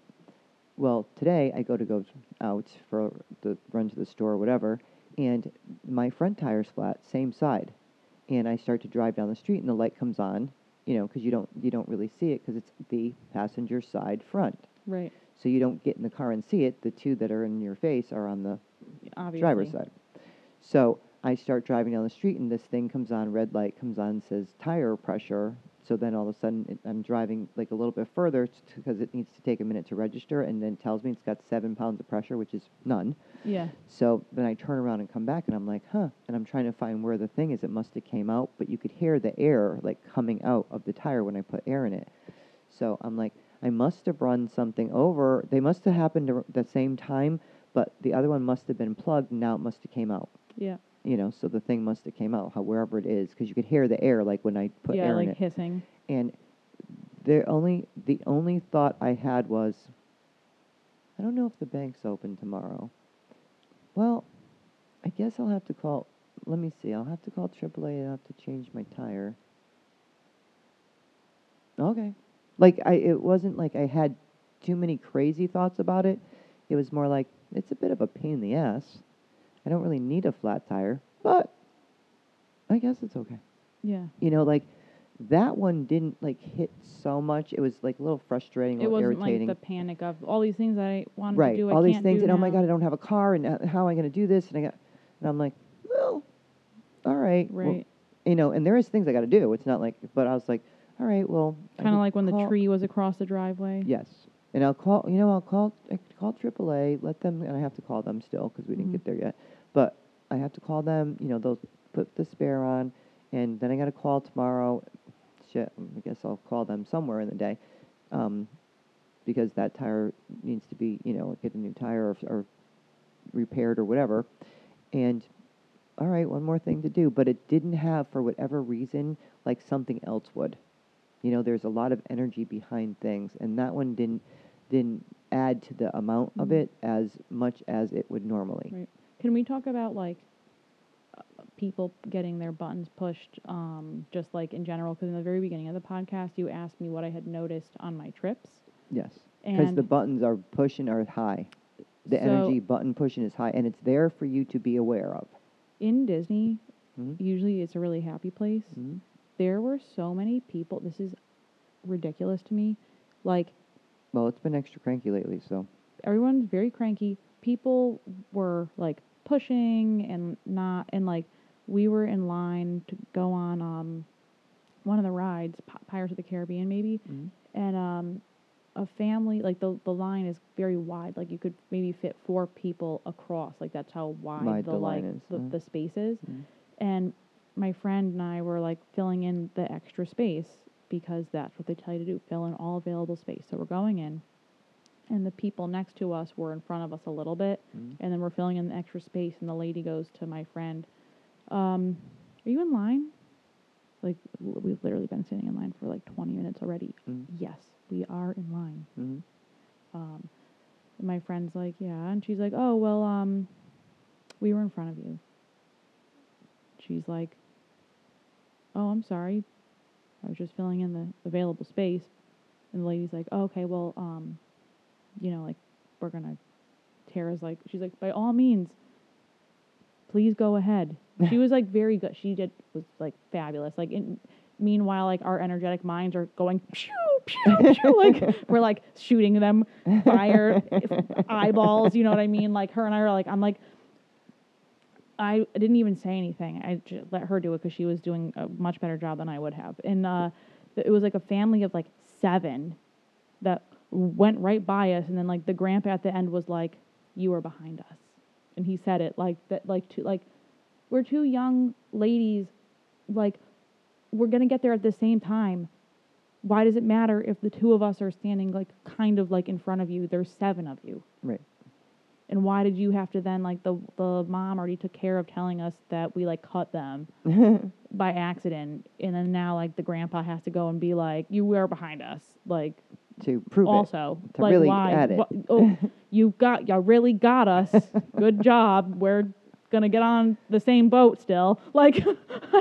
Well, 0.76 1.07
today 1.18 1.53
I 1.55 1.62
go 1.62 1.76
to 1.76 1.84
go 1.84 2.05
out 2.41 2.66
for 2.88 3.12
the 3.43 3.57
run 3.72 3.91
to 3.91 3.97
the 3.97 4.07
store 4.07 4.32
or 4.32 4.38
whatever, 4.38 4.80
and 5.18 5.51
my 5.86 6.09
front 6.09 6.38
tire's 6.38 6.68
flat, 6.74 7.01
same 7.11 7.32
side, 7.32 7.72
and 8.28 8.49
I 8.49 8.57
start 8.57 8.80
to 8.82 8.88
drive 8.88 9.16
down 9.16 9.28
the 9.28 9.36
street, 9.36 9.59
and 9.61 9.68
the 9.68 9.74
light 9.74 9.99
comes 9.99 10.18
on, 10.18 10.51
you 10.86 10.97
know, 10.97 11.07
because 11.07 11.22
you 11.22 11.30
don't 11.30 11.49
you 11.61 11.70
don't 11.70 11.88
really 11.88 12.11
see 12.18 12.32
it 12.32 12.41
because 12.45 12.57
it's 12.57 12.72
the 12.88 13.12
passenger 13.32 13.82
side 13.82 14.22
front, 14.30 14.59
right. 14.86 15.12
so 15.43 15.49
you 15.51 15.61
don't 15.61 15.82
get 15.84 15.97
in 15.97 16.03
the 16.03 16.11
car 16.11 16.32
and 16.32 16.43
see 16.45 16.64
it. 16.64 16.80
The 16.80 16.91
two 16.91 17.14
that 17.16 17.30
are 17.30 17.45
in 17.45 17.61
your 17.61 17.74
face 17.74 18.12
are 18.12 18.26
on 18.26 18.43
the 18.43 18.59
Obviously. 19.16 19.41
driver's 19.41 19.70
side. 19.72 19.91
So 20.62 20.99
I 21.22 21.34
start 21.34 21.66
driving 21.66 21.92
down 21.92 22.04
the 22.04 22.10
street, 22.10 22.38
and 22.38 22.50
this 22.50 22.62
thing 22.62 22.88
comes 22.88 23.12
on, 23.12 23.30
red 23.30 23.52
light 23.52 23.78
comes 23.78 23.98
on, 23.98 24.22
says 24.28 24.54
tire 24.62 24.96
pressure. 24.96 25.56
So 25.86 25.96
then 25.96 26.14
all 26.14 26.28
of 26.28 26.34
a 26.34 26.38
sudden, 26.38 26.64
it, 26.68 26.78
I'm 26.88 27.02
driving 27.02 27.48
like 27.56 27.72
a 27.72 27.74
little 27.74 27.90
bit 27.92 28.06
further 28.14 28.48
because 28.76 29.00
it 29.00 29.12
needs 29.12 29.32
to 29.34 29.40
take 29.42 29.60
a 29.60 29.64
minute 29.64 29.86
to 29.88 29.96
register, 29.96 30.42
and 30.42 30.62
then 30.62 30.76
tells 30.76 31.04
me 31.04 31.10
it's 31.10 31.22
got 31.22 31.38
seven 31.48 31.76
pounds 31.76 32.00
of 32.00 32.08
pressure, 32.08 32.38
which 32.38 32.54
is 32.54 32.62
none. 32.84 33.14
Yeah. 33.44 33.68
So 33.88 34.24
then 34.32 34.46
I 34.46 34.54
turn 34.54 34.78
around 34.78 35.00
and 35.00 35.12
come 35.12 35.26
back, 35.26 35.44
and 35.46 35.54
I'm 35.54 35.66
like, 35.66 35.82
huh. 35.92 36.08
And 36.28 36.36
I'm 36.36 36.44
trying 36.44 36.64
to 36.66 36.72
find 36.72 37.02
where 37.02 37.18
the 37.18 37.28
thing 37.28 37.50
is. 37.50 37.62
It 37.62 37.70
must 37.70 37.92
have 37.94 38.04
came 38.04 38.30
out, 38.30 38.50
but 38.56 38.70
you 38.70 38.78
could 38.78 38.92
hear 38.92 39.18
the 39.18 39.38
air 39.38 39.78
like 39.82 39.98
coming 40.14 40.42
out 40.44 40.66
of 40.70 40.84
the 40.84 40.92
tire 40.92 41.24
when 41.24 41.36
I 41.36 41.42
put 41.42 41.62
air 41.66 41.84
in 41.84 41.92
it. 41.92 42.08
So 42.78 42.98
I'm 43.02 43.16
like, 43.16 43.34
I 43.62 43.68
must 43.68 44.06
have 44.06 44.22
run 44.22 44.48
something 44.48 44.90
over. 44.92 45.44
They 45.50 45.60
must 45.60 45.84
have 45.84 45.94
happened 45.94 46.30
at 46.30 46.44
the 46.54 46.64
same 46.64 46.96
time, 46.96 47.40
but 47.74 47.92
the 48.00 48.14
other 48.14 48.30
one 48.30 48.42
must 48.42 48.68
have 48.68 48.78
been 48.78 48.94
plugged, 48.94 49.32
and 49.32 49.40
now 49.40 49.56
it 49.56 49.60
must 49.60 49.82
have 49.82 49.90
came 49.92 50.10
out. 50.10 50.30
Yeah. 50.56 50.76
You 51.03 51.16
know, 51.16 51.30
so 51.30 51.48
the 51.48 51.61
thing 51.61 51.82
must 51.82 52.05
have 52.05 52.14
came 52.14 52.34
out, 52.34 52.53
how, 52.55 52.61
wherever 52.61 52.98
it 52.98 53.07
is, 53.07 53.30
because 53.30 53.48
you 53.48 53.55
could 53.55 53.64
hear 53.64 53.88
the 53.88 54.03
air 54.03 54.22
like 54.22 54.44
when 54.44 54.57
I 54.57 54.70
put 54.82 54.96
yeah, 54.96 55.05
air 55.05 55.14
like 55.16 55.24
in 55.24 55.30
it. 55.30 55.36
hissing. 55.38 55.82
And 56.09 56.32
the 57.24 57.48
only 57.48 57.86
the 58.07 58.20
only 58.26 58.61
thought 58.70 58.96
I 59.01 59.14
had 59.14 59.48
was, 59.48 59.74
I 61.18 61.22
don't 61.22 61.34
know 61.34 61.46
if 61.46 61.59
the 61.59 61.66
bank's 61.66 62.01
open 62.05 62.36
tomorrow. 62.36 62.90
Well, 63.94 64.24
I 65.05 65.09
guess 65.09 65.32
I'll 65.38 65.48
have 65.48 65.64
to 65.66 65.74
call. 65.74 66.07
Let 66.46 66.59
me 66.59 66.72
see. 66.82 66.92
I'll 66.92 67.05
have 67.05 67.22
to 67.22 67.30
call 67.30 67.48
AAA. 67.48 68.05
I'll 68.05 68.12
have 68.12 68.24
to 68.24 68.44
change 68.44 68.68
my 68.74 68.84
tire. 68.96 69.34
Okay, 71.78 72.14
like 72.59 72.78
I, 72.84 72.94
it 72.94 73.20
wasn't 73.20 73.57
like 73.57 73.74
I 73.74 73.86
had 73.86 74.14
too 74.62 74.76
many 74.76 74.98
crazy 74.98 75.46
thoughts 75.46 75.78
about 75.78 76.05
it. 76.05 76.18
It 76.68 76.76
was 76.76 76.92
more 76.92 77.09
like 77.09 77.26
it's 77.55 77.72
a 77.72 77.74
bit 77.74 77.90
of 77.90 78.03
a 78.03 78.07
pain 78.07 78.34
in 78.34 78.40
the 78.40 78.55
ass. 78.55 78.98
I 79.66 79.70
don't 79.70 79.82
really 79.82 79.98
need 80.00 80.26
a 80.26 80.32
flat 80.32 80.68
tire, 80.68 81.00
but 81.22 81.52
I 82.68 82.78
guess 82.78 82.96
it's 83.02 83.16
okay 83.16 83.38
Yeah. 83.82 84.04
you 84.20 84.30
know, 84.30 84.42
like 84.44 84.64
that 85.28 85.56
one 85.58 85.84
didn't 85.84 86.16
like 86.22 86.40
hit 86.40 86.70
so 87.02 87.20
much. 87.20 87.52
It 87.52 87.61
was 87.61 87.74
like 87.82 87.98
a 87.98 88.02
little 88.02 88.22
frustrating, 88.26 88.78
a 88.78 88.84
It 88.84 88.84
little 88.84 89.08
wasn't 89.11 89.18
irritating. 89.26 89.48
like 89.48 89.61
the 89.61 89.66
panic 89.66 90.02
of 90.02 90.22
all 90.24 90.40
these 90.40 90.56
things 90.56 90.78
I 90.78 91.04
wanted 91.16 91.36
right, 91.38 91.50
to 91.52 91.56
do. 91.58 91.70
I 91.70 91.74
all 91.74 91.82
these 91.82 91.98
things, 92.00 92.22
and 92.22 92.30
oh 92.32 92.38
my 92.38 92.48
god, 92.48 92.64
I 92.64 92.66
don't 92.66 92.80
have 92.80 92.94
a 92.94 92.98
car, 92.98 93.34
and 93.34 93.46
uh, 93.46 93.58
how 93.66 93.80
am 93.82 93.88
I 93.88 93.94
going 93.94 94.04
to 94.04 94.08
do 94.11 94.26
this? 94.26 94.48
And 94.48 94.56
I 94.56 94.62
got, 94.62 94.74
and 95.20 95.28
I'm 95.28 95.36
like, 95.36 95.52
well, 95.84 96.22
all 97.04 97.16
right, 97.16 97.50
well, 97.50 97.66
Right. 97.66 97.86
you 98.24 98.34
know, 98.34 98.52
and 98.52 98.66
there 98.66 98.78
is 98.78 98.88
things 98.88 99.08
I 99.08 99.12
got 99.12 99.20
to 99.20 99.26
do. 99.26 99.52
It's 99.52 99.66
not 99.66 99.78
like, 99.80 99.94
but 100.14 100.26
I 100.26 100.32
was 100.32 100.48
like, 100.48 100.62
all 100.98 101.04
right, 101.06 101.28
well, 101.28 101.54
Kind 101.76 101.90
of 101.94 101.96
like 102.00 102.14
when 102.14 102.24
the 102.24 102.46
tree 102.48 102.68
was 102.68 102.82
across 102.82 103.18
the 103.18 103.26
driveway. 103.26 103.82
Yes, 103.84 104.06
and 104.55 104.64
I'll 104.64 104.74
call. 104.74 105.05
You 105.09 105.16
know, 105.18 105.30
I'll 105.30 105.40
call. 105.40 105.72
I 105.90 105.96
could 105.96 106.16
call 106.18 106.32
AAA. 106.32 106.98
Let 107.03 107.20
them, 107.20 107.42
and 107.42 107.57
I 107.57 107.61
have 107.61 107.74
to 107.76 107.82
call 107.82 108.03
them 108.03 108.20
still 108.20 108.48
because 108.48 108.68
we 108.68 108.76
didn't 108.76 108.90
Mhm. 108.90 108.92
get 108.92 109.05
there 109.05 109.14
yet. 109.14 109.34
But 109.72 109.96
I 110.30 110.36
have 110.36 110.53
to 110.55 110.61
call 110.61 110.82
them. 110.82 111.16
You 111.20 111.28
know, 111.28 111.38
they'll 111.38 111.59
put 111.92 112.14
the 112.16 112.24
spare 112.24 112.62
on, 112.64 112.92
and 113.32 113.59
then 113.61 113.70
I 113.70 113.76
got 113.76 113.86
to 113.86 113.92
call 113.92 114.20
tomorrow. 114.20 114.82
Shit, 115.51 115.72
I 115.78 116.01
guess 116.01 116.24
I'll 116.24 116.40
call 116.48 116.64
them 116.64 116.84
somewhere 116.84 117.20
in 117.20 117.28
the 117.28 117.34
day, 117.34 117.59
um, 118.12 118.46
because 119.24 119.53
that 119.55 119.74
tire 119.74 120.12
needs 120.42 120.66
to 120.68 120.74
be, 120.76 121.01
you 121.03 121.12
know, 121.12 121.36
get 121.42 121.55
a 121.55 121.59
new 121.59 121.72
tire 121.72 122.11
or, 122.11 122.16
or 122.28 122.44
repaired 123.32 123.78
or 123.78 123.84
whatever. 123.84 124.24
And 124.92 125.24
all 125.98 126.07
right, 126.07 126.28
one 126.28 126.42
more 126.42 126.59
thing 126.59 126.82
to 126.82 126.88
do, 126.88 127.11
but 127.11 127.28
it 127.28 127.48
didn't 127.48 127.74
have 127.74 128.09
for 128.09 128.22
whatever 128.22 128.62
reason 128.62 129.16
like 129.44 129.61
something 129.61 130.01
else 130.05 130.30
would. 130.34 130.57
You 131.22 131.30
know, 131.32 131.42
there's 131.42 131.64
a 131.64 131.68
lot 131.68 131.92
of 131.92 132.01
energy 132.09 132.44
behind 132.44 132.98
things, 133.01 133.32
and 133.40 133.59
that 133.59 133.74
one 133.74 133.94
didn't 133.94 134.22
didn't 134.70 135.04
add 135.32 135.62
to 135.64 135.74
the 135.74 135.94
amount 135.96 136.32
of 136.38 136.48
Mhm. 136.48 136.52
it 136.62 136.70
as 136.82 137.18
much 137.30 137.62
as 137.68 137.92
it 137.92 138.10
would 138.10 138.24
normally. 138.24 138.70
Right. 138.72 138.88
Can 139.18 139.32
we 139.34 139.44
talk 139.44 139.66
about 139.66 139.94
like 139.94 140.16
uh, 141.18 141.22
people 141.56 141.92
getting 142.08 142.38
their 142.38 142.52
buttons 142.52 142.88
pushed, 142.88 143.38
um, 143.46 144.06
just 144.12 144.32
like 144.32 144.54
in 144.54 144.64
general? 144.64 144.94
Because 144.94 145.08
in 145.08 145.14
the 145.14 145.22
very 145.22 145.40
beginning 145.40 145.68
of 145.68 145.74
the 145.74 145.80
podcast, 145.80 146.30
you 146.36 146.48
asked 146.48 146.80
me 146.80 146.88
what 146.88 147.04
I 147.04 147.10
had 147.10 147.26
noticed 147.26 147.72
on 147.80 147.96
my 147.96 148.10
trips. 148.10 148.60
Yes, 148.90 149.20
because 149.44 149.74
the 149.74 149.82
buttons 149.82 150.22
are 150.22 150.36
pushing 150.36 150.88
are 150.88 151.04
high. 151.04 151.46
The 152.06 152.16
So- 152.16 152.22
energy 152.22 152.60
button 152.60 152.94
pushing 152.94 153.22
is 153.24 153.34
high, 153.34 153.50
and 153.50 153.66
it's 153.66 153.80
there 153.80 154.08
for 154.08 154.24
you 154.24 154.44
to 154.46 154.58
be 154.58 154.76
aware 154.76 155.14
of. 155.14 155.28
In 155.80 156.06
Disney, 156.06 156.58
Mhm. 156.98 157.20
usually 157.20 157.60
it's 157.60 157.76
a 157.76 157.80
really 157.80 158.00
happy 158.00 158.30
place. 158.30 158.74
Mhm. 158.74 159.00
There 159.36 159.60
were 159.60 159.78
so 159.78 160.14
many 160.14 160.40
people. 160.40 160.80
This 160.80 160.98
is 161.00 161.14
ridiculous 161.86 162.42
to 162.44 162.54
me. 162.54 162.76
Like 163.24 163.52
Well, 164.12 164.26
it's 164.28 164.38
been 164.38 164.54
extra 164.54 164.80
cranky 164.80 165.11
lately, 165.11 165.40
so 165.48 165.66
everyone's 166.04 166.46
very 166.50 166.70
cranky. 166.70 167.16
People 167.42 168.00
were 168.32 168.68
like 168.76 168.98
pushing 169.24 170.11
and 170.11 170.36
not, 170.46 170.88
and 170.92 171.06
like 171.06 171.24
we 171.66 171.88
were 171.88 172.04
in 172.06 172.26
line 172.26 172.82
to 172.88 172.96
go 173.12 173.32
on 173.32 173.62
um 173.62 174.04
one 174.84 174.98
of 174.98 175.04
the 175.04 175.11
rides, 175.11 175.56
P- 175.66 175.72
Pirates 175.86 176.11
of 176.11 176.16
the 176.16 176.22
Caribbean 176.22 176.68
maybe, 176.68 177.00
Mhm. 177.08 177.30
and 177.54 177.76
um 177.76 178.20
a 178.76 178.86
family 178.86 179.42
like 179.42 179.61
the 179.61 179.78
the 179.84 179.92
line 179.92 180.26
is 180.26 180.40
very 180.56 180.76
wide. 180.76 181.16
Like 181.16 181.30
you 181.30 181.38
could 181.38 181.54
maybe 181.70 181.92
fit 181.92 182.16
four 182.26 182.46
people 182.46 183.00
across. 183.06 183.54
Like 183.61 183.72
that's 183.72 183.92
how 183.92 184.08
wide, 184.22 184.44
Wide 184.46 184.64
the, 184.64 184.72
the 184.72 184.78
like 184.78 185.02
line 185.02 185.04
is, 185.04 185.22
the, 185.30 185.36
uh. 185.36 185.48
the 185.50 185.61
space 185.61 185.96
is. 185.96 186.18
Mhm. 186.28 186.42
And 186.78 187.12
my 187.56 187.72
friend 187.72 188.12
and 188.14 188.22
I 188.22 188.42
were 188.42 188.61
like 188.61 188.78
filling 188.94 189.24
in 189.24 189.50
the 189.54 189.70
extra 189.70 190.06
space 190.06 190.48
because 190.91 191.24
that's 191.32 191.59
what 191.59 191.66
they 191.66 191.74
tell 191.74 191.95
you 191.95 192.01
to 192.01 192.05
do, 192.05 192.20
fill 192.28 192.45
in 192.45 192.55
all 192.55 192.76
available 192.76 193.16
space. 193.16 193.45
So 193.51 193.57
we're 193.57 193.64
going 193.64 193.99
in 193.99 194.20
and 195.09 195.24
the 195.26 195.30
people 195.30 195.66
next 195.66 195.97
to 195.97 196.12
us 196.12 196.36
were 196.36 196.53
in 196.53 196.61
front 196.61 196.84
of 196.84 196.93
us 196.93 197.07
a 197.07 197.11
little 197.11 197.34
bit 197.36 197.61
Mhm. 197.74 197.97
and 198.01 198.12
then 198.12 198.20
we're 198.20 198.28
filling 198.30 198.59
in 198.59 198.68
the 198.68 198.74
extra 198.74 199.01
space 199.01 199.34
and 199.41 199.49
the 199.49 199.55
lady 199.55 199.82
goes 199.82 200.11
to 200.11 200.26
my 200.26 200.45
friend, 200.45 200.86
um, 201.49 201.97
are 202.45 202.51
you 202.51 202.61
in 202.61 202.70
line? 202.72 203.09
Like 204.03 204.16
we've 204.41 204.82
literally 204.84 205.07
been 205.07 205.24
sitting 205.24 205.47
in 205.47 205.55
line 205.57 205.72
for 205.72 205.86
like 205.86 206.05
20 206.05 206.32
minutes 206.32 206.62
already. 206.62 206.95
Mhm. 207.09 207.26
Yes, 207.38 207.70
we 207.91 208.05
are 208.07 208.32
in 208.32 208.53
line. 208.53 208.86
Mhm. 208.99 209.22
Um, 209.95 210.28
my 211.03 211.18
friend's 211.20 211.55
like, 211.55 211.74
yeah, 211.80 212.09
and 212.11 212.24
she's 212.24 212.38
like, 212.38 212.53
oh 212.55 212.76
well, 212.76 213.03
um, 213.03 213.49
we 214.41 214.53
were 214.55 214.61
in 214.62 214.70
front 214.70 214.91
of 214.91 214.99
you. 214.99 215.18
She's 216.78 217.07
like, 217.09 217.36
oh, 218.74 218.88
I'm 218.88 219.03
sorry, 219.03 219.45
I 220.24 220.28
was 220.28 220.36
just 220.36 220.54
filling 220.56 220.80
in 220.80 220.92
the 220.92 221.06
available 221.24 221.64
space, 221.64 222.04
and 222.72 222.82
the 222.82 222.86
lady's 222.86 223.12
like, 223.12 223.26
oh, 223.32 223.42
okay, 223.44 223.64
well, 223.64 223.94
um, 223.96 224.38
you 225.20 225.30
know, 225.30 225.42
like 225.42 225.56
we're 226.00 226.10
gonna. 226.10 226.36
Tara's 227.12 227.42
like, 227.42 227.58
she's 227.68 227.80
like, 227.80 227.98
by 227.98 228.10
all 228.10 228.32
means, 228.32 228.68
please 230.10 230.34
go 230.34 230.56
ahead. 230.56 230.96
She 231.28 231.36
was 231.36 231.50
like 231.50 231.66
very 231.66 231.98
good. 231.98 232.16
She 232.16 232.34
did 232.34 232.50
was 232.72 232.84
like 232.98 233.12
fabulous. 233.30 233.74
Like 233.76 233.90
in, 233.90 234.18
meanwhile, 234.58 235.04
like 235.04 235.20
our 235.22 235.38
energetic 235.38 235.84
minds 235.84 236.16
are 236.16 236.26
going 236.36 236.60
pew 236.72 236.90
pew 237.26 237.74
pew. 237.74 237.96
like 237.98 238.48
we're 238.48 238.60
like 238.60 238.82
shooting 238.96 239.34
them 239.34 239.66
fire 240.04 240.62
eyeballs. 241.28 241.94
You 241.94 242.04
know 242.04 242.10
what 242.10 242.18
I 242.18 242.26
mean? 242.26 242.54
Like 242.54 242.72
her 242.72 242.86
and 242.86 242.94
I 242.94 243.00
are 243.00 243.12
like, 243.12 243.26
I'm 243.26 243.40
like, 243.40 243.56
I 245.20 245.46
didn't 245.52 245.76
even 245.76 245.96
say 245.96 246.16
anything. 246.16 246.62
I 246.64 246.80
just 246.84 247.04
let 247.12 247.22
her 247.22 247.40
do 247.40 247.52
it 247.54 247.62
because 247.62 247.74
she 247.74 247.84
was 247.84 248.00
doing 248.00 248.32
a 248.36 248.48
much 248.48 248.80
better 248.80 248.96
job 248.96 249.18
than 249.18 249.28
I 249.28 249.38
would 249.38 249.54
have. 249.54 249.76
And 249.84 250.06
uh, 250.06 250.30
it 250.76 250.90
was 250.90 251.02
like 251.02 251.14
a 251.14 251.20
family 251.20 251.62
of 251.62 251.74
like 251.74 251.86
seven 252.20 252.74
that 253.42 253.62
went 253.90 254.38
right 254.38 254.64
by 254.64 254.92
us, 254.94 255.04
and 255.08 255.18
then 255.18 255.26
like 255.26 255.44
the 255.46 255.52
grandpa 255.52 255.90
at 255.90 256.02
the 256.02 256.14
end 256.14 256.30
was 256.30 256.48
like, 256.48 256.76
"You 257.16 257.34
are 257.34 257.40
behind 257.40 257.80
us," 257.80 257.98
and 258.56 258.64
he 258.64 258.76
said 258.76 259.00
it 259.00 259.14
like 259.18 259.36
that, 259.48 259.66
like 259.66 259.88
two 259.88 260.02
like 260.02 260.22
we're 260.90 261.02
two 261.02 261.24
young 261.24 261.74
ladies, 261.92 262.46
like 263.08 263.34
we're 264.12 264.28
gonna 264.28 264.46
get 264.46 264.62
there 264.62 264.72
at 264.72 264.82
the 264.82 264.92
same 264.92 265.20
time. 265.20 265.68
Why 266.42 266.64
does 266.64 266.76
it 266.76 266.82
matter 266.82 267.22
if 267.22 267.40
the 267.40 267.50
two 267.50 267.72
of 267.74 267.82
us 267.82 268.00
are 268.00 268.10
standing 268.10 268.52
like 268.52 268.68
kind 268.84 269.18
of 269.18 269.30
like 269.30 269.48
in 269.48 269.58
front 269.58 269.80
of 269.80 269.90
you? 269.90 270.06
There's 270.06 270.30
seven 270.38 270.66
of 270.66 270.78
you. 270.82 271.02
Right. 271.22 271.40
And 272.31 272.45
why 272.45 272.62
did 272.62 272.78
you 272.78 272.93
have 272.93 273.11
to 273.11 273.20
then 273.20 273.43
like 273.43 273.62
the 273.64 273.76
the 273.97 274.24
mom 274.28 274.59
already 274.59 274.76
took 274.76 274.93
care 274.93 275.18
of 275.18 275.26
telling 275.26 275.61
us 275.61 275.74
that 275.89 276.14
we 276.14 276.24
like 276.24 276.43
cut 276.43 276.72
them 276.72 277.09
by 277.91 278.12
accident. 278.12 278.89
And 279.01 279.14
then 279.14 279.33
now 279.33 279.57
like 279.57 279.74
the 279.76 279.83
grandpa 279.83 280.22
has 280.22 280.41
to 280.45 280.51
go 280.51 280.68
and 280.68 280.81
be 280.81 280.95
like 280.95 281.26
you 281.28 281.45
were 281.45 281.66
behind 281.66 282.03
us 282.03 282.22
like 282.47 282.74
to 283.24 283.43
prove 283.51 283.66
it. 283.66 283.70
also 283.70 284.22
to 284.35 284.43
like 284.43 284.53
really 284.53 284.68
why? 284.68 284.93
add 284.93 285.11
it. 285.11 285.20
Oh 285.49 285.76
you 286.11 286.33
got 286.39 286.68
you 286.68 286.78
really 286.78 287.12
got 287.12 287.49
us. 287.49 287.74
Good 288.16 288.43
job. 288.45 288.95
We're 288.97 289.35
gonna 289.72 289.89
get 289.89 290.03
on 290.03 290.37
the 290.49 290.61
same 290.61 290.89
boat 290.89 291.20
still. 291.20 291.61
Like 291.74 292.05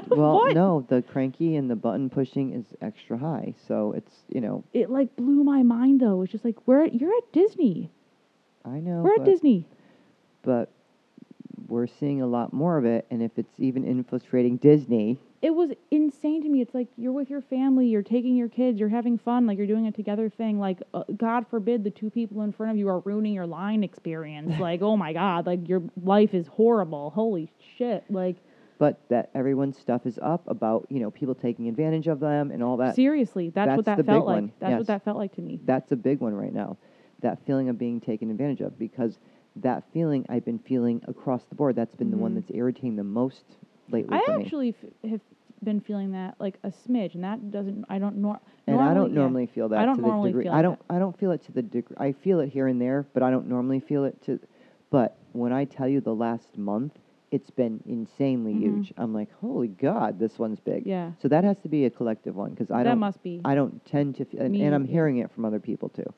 Well, 0.07 0.33
what? 0.35 0.55
no, 0.55 0.85
the 0.89 1.03
cranky 1.03 1.55
and 1.55 1.69
the 1.69 1.75
button 1.75 2.09
pushing 2.09 2.53
is 2.53 2.65
extra 2.81 3.19
high, 3.19 3.53
so 3.67 3.93
it's 3.93 4.23
you 4.29 4.41
know 4.41 4.63
it 4.73 4.89
like 4.89 5.15
blew 5.15 5.43
my 5.43 5.61
mind 5.61 5.99
though. 6.01 6.23
It's 6.23 6.31
just 6.31 6.43
like 6.43 6.55
we're 6.67 6.85
at, 6.85 6.95
you're 6.95 7.15
at 7.15 7.31
Disney 7.33 7.91
I 8.69 8.79
know, 8.79 9.01
we're 9.01 9.17
but, 9.17 9.27
at 9.27 9.33
Disney 9.33 9.65
but 10.41 10.71
we're 11.67 11.87
seeing 11.87 12.21
a 12.21 12.27
lot 12.27 12.53
more 12.53 12.77
of 12.77 12.85
it, 12.85 13.05
and 13.11 13.21
if 13.21 13.31
it's 13.37 13.53
even 13.59 13.83
infiltrating 13.83 14.57
Disney, 14.57 15.19
it 15.41 15.51
was 15.51 15.71
insane 15.91 16.41
to 16.43 16.49
me. 16.49 16.61
It's 16.61 16.73
like 16.73 16.87
you're 16.97 17.11
with 17.11 17.29
your 17.29 17.41
family, 17.41 17.87
you're 17.87 18.01
taking 18.01 18.35
your 18.35 18.49
kids, 18.49 18.79
you're 18.79 18.89
having 18.89 19.17
fun, 19.17 19.45
like 19.45 19.57
you're 19.57 19.67
doing 19.67 19.87
a 19.87 19.91
together 19.91 20.29
thing. 20.29 20.59
Like, 20.59 20.81
uh, 20.93 21.03
God 21.15 21.45
forbid 21.47 21.83
the 21.83 21.91
two 21.91 22.09
people 22.09 22.41
in 22.41 22.51
front 22.51 22.71
of 22.71 22.77
you 22.77 22.89
are 22.89 22.99
ruining 22.99 23.33
your 23.33 23.45
line 23.45 23.83
experience. 23.83 24.53
like, 24.59 24.81
oh 24.81 24.97
my 24.97 25.13
God, 25.13 25.45
like 25.45 25.69
your 25.69 25.83
life 26.03 26.33
is 26.33 26.47
horrible. 26.47 27.11
Holy 27.11 27.49
shit. 27.77 28.03
Like, 28.09 28.37
but 28.79 28.99
that 29.09 29.29
everyone's 29.33 29.77
stuff 29.77 30.05
is 30.05 30.17
up 30.21 30.47
about 30.47 30.87
you 30.89 30.99
know 30.99 31.11
people 31.11 31.35
taking 31.35 31.67
advantage 31.67 32.07
of 32.07 32.19
them 32.19 32.49
and 32.51 32.63
all 32.63 32.77
that. 32.77 32.95
seriously, 32.95 33.49
that's, 33.49 33.75
what 33.75 33.85
that 33.85 34.05
felt 34.05 34.25
like. 34.25 34.35
one, 34.35 34.51
That's 34.59 34.71
yes. 34.71 34.77
what 34.79 34.87
that 34.87 35.05
felt 35.05 35.17
like 35.17 35.35
to 35.35 35.41
me. 35.41 35.59
That's 35.63 35.91
a 35.91 35.97
big 35.97 36.19
one 36.19 36.33
right 36.33 36.53
now. 36.53 36.77
That 37.21 37.39
feeling 37.45 37.69
of 37.69 37.77
being 37.77 37.99
taken 37.99 38.29
advantage 38.31 38.61
of 38.61 38.77
because 38.79 39.19
that 39.57 39.83
feeling 39.93 40.25
I've 40.29 40.45
been 40.45 40.59
feeling 40.59 41.01
across 41.07 41.43
the 41.45 41.55
board. 41.55 41.75
That's 41.75 41.95
been 41.95 42.11
the 42.11 42.17
one 42.17 42.31
Mhm. 42.31 42.35
that's 42.35 42.51
irritating 42.53 42.95
the 42.95 43.03
most 43.03 43.43
lately 43.91 44.15
I 44.17 44.21
actually 44.39 44.69
f- 44.69 45.09
have 45.11 45.21
been 45.63 45.81
feeling 45.81 46.11
that 46.11 46.35
like 46.39 46.57
a 46.63 46.69
smidge, 46.69 47.15
and 47.15 47.23
that 47.23 47.51
doesn't, 47.51 47.83
I 47.89 47.99
don't 47.99 48.17
nor- 48.17 48.39
And 48.67 48.79
I 48.79 48.93
don't 48.93 49.09
yeah. 49.09 49.15
normally 49.15 49.47
feel 49.47 49.67
that 49.69 49.79
I 49.79 49.85
don't 49.85 49.95
to 49.97 50.01
the 50.03 50.27
degree. 50.27 50.43
feel 50.43 50.53
I 50.53 50.61
don't. 50.61 50.79
that. 50.87 50.95
I 50.95 50.99
don't 50.99 51.17
feel 51.17 51.31
it 51.31 51.41
to 51.43 51.51
the 51.51 51.61
degree. 51.63 51.95
I 51.99 52.11
feel 52.13 52.39
it 52.39 52.49
here 52.49 52.67
and 52.67 52.79
there, 52.79 53.05
but 53.13 53.23
I 53.23 53.31
don't 53.31 53.47
normally 53.47 53.79
feel 53.81 54.05
it 54.05 54.21
to. 54.23 54.39
But 54.91 55.17
when 55.33 55.51
I 55.51 55.65
tell 55.65 55.87
you 55.87 55.99
the 56.01 56.15
last 56.15 56.57
month, 56.57 56.97
it's 57.31 57.49
been 57.51 57.81
insanely 57.85 58.53
Mhm. 58.53 58.59
huge. 58.59 58.93
I'm 58.97 59.13
like, 59.13 59.31
holy 59.33 59.67
God, 59.67 60.17
this 60.19 60.39
one's 60.39 60.59
big. 60.59 60.85
Yeah. 60.85 61.11
So 61.19 61.27
that 61.27 61.43
has 61.43 61.57
to 61.59 61.67
be 61.69 61.85
a 61.85 61.89
collective 61.89 62.35
one 62.37 62.51
because 62.51 62.71
I 62.71 62.77
that 62.77 62.83
don't. 62.83 62.95
That 62.95 62.99
must 63.07 63.21
be. 63.23 63.41
I 63.43 63.55
don't 63.55 63.83
tend 63.85 64.15
to, 64.15 64.25
feel, 64.25 64.41
and, 64.41 64.55
and 64.55 64.73
I'm 64.73 64.85
hearing 64.85 65.17
it 65.17 65.29
from 65.31 65.43
other 65.45 65.59
people 65.59 65.89
too. 65.89 66.11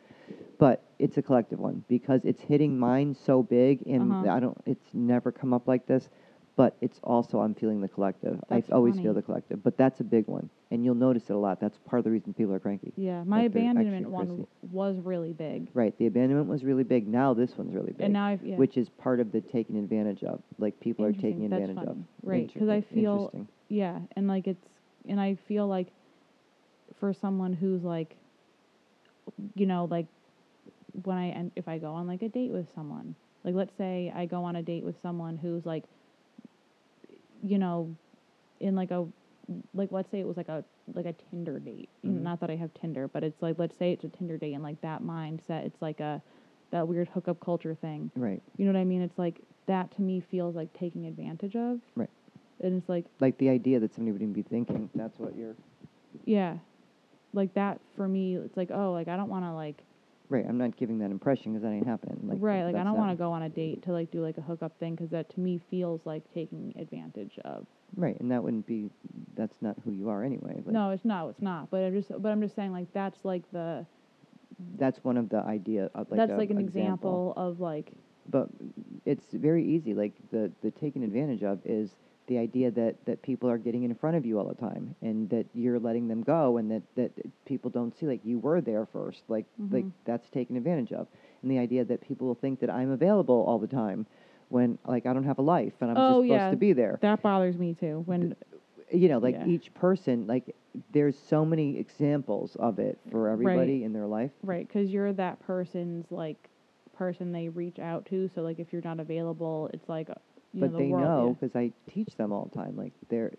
But 0.57 0.83
it's 1.01 1.17
a 1.17 1.21
collective 1.21 1.59
one 1.59 1.83
because 1.89 2.21
it's 2.23 2.41
hitting 2.41 2.77
mine 2.77 3.13
so 3.15 3.43
big, 3.43 3.81
and 3.87 4.11
Uh-huh. 4.11 4.29
I 4.29 4.39
don't. 4.39 4.57
It's 4.65 4.93
never 4.93 5.31
come 5.31 5.53
up 5.53 5.67
like 5.67 5.85
this, 5.87 6.09
but 6.55 6.75
it's 6.81 6.99
also 7.03 7.39
I'm 7.39 7.55
feeling 7.55 7.81
the 7.81 7.87
collective. 7.89 8.39
That's 8.49 8.69
I 8.69 8.73
always 8.75 8.95
feel 8.95 9.03
funny. 9.05 9.15
the 9.15 9.21
collective, 9.23 9.63
but 9.63 9.77
that's 9.77 9.99
a 9.99 10.03
big 10.03 10.27
one, 10.27 10.49
and 10.69 10.85
you'll 10.85 10.95
notice 10.95 11.23
it 11.29 11.33
a 11.33 11.37
lot. 11.37 11.59
That's 11.59 11.77
part 11.79 11.99
of 11.99 12.03
the 12.03 12.11
reason 12.11 12.33
people 12.33 12.53
are 12.53 12.59
cranky. 12.59 12.93
yeah, 12.95 13.23
my 13.23 13.43
like 13.43 13.53
they're 13.53 13.63
extra 13.63 13.81
abandonment 13.81 14.09
one 14.11 14.27
prissy. 14.27 14.47
was 14.71 14.97
really 14.99 15.33
big. 15.33 15.69
Right. 15.73 15.97
The 15.97 16.07
abandonment 16.07 16.47
was 16.47 16.63
really 16.63 16.83
big. 16.83 17.07
Now 17.07 17.33
this 17.33 17.57
one's 17.57 17.73
really 17.73 17.93
big. 17.93 18.01
And 18.01 18.13
now 18.13 18.25
I've, 18.27 18.43
yeah. 18.43 18.55
Which 18.57 18.77
is 18.77 18.89
part 18.89 19.19
of 19.19 19.31
the 19.31 19.41
taking 19.41 19.77
advantage 19.77 20.23
of. 20.23 20.41
Like 20.59 20.79
people 20.79 21.05
are 21.05 21.09
Interesting, 21.09 21.31
taking 21.33 21.49
that's 21.49 21.61
advantage 21.69 21.83
of. 21.89 21.95
funny. 21.95 22.05
Right, 22.23 22.53
'cause 22.53 22.69
I 22.69 22.75
Inter- 22.75 22.87
feel- 22.95 23.13
interesting. 23.33 23.47
Yeah, 23.69 23.99
and 24.15 24.27
like 24.27 24.47
it's 24.47 24.67
and 25.07 25.19
I 25.19 25.35
feel 25.47 25.67
like 25.67 25.87
for 26.99 27.11
someone 27.13 27.53
who's 27.53 27.83
like 27.83 28.17
you 29.55 29.65
know, 29.65 29.85
like 29.89 30.07
when 31.03 31.17
I 31.17 31.29
end, 31.29 31.51
if 31.55 31.67
I 31.67 31.77
go 31.77 31.93
on 31.93 32.07
like 32.07 32.21
a 32.21 32.29
date 32.29 32.51
with 32.51 32.67
someone, 32.73 33.15
like 33.43 33.55
let's 33.55 33.75
say 33.77 34.11
I 34.15 34.25
go 34.25 34.43
on 34.43 34.55
a 34.55 34.61
date 34.63 34.83
with 34.83 34.95
someone 35.01 35.37
who's 35.37 35.65
like 35.65 35.83
you 37.43 37.57
know, 37.57 37.95
in 38.59 38.75
like 38.75 38.91
a 38.91 39.07
like 39.73 39.91
let's 39.91 40.09
say 40.11 40.19
it 40.19 40.27
was 40.27 40.37
like 40.37 40.47
a 40.49 40.63
like 40.93 41.05
a 41.05 41.13
Tinder 41.13 41.59
date. 41.59 41.89
Mhm. 42.05 42.21
Not 42.21 42.39
that 42.41 42.49
I 42.49 42.55
have 42.55 42.73
Tinder, 42.73 43.07
but 43.07 43.23
it's 43.23 43.41
like 43.41 43.57
let's 43.57 43.75
say 43.77 43.91
it's 43.91 44.03
a 44.03 44.09
Tinder 44.09 44.37
date 44.37 44.53
and 44.53 44.63
like 44.63 44.79
that 44.81 45.01
mindset, 45.03 45.65
it's 45.65 45.81
like 45.81 45.99
a 45.99 46.21
that 46.71 46.87
weird 46.87 47.09
hookup 47.09 47.39
culture 47.39 47.75
thing. 47.75 48.11
Right. 48.15 48.41
You 48.57 48.65
know 48.65 48.71
what 48.71 48.79
I 48.79 48.85
mean? 48.85 49.01
It's 49.01 49.17
like 49.17 49.41
that 49.65 49.91
to 49.95 50.01
me 50.01 50.21
feels 50.21 50.55
like 50.55 50.71
taking 50.73 51.05
advantage 51.05 51.55
of. 51.55 51.79
Right. 51.95 52.09
And 52.61 52.77
it's 52.77 52.87
like 52.87 53.05
Like 53.19 53.37
the 53.39 53.49
idea 53.49 53.79
that 53.79 53.93
somebody 53.93 54.11
would 54.13 54.21
even 54.21 54.33
be 54.33 54.43
thinking 54.43 54.89
that's 54.95 55.17
what 55.19 55.35
you're. 55.35 55.55
Yeah. 56.25 56.57
Like 57.33 57.53
that 57.55 57.79
for 57.95 58.07
me, 58.07 58.35
it's 58.35 58.57
like, 58.57 58.71
oh, 58.71 58.91
like 58.91 59.07
I 59.07 59.15
don't 59.17 59.29
want 59.29 59.45
to 59.45 59.53
like, 59.53 59.81
Right. 60.31 60.45
I'm 60.47 60.57
not 60.57 60.77
giving 60.77 60.99
that 60.99 61.11
impression 61.11 61.51
because 61.51 61.63
that 61.63 61.73
ain't 61.73 61.85
happening. 61.85 62.17
Like 62.23 62.37
right, 62.39 62.63
like 62.63 62.75
I 62.75 62.85
don't 62.85 62.95
want 62.95 63.11
to 63.11 63.17
go 63.17 63.33
on 63.33 63.43
a 63.43 63.49
date 63.49 63.83
to 63.83 63.91
like 63.91 64.11
do 64.11 64.23
like 64.23 64.37
a 64.37 64.41
hookup 64.41 64.79
thing 64.79 64.95
because 64.95 65.09
that 65.09 65.29
to 65.35 65.39
me 65.41 65.59
feels 65.69 65.99
like 66.05 66.23
taking 66.33 66.73
advantage 66.79 67.37
of. 67.43 67.67
Right, 67.97 68.17
and 68.21 68.31
that 68.31 68.41
wouldn't 68.41 68.65
be. 68.65 68.89
That's 69.35 69.57
not 69.59 69.75
who 69.83 69.91
you 69.91 70.07
are 70.09 70.23
anyway. 70.23 70.53
Like, 70.55 70.67
no, 70.67 70.91
it's 70.91 71.03
not. 71.03 71.27
It's 71.27 71.41
not. 71.41 71.69
But 71.69 71.79
I'm 71.79 71.93
just, 71.93 72.09
but 72.21 72.29
I'm 72.29 72.41
just 72.41 72.55
saying 72.55 72.71
like 72.71 72.87
that's 72.93 73.25
like 73.25 73.43
the 73.51 73.85
That's 74.77 75.03
one 75.03 75.17
of 75.17 75.27
the 75.27 75.39
idea 75.39 75.91
of 75.93 76.09
like. 76.09 76.17
that's 76.17 76.31
a 76.31 76.37
like 76.37 76.49
an 76.49 76.59
example 76.59 77.33
of 77.35 77.59
like 77.59 77.91
But 78.29 78.47
it's 79.05 79.25
very 79.33 79.65
easy. 79.65 79.93
Like 79.93 80.13
the 80.31 80.49
the 80.61 80.71
taken 80.71 81.03
advantage 81.03 81.43
of 81.43 81.59
is 81.65 81.89
the 82.31 82.37
idea 82.37 82.71
that 82.71 82.95
that 83.05 83.21
people 83.21 83.49
are 83.49 83.57
getting 83.57 83.83
in 83.83 83.93
front 83.93 84.15
of 84.15 84.25
you 84.25 84.39
all 84.39 84.47
the 84.47 84.55
time, 84.55 84.95
and 85.01 85.29
that 85.29 85.45
you're 85.53 85.77
letting 85.79 86.07
them 86.07 86.23
go, 86.23 86.55
and 86.57 86.71
that 86.71 86.81
that 86.95 87.11
people 87.45 87.69
don't 87.69 87.93
see 87.99 88.05
like 88.07 88.21
you 88.23 88.39
were 88.39 88.61
there 88.61 88.85
first. 88.85 89.23
Like 89.27 89.45
like 89.69 89.83
Mhm. 89.83 89.91
that's 90.05 90.29
taken 90.29 90.55
advantage 90.55 90.93
of, 90.93 91.07
and 91.41 91.51
the 91.51 91.57
idea 91.59 91.83
that 91.83 91.99
people 91.99 92.27
will 92.27 92.35
think 92.35 92.61
that 92.61 92.69
I'm 92.69 92.91
available 92.91 93.43
all 93.47 93.59
the 93.59 93.67
time, 93.67 94.05
when 94.47 94.77
like 94.87 95.05
I 95.05 95.11
don't 95.13 95.25
have 95.25 95.39
a 95.39 95.41
life 95.41 95.73
and 95.81 95.91
I'm 95.91 95.97
just 95.97 96.07
Oh, 96.09 96.21
supposed 96.23 96.29
yeah. 96.29 96.49
to 96.51 96.55
be 96.55 96.71
there. 96.71 96.99
that 97.01 97.21
bothers 97.21 97.57
me 97.57 97.73
too. 97.73 98.03
When 98.05 98.33
you 98.89 99.09
know, 99.09 99.17
like 99.19 99.35
Yeah. 99.35 99.45
each 99.47 99.73
person, 99.73 100.25
like 100.25 100.55
there's 100.93 101.17
so 101.17 101.43
many 101.45 101.77
examples 101.77 102.55
of 102.57 102.79
it 102.79 102.97
for 103.09 103.27
everybody 103.27 103.83
in 103.83 103.91
their 103.91 104.07
life. 104.07 104.31
right, 104.43 104.65
because 104.65 104.89
you're 104.89 105.11
that 105.13 105.37
person's 105.41 106.09
like 106.11 106.49
person 106.93 107.31
they 107.33 107.49
reach 107.49 107.79
out 107.79 108.05
to. 108.05 108.29
So 108.29 108.41
like 108.41 108.59
if 108.59 108.71
you're 108.71 108.81
not 108.83 108.99
available, 109.01 109.69
it's 109.73 109.89
like 109.89 110.09
you 110.53 110.61
but 110.61 110.71
know, 110.71 110.77
the 110.77 110.83
they 110.83 110.89
world, 110.89 111.03
know 111.03 111.37
because 111.39 111.55
I 111.55 111.71
teach 111.87 112.15
them 112.15 112.31
all 112.31 112.45
the 112.51 112.57
time. 112.57 112.75
Like 112.75 112.93
they're 113.09 113.31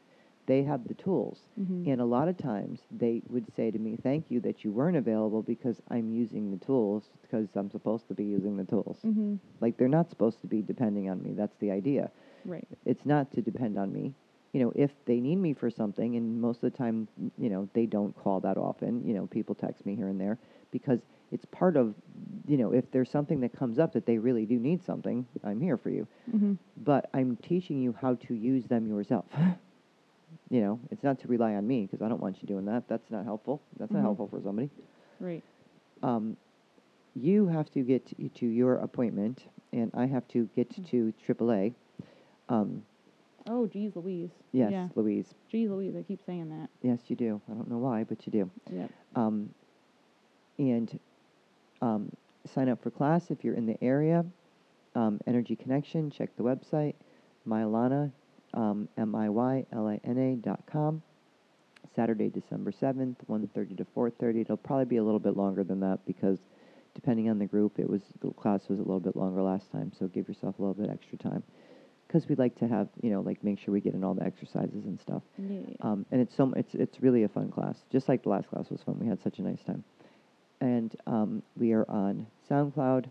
they 0.47 0.63
have 0.65 0.87
the 0.89 0.95
tools, 0.95 1.47
Mhm. 1.59 1.87
and 1.87 2.01
a 2.01 2.05
lot 2.05 2.29
of 2.29 2.37
times 2.37 2.81
they 2.91 3.23
would 3.29 3.51
say 3.53 3.71
to 3.71 3.79
me, 3.79 3.97
"Thank 3.97 4.31
you 4.31 4.41
that 4.41 4.65
you 4.65 4.73
weren't 4.73 4.97
available 4.97 5.43
because 5.43 5.81
I'm 5.89 6.11
using 6.11 6.51
the 6.51 6.57
tools 6.65 7.11
because 7.23 7.55
I'm 7.57 7.71
supposed 7.71 8.09
to 8.09 8.15
be 8.15 8.25
using 8.25 8.57
the 8.57 8.65
tools." 8.65 9.05
Mhm. 9.05 9.39
Like 9.61 9.77
they're 9.77 9.89
not 9.89 10.11
supposed 10.11 10.41
to 10.41 10.47
be 10.47 10.63
depending 10.63 11.09
on 11.09 11.23
me. 11.23 11.33
That's 11.33 11.57
the 11.59 11.71
idea. 11.71 12.11
Right. 12.45 12.67
It's 12.85 13.07
not 13.07 13.31
to 13.33 13.43
depend 13.43 13.79
on 13.79 13.93
me. 13.93 14.15
You 14.53 14.61
know, 14.61 14.73
if 14.75 14.93
they 15.07 15.21
need 15.21 15.37
me 15.37 15.53
for 15.55 15.71
something, 15.71 16.17
and 16.17 16.41
most 16.41 16.63
of 16.63 16.73
the 16.73 16.77
time, 16.77 17.09
you 17.39 17.49
know, 17.49 17.69
they 17.73 17.87
don't 17.87 18.15
call 18.17 18.41
that 18.41 18.59
often. 18.59 19.07
You 19.07 19.15
know, 19.15 19.27
people 19.27 19.55
text 19.55 19.87
me 19.87 19.95
here 19.95 20.09
and 20.09 20.21
there 20.21 20.39
because 20.71 21.01
it's 21.33 21.45
part 21.47 21.77
of, 21.77 21.95
you 22.47 22.57
know, 22.57 22.73
if 22.73 22.91
there's 22.93 23.11
something 23.11 23.41
that 23.41 23.53
comes 23.57 23.79
up 23.79 23.93
that 23.95 24.07
they 24.07 24.19
really 24.19 24.45
do 24.47 24.59
need 24.59 24.85
something, 24.85 25.27
I'm 25.43 25.61
here 25.61 25.77
for 25.77 25.91
you 25.91 26.07
Mhm. 26.33 26.59
but 26.77 27.09
I'm 27.15 27.37
teaching 27.37 27.81
you 27.81 27.93
how 28.01 28.15
to 28.17 28.35
use 28.35 28.67
them 28.67 28.87
yourself. 28.87 29.25
you 30.51 30.61
know, 30.61 30.79
it's 30.91 31.03
not 31.03 31.19
to 31.21 31.29
rely 31.29 31.55
on 31.55 31.67
me 31.67 31.87
because 31.87 32.03
I 32.03 32.09
don't 32.09 32.21
want 32.21 32.43
you 32.43 32.47
doing 32.49 32.65
that. 32.67 32.87
That's 32.89 33.11
not 33.11 33.25
helpful. 33.25 33.61
That's 33.79 33.91
not 33.93 34.01
Mhm. 34.01 34.03
helpful 34.03 34.29
for 34.29 34.41
somebody. 34.43 34.71
Right. 35.21 35.43
Um, 36.03 36.37
you 37.15 37.47
have 37.47 37.71
to 37.73 37.83
get 37.83 38.07
to, 38.07 38.29
to 38.29 38.47
your 38.47 38.77
appointment, 38.77 39.47
and 39.73 39.91
I 39.95 40.07
have 40.07 40.27
to 40.29 40.49
get 40.57 40.69
Mm. 40.71 40.87
to 40.87 41.13
AAA. 41.19 41.75
Um, 42.49 42.83
Oh, 43.49 43.67
geez, 43.67 43.97
Louise. 43.97 44.31
yes, 44.53 44.71
Yeah. 44.71 44.89
Louise. 44.95 45.35
Geez, 45.49 45.69
Louise. 45.71 45.95
I 45.97 46.03
keep 46.03 46.21
saying 46.23 46.49
that. 46.51 46.71
Yes, 46.83 47.11
you 47.11 47.17
do. 47.17 47.41
I 47.51 47.55
don't 47.55 47.69
know 47.69 47.79
why, 47.79 48.05
but 48.05 48.25
you 48.27 48.31
do. 48.33 48.51
Yep. 48.71 48.91
Um, 49.17 49.51
and 50.59 50.99
um, 51.83 52.11
sign 52.55 52.69
up 52.69 52.83
for 52.83 52.91
class 52.91 53.31
if 53.31 53.45
you're 53.45 53.55
in 53.55 53.67
the 53.67 53.77
area. 53.85 54.25
Um, 54.95 55.21
Energy 55.27 55.57
Connection, 55.57 56.11
check 56.11 56.31
the 56.37 56.43
website. 56.43 56.95
Miylana, 57.47 58.11
um, 58.55 58.89
M-I-Y-L-A-N-A 58.97 60.37
dot 60.37 60.63
com. 60.71 61.03
Saturday, 61.95 62.31
December 62.31 62.73
7th, 62.73 63.17
1.30 63.29 63.77
to 63.77 63.87
4.30. 63.97 64.43
It'll 64.43 64.57
probably 64.57 64.87
be 64.87 64.97
a 64.97 65.03
little 65.03 65.21
bit 65.21 65.37
longer 65.37 65.63
than 65.63 65.81
that 65.81 65.99
because 66.07 66.39
depending 66.95 67.29
on 67.29 67.39
the 67.39 67.45
group, 67.47 67.79
it 67.79 67.89
was 67.89 68.01
the 68.21 68.31
class 68.31 68.69
was 68.69 68.79
a 68.79 68.83
little 68.83 69.01
bit 69.01 69.17
longer 69.17 69.43
last 69.43 69.71
time, 69.73 69.93
so 69.99 70.07
give 70.07 70.29
yourself 70.29 70.59
a 70.59 70.63
little 70.63 70.75
bit 70.75 70.91
extra 70.91 71.19
time. 71.19 71.43
Because 72.07 72.29
we'd 72.29 72.39
like 72.39 72.59
to 72.59 72.69
have, 72.69 72.89
you 73.03 73.11
know, 73.11 73.21
like 73.21 73.43
make 73.43 73.59
sure 73.59 73.73
we 73.73 73.81
get 73.81 73.95
in 73.95 74.05
all 74.05 74.15
the 74.15 74.25
exercises 74.25 74.85
and 74.85 75.01
stuff. 75.01 75.23
Yeah. 75.39 75.61
Um, 75.81 76.05
and 76.11 76.21
it's 76.21 76.35
so 76.37 76.53
it's 76.57 76.75
it's 76.75 77.01
really 77.01 77.23
a 77.25 77.29
fun 77.29 77.51
class. 77.51 77.77
Just 77.91 78.09
like 78.09 78.23
the 78.23 78.29
last 78.29 78.49
class 78.49 78.69
was 78.71 78.83
fun. 78.83 78.99
We 79.01 79.07
had 79.07 79.23
such 79.23 79.39
a 79.39 79.43
nice 79.43 79.63
time. 79.63 79.83
And 80.63 80.95
um, 81.09 81.43
we 81.57 81.73
are 81.73 81.85
on 81.91 82.25
SoundCloud, 82.49 83.07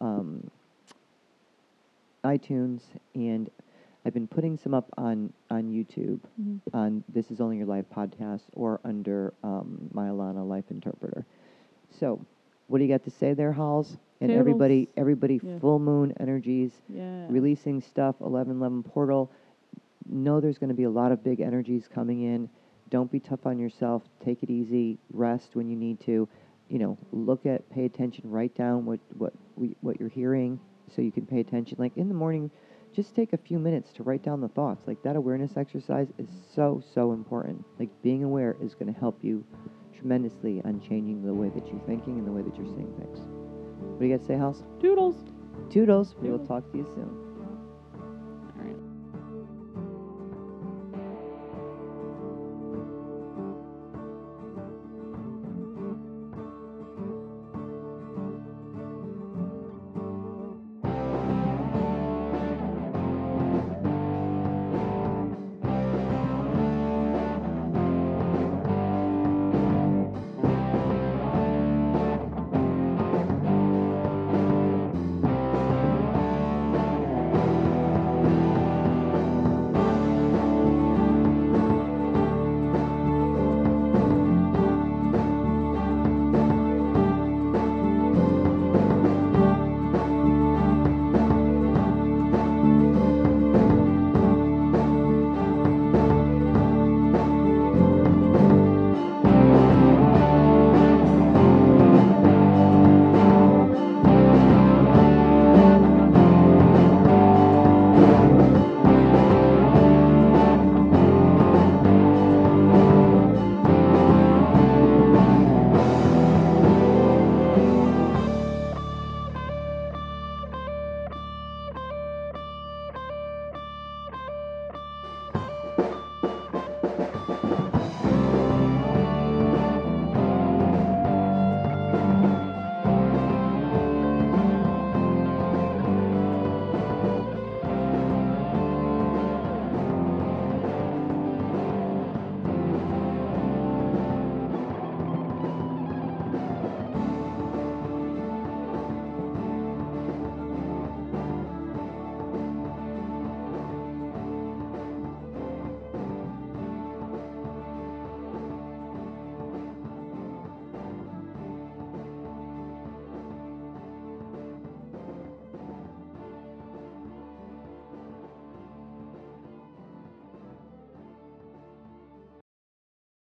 um, 0.00 0.50
iTunes, 2.24 2.80
and 3.14 3.50
I've 4.06 4.14
been 4.14 4.26
putting 4.26 4.56
some 4.56 4.72
up 4.72 4.88
on 4.96 5.30
on 5.50 5.64
YouTube. 5.64 6.18
Mhm. 6.40 6.60
On 6.72 7.04
this 7.10 7.30
is 7.30 7.42
only 7.42 7.58
your 7.58 7.66
live 7.66 7.84
podcast 7.94 8.44
or 8.54 8.80
under 8.84 9.34
um, 9.42 9.90
Miylana 9.94 10.48
Life 10.48 10.64
Interpreter. 10.70 11.26
So, 11.90 12.18
what 12.68 12.78
do 12.78 12.84
you 12.84 12.90
got 12.90 13.04
to 13.04 13.10
say 13.10 13.34
there, 13.34 13.52
Halls? 13.52 13.98
And 14.22 14.30
everybody, 14.32 14.88
everybody, 14.96 15.40
Yeah. 15.44 15.58
full 15.58 15.78
moon 15.78 16.14
energies 16.18 16.72
Yeah. 16.88 17.26
releasing 17.28 17.82
stuff 17.82 18.18
1111 18.20 18.82
portal 18.82 19.30
know 20.08 20.40
there's 20.40 20.56
going 20.56 20.68
to 20.68 20.74
be 20.74 20.84
a 20.84 20.90
lot 20.90 21.12
of 21.12 21.22
big 21.22 21.40
energies 21.40 21.86
coming 21.88 22.22
in 22.22 22.48
don't 22.90 23.10
be 23.10 23.18
tough 23.20 23.46
on 23.46 23.58
yourself 23.58 24.02
take 24.20 24.42
it 24.42 24.50
easy 24.50 24.98
rest 25.14 25.56
when 25.56 25.66
you 25.68 25.76
need 25.76 25.98
to 26.00 26.28
you 26.68 26.78
know 26.78 26.98
look 27.12 27.46
at 27.46 27.68
pay 27.70 27.84
attention 27.84 28.30
write 28.30 28.54
down 28.54 28.84
what 28.84 29.00
what 29.16 29.32
we, 29.56 29.76
what 29.80 29.98
you're 30.00 30.08
hearing 30.08 30.58
so 30.94 31.02
you 31.02 31.12
can 31.12 31.26
pay 31.26 31.40
attention. 31.40 31.76
Like 31.78 31.96
in 31.96 32.08
the 32.08 32.14
morning 32.14 32.50
just 32.94 33.16
take 33.16 33.32
a 33.32 33.38
few 33.38 33.58
minutes 33.58 33.92
to 33.94 34.04
write 34.04 34.22
down 34.22 34.40
the 34.40 34.48
thoughts. 34.48 34.86
Like 34.86 35.02
that 35.02 35.16
awareness 35.16 35.56
exercise 35.56 36.08
is 36.18 36.28
so 36.54 36.82
so 36.94 37.12
important. 37.12 37.64
Like 37.78 37.90
being 38.02 38.24
aware 38.24 38.56
is 38.62 38.74
going 38.74 38.92
to 38.92 38.98
help 38.98 39.18
you 39.22 39.44
tremendously 39.96 40.62
on 40.64 40.80
changing 40.80 41.24
the 41.24 41.34
way 41.34 41.48
that 41.50 41.66
you're 41.66 41.82
thinking 41.86 42.18
and 42.18 42.26
the 42.26 42.32
way 42.32 42.42
that 42.42 42.56
you're 42.56 42.66
seeing 42.66 42.92
things. 42.98 43.20
What 43.80 44.00
do 44.00 44.06
you 44.06 44.16
guys 44.16 44.26
say 44.26 44.36
house? 44.36 44.62
Toodles. 44.80 45.16
toodles 45.70 46.14
we 46.20 46.30
will 46.30 46.44
talk 46.46 46.70
to 46.72 46.78
you 46.78 46.84
soon 46.84 47.23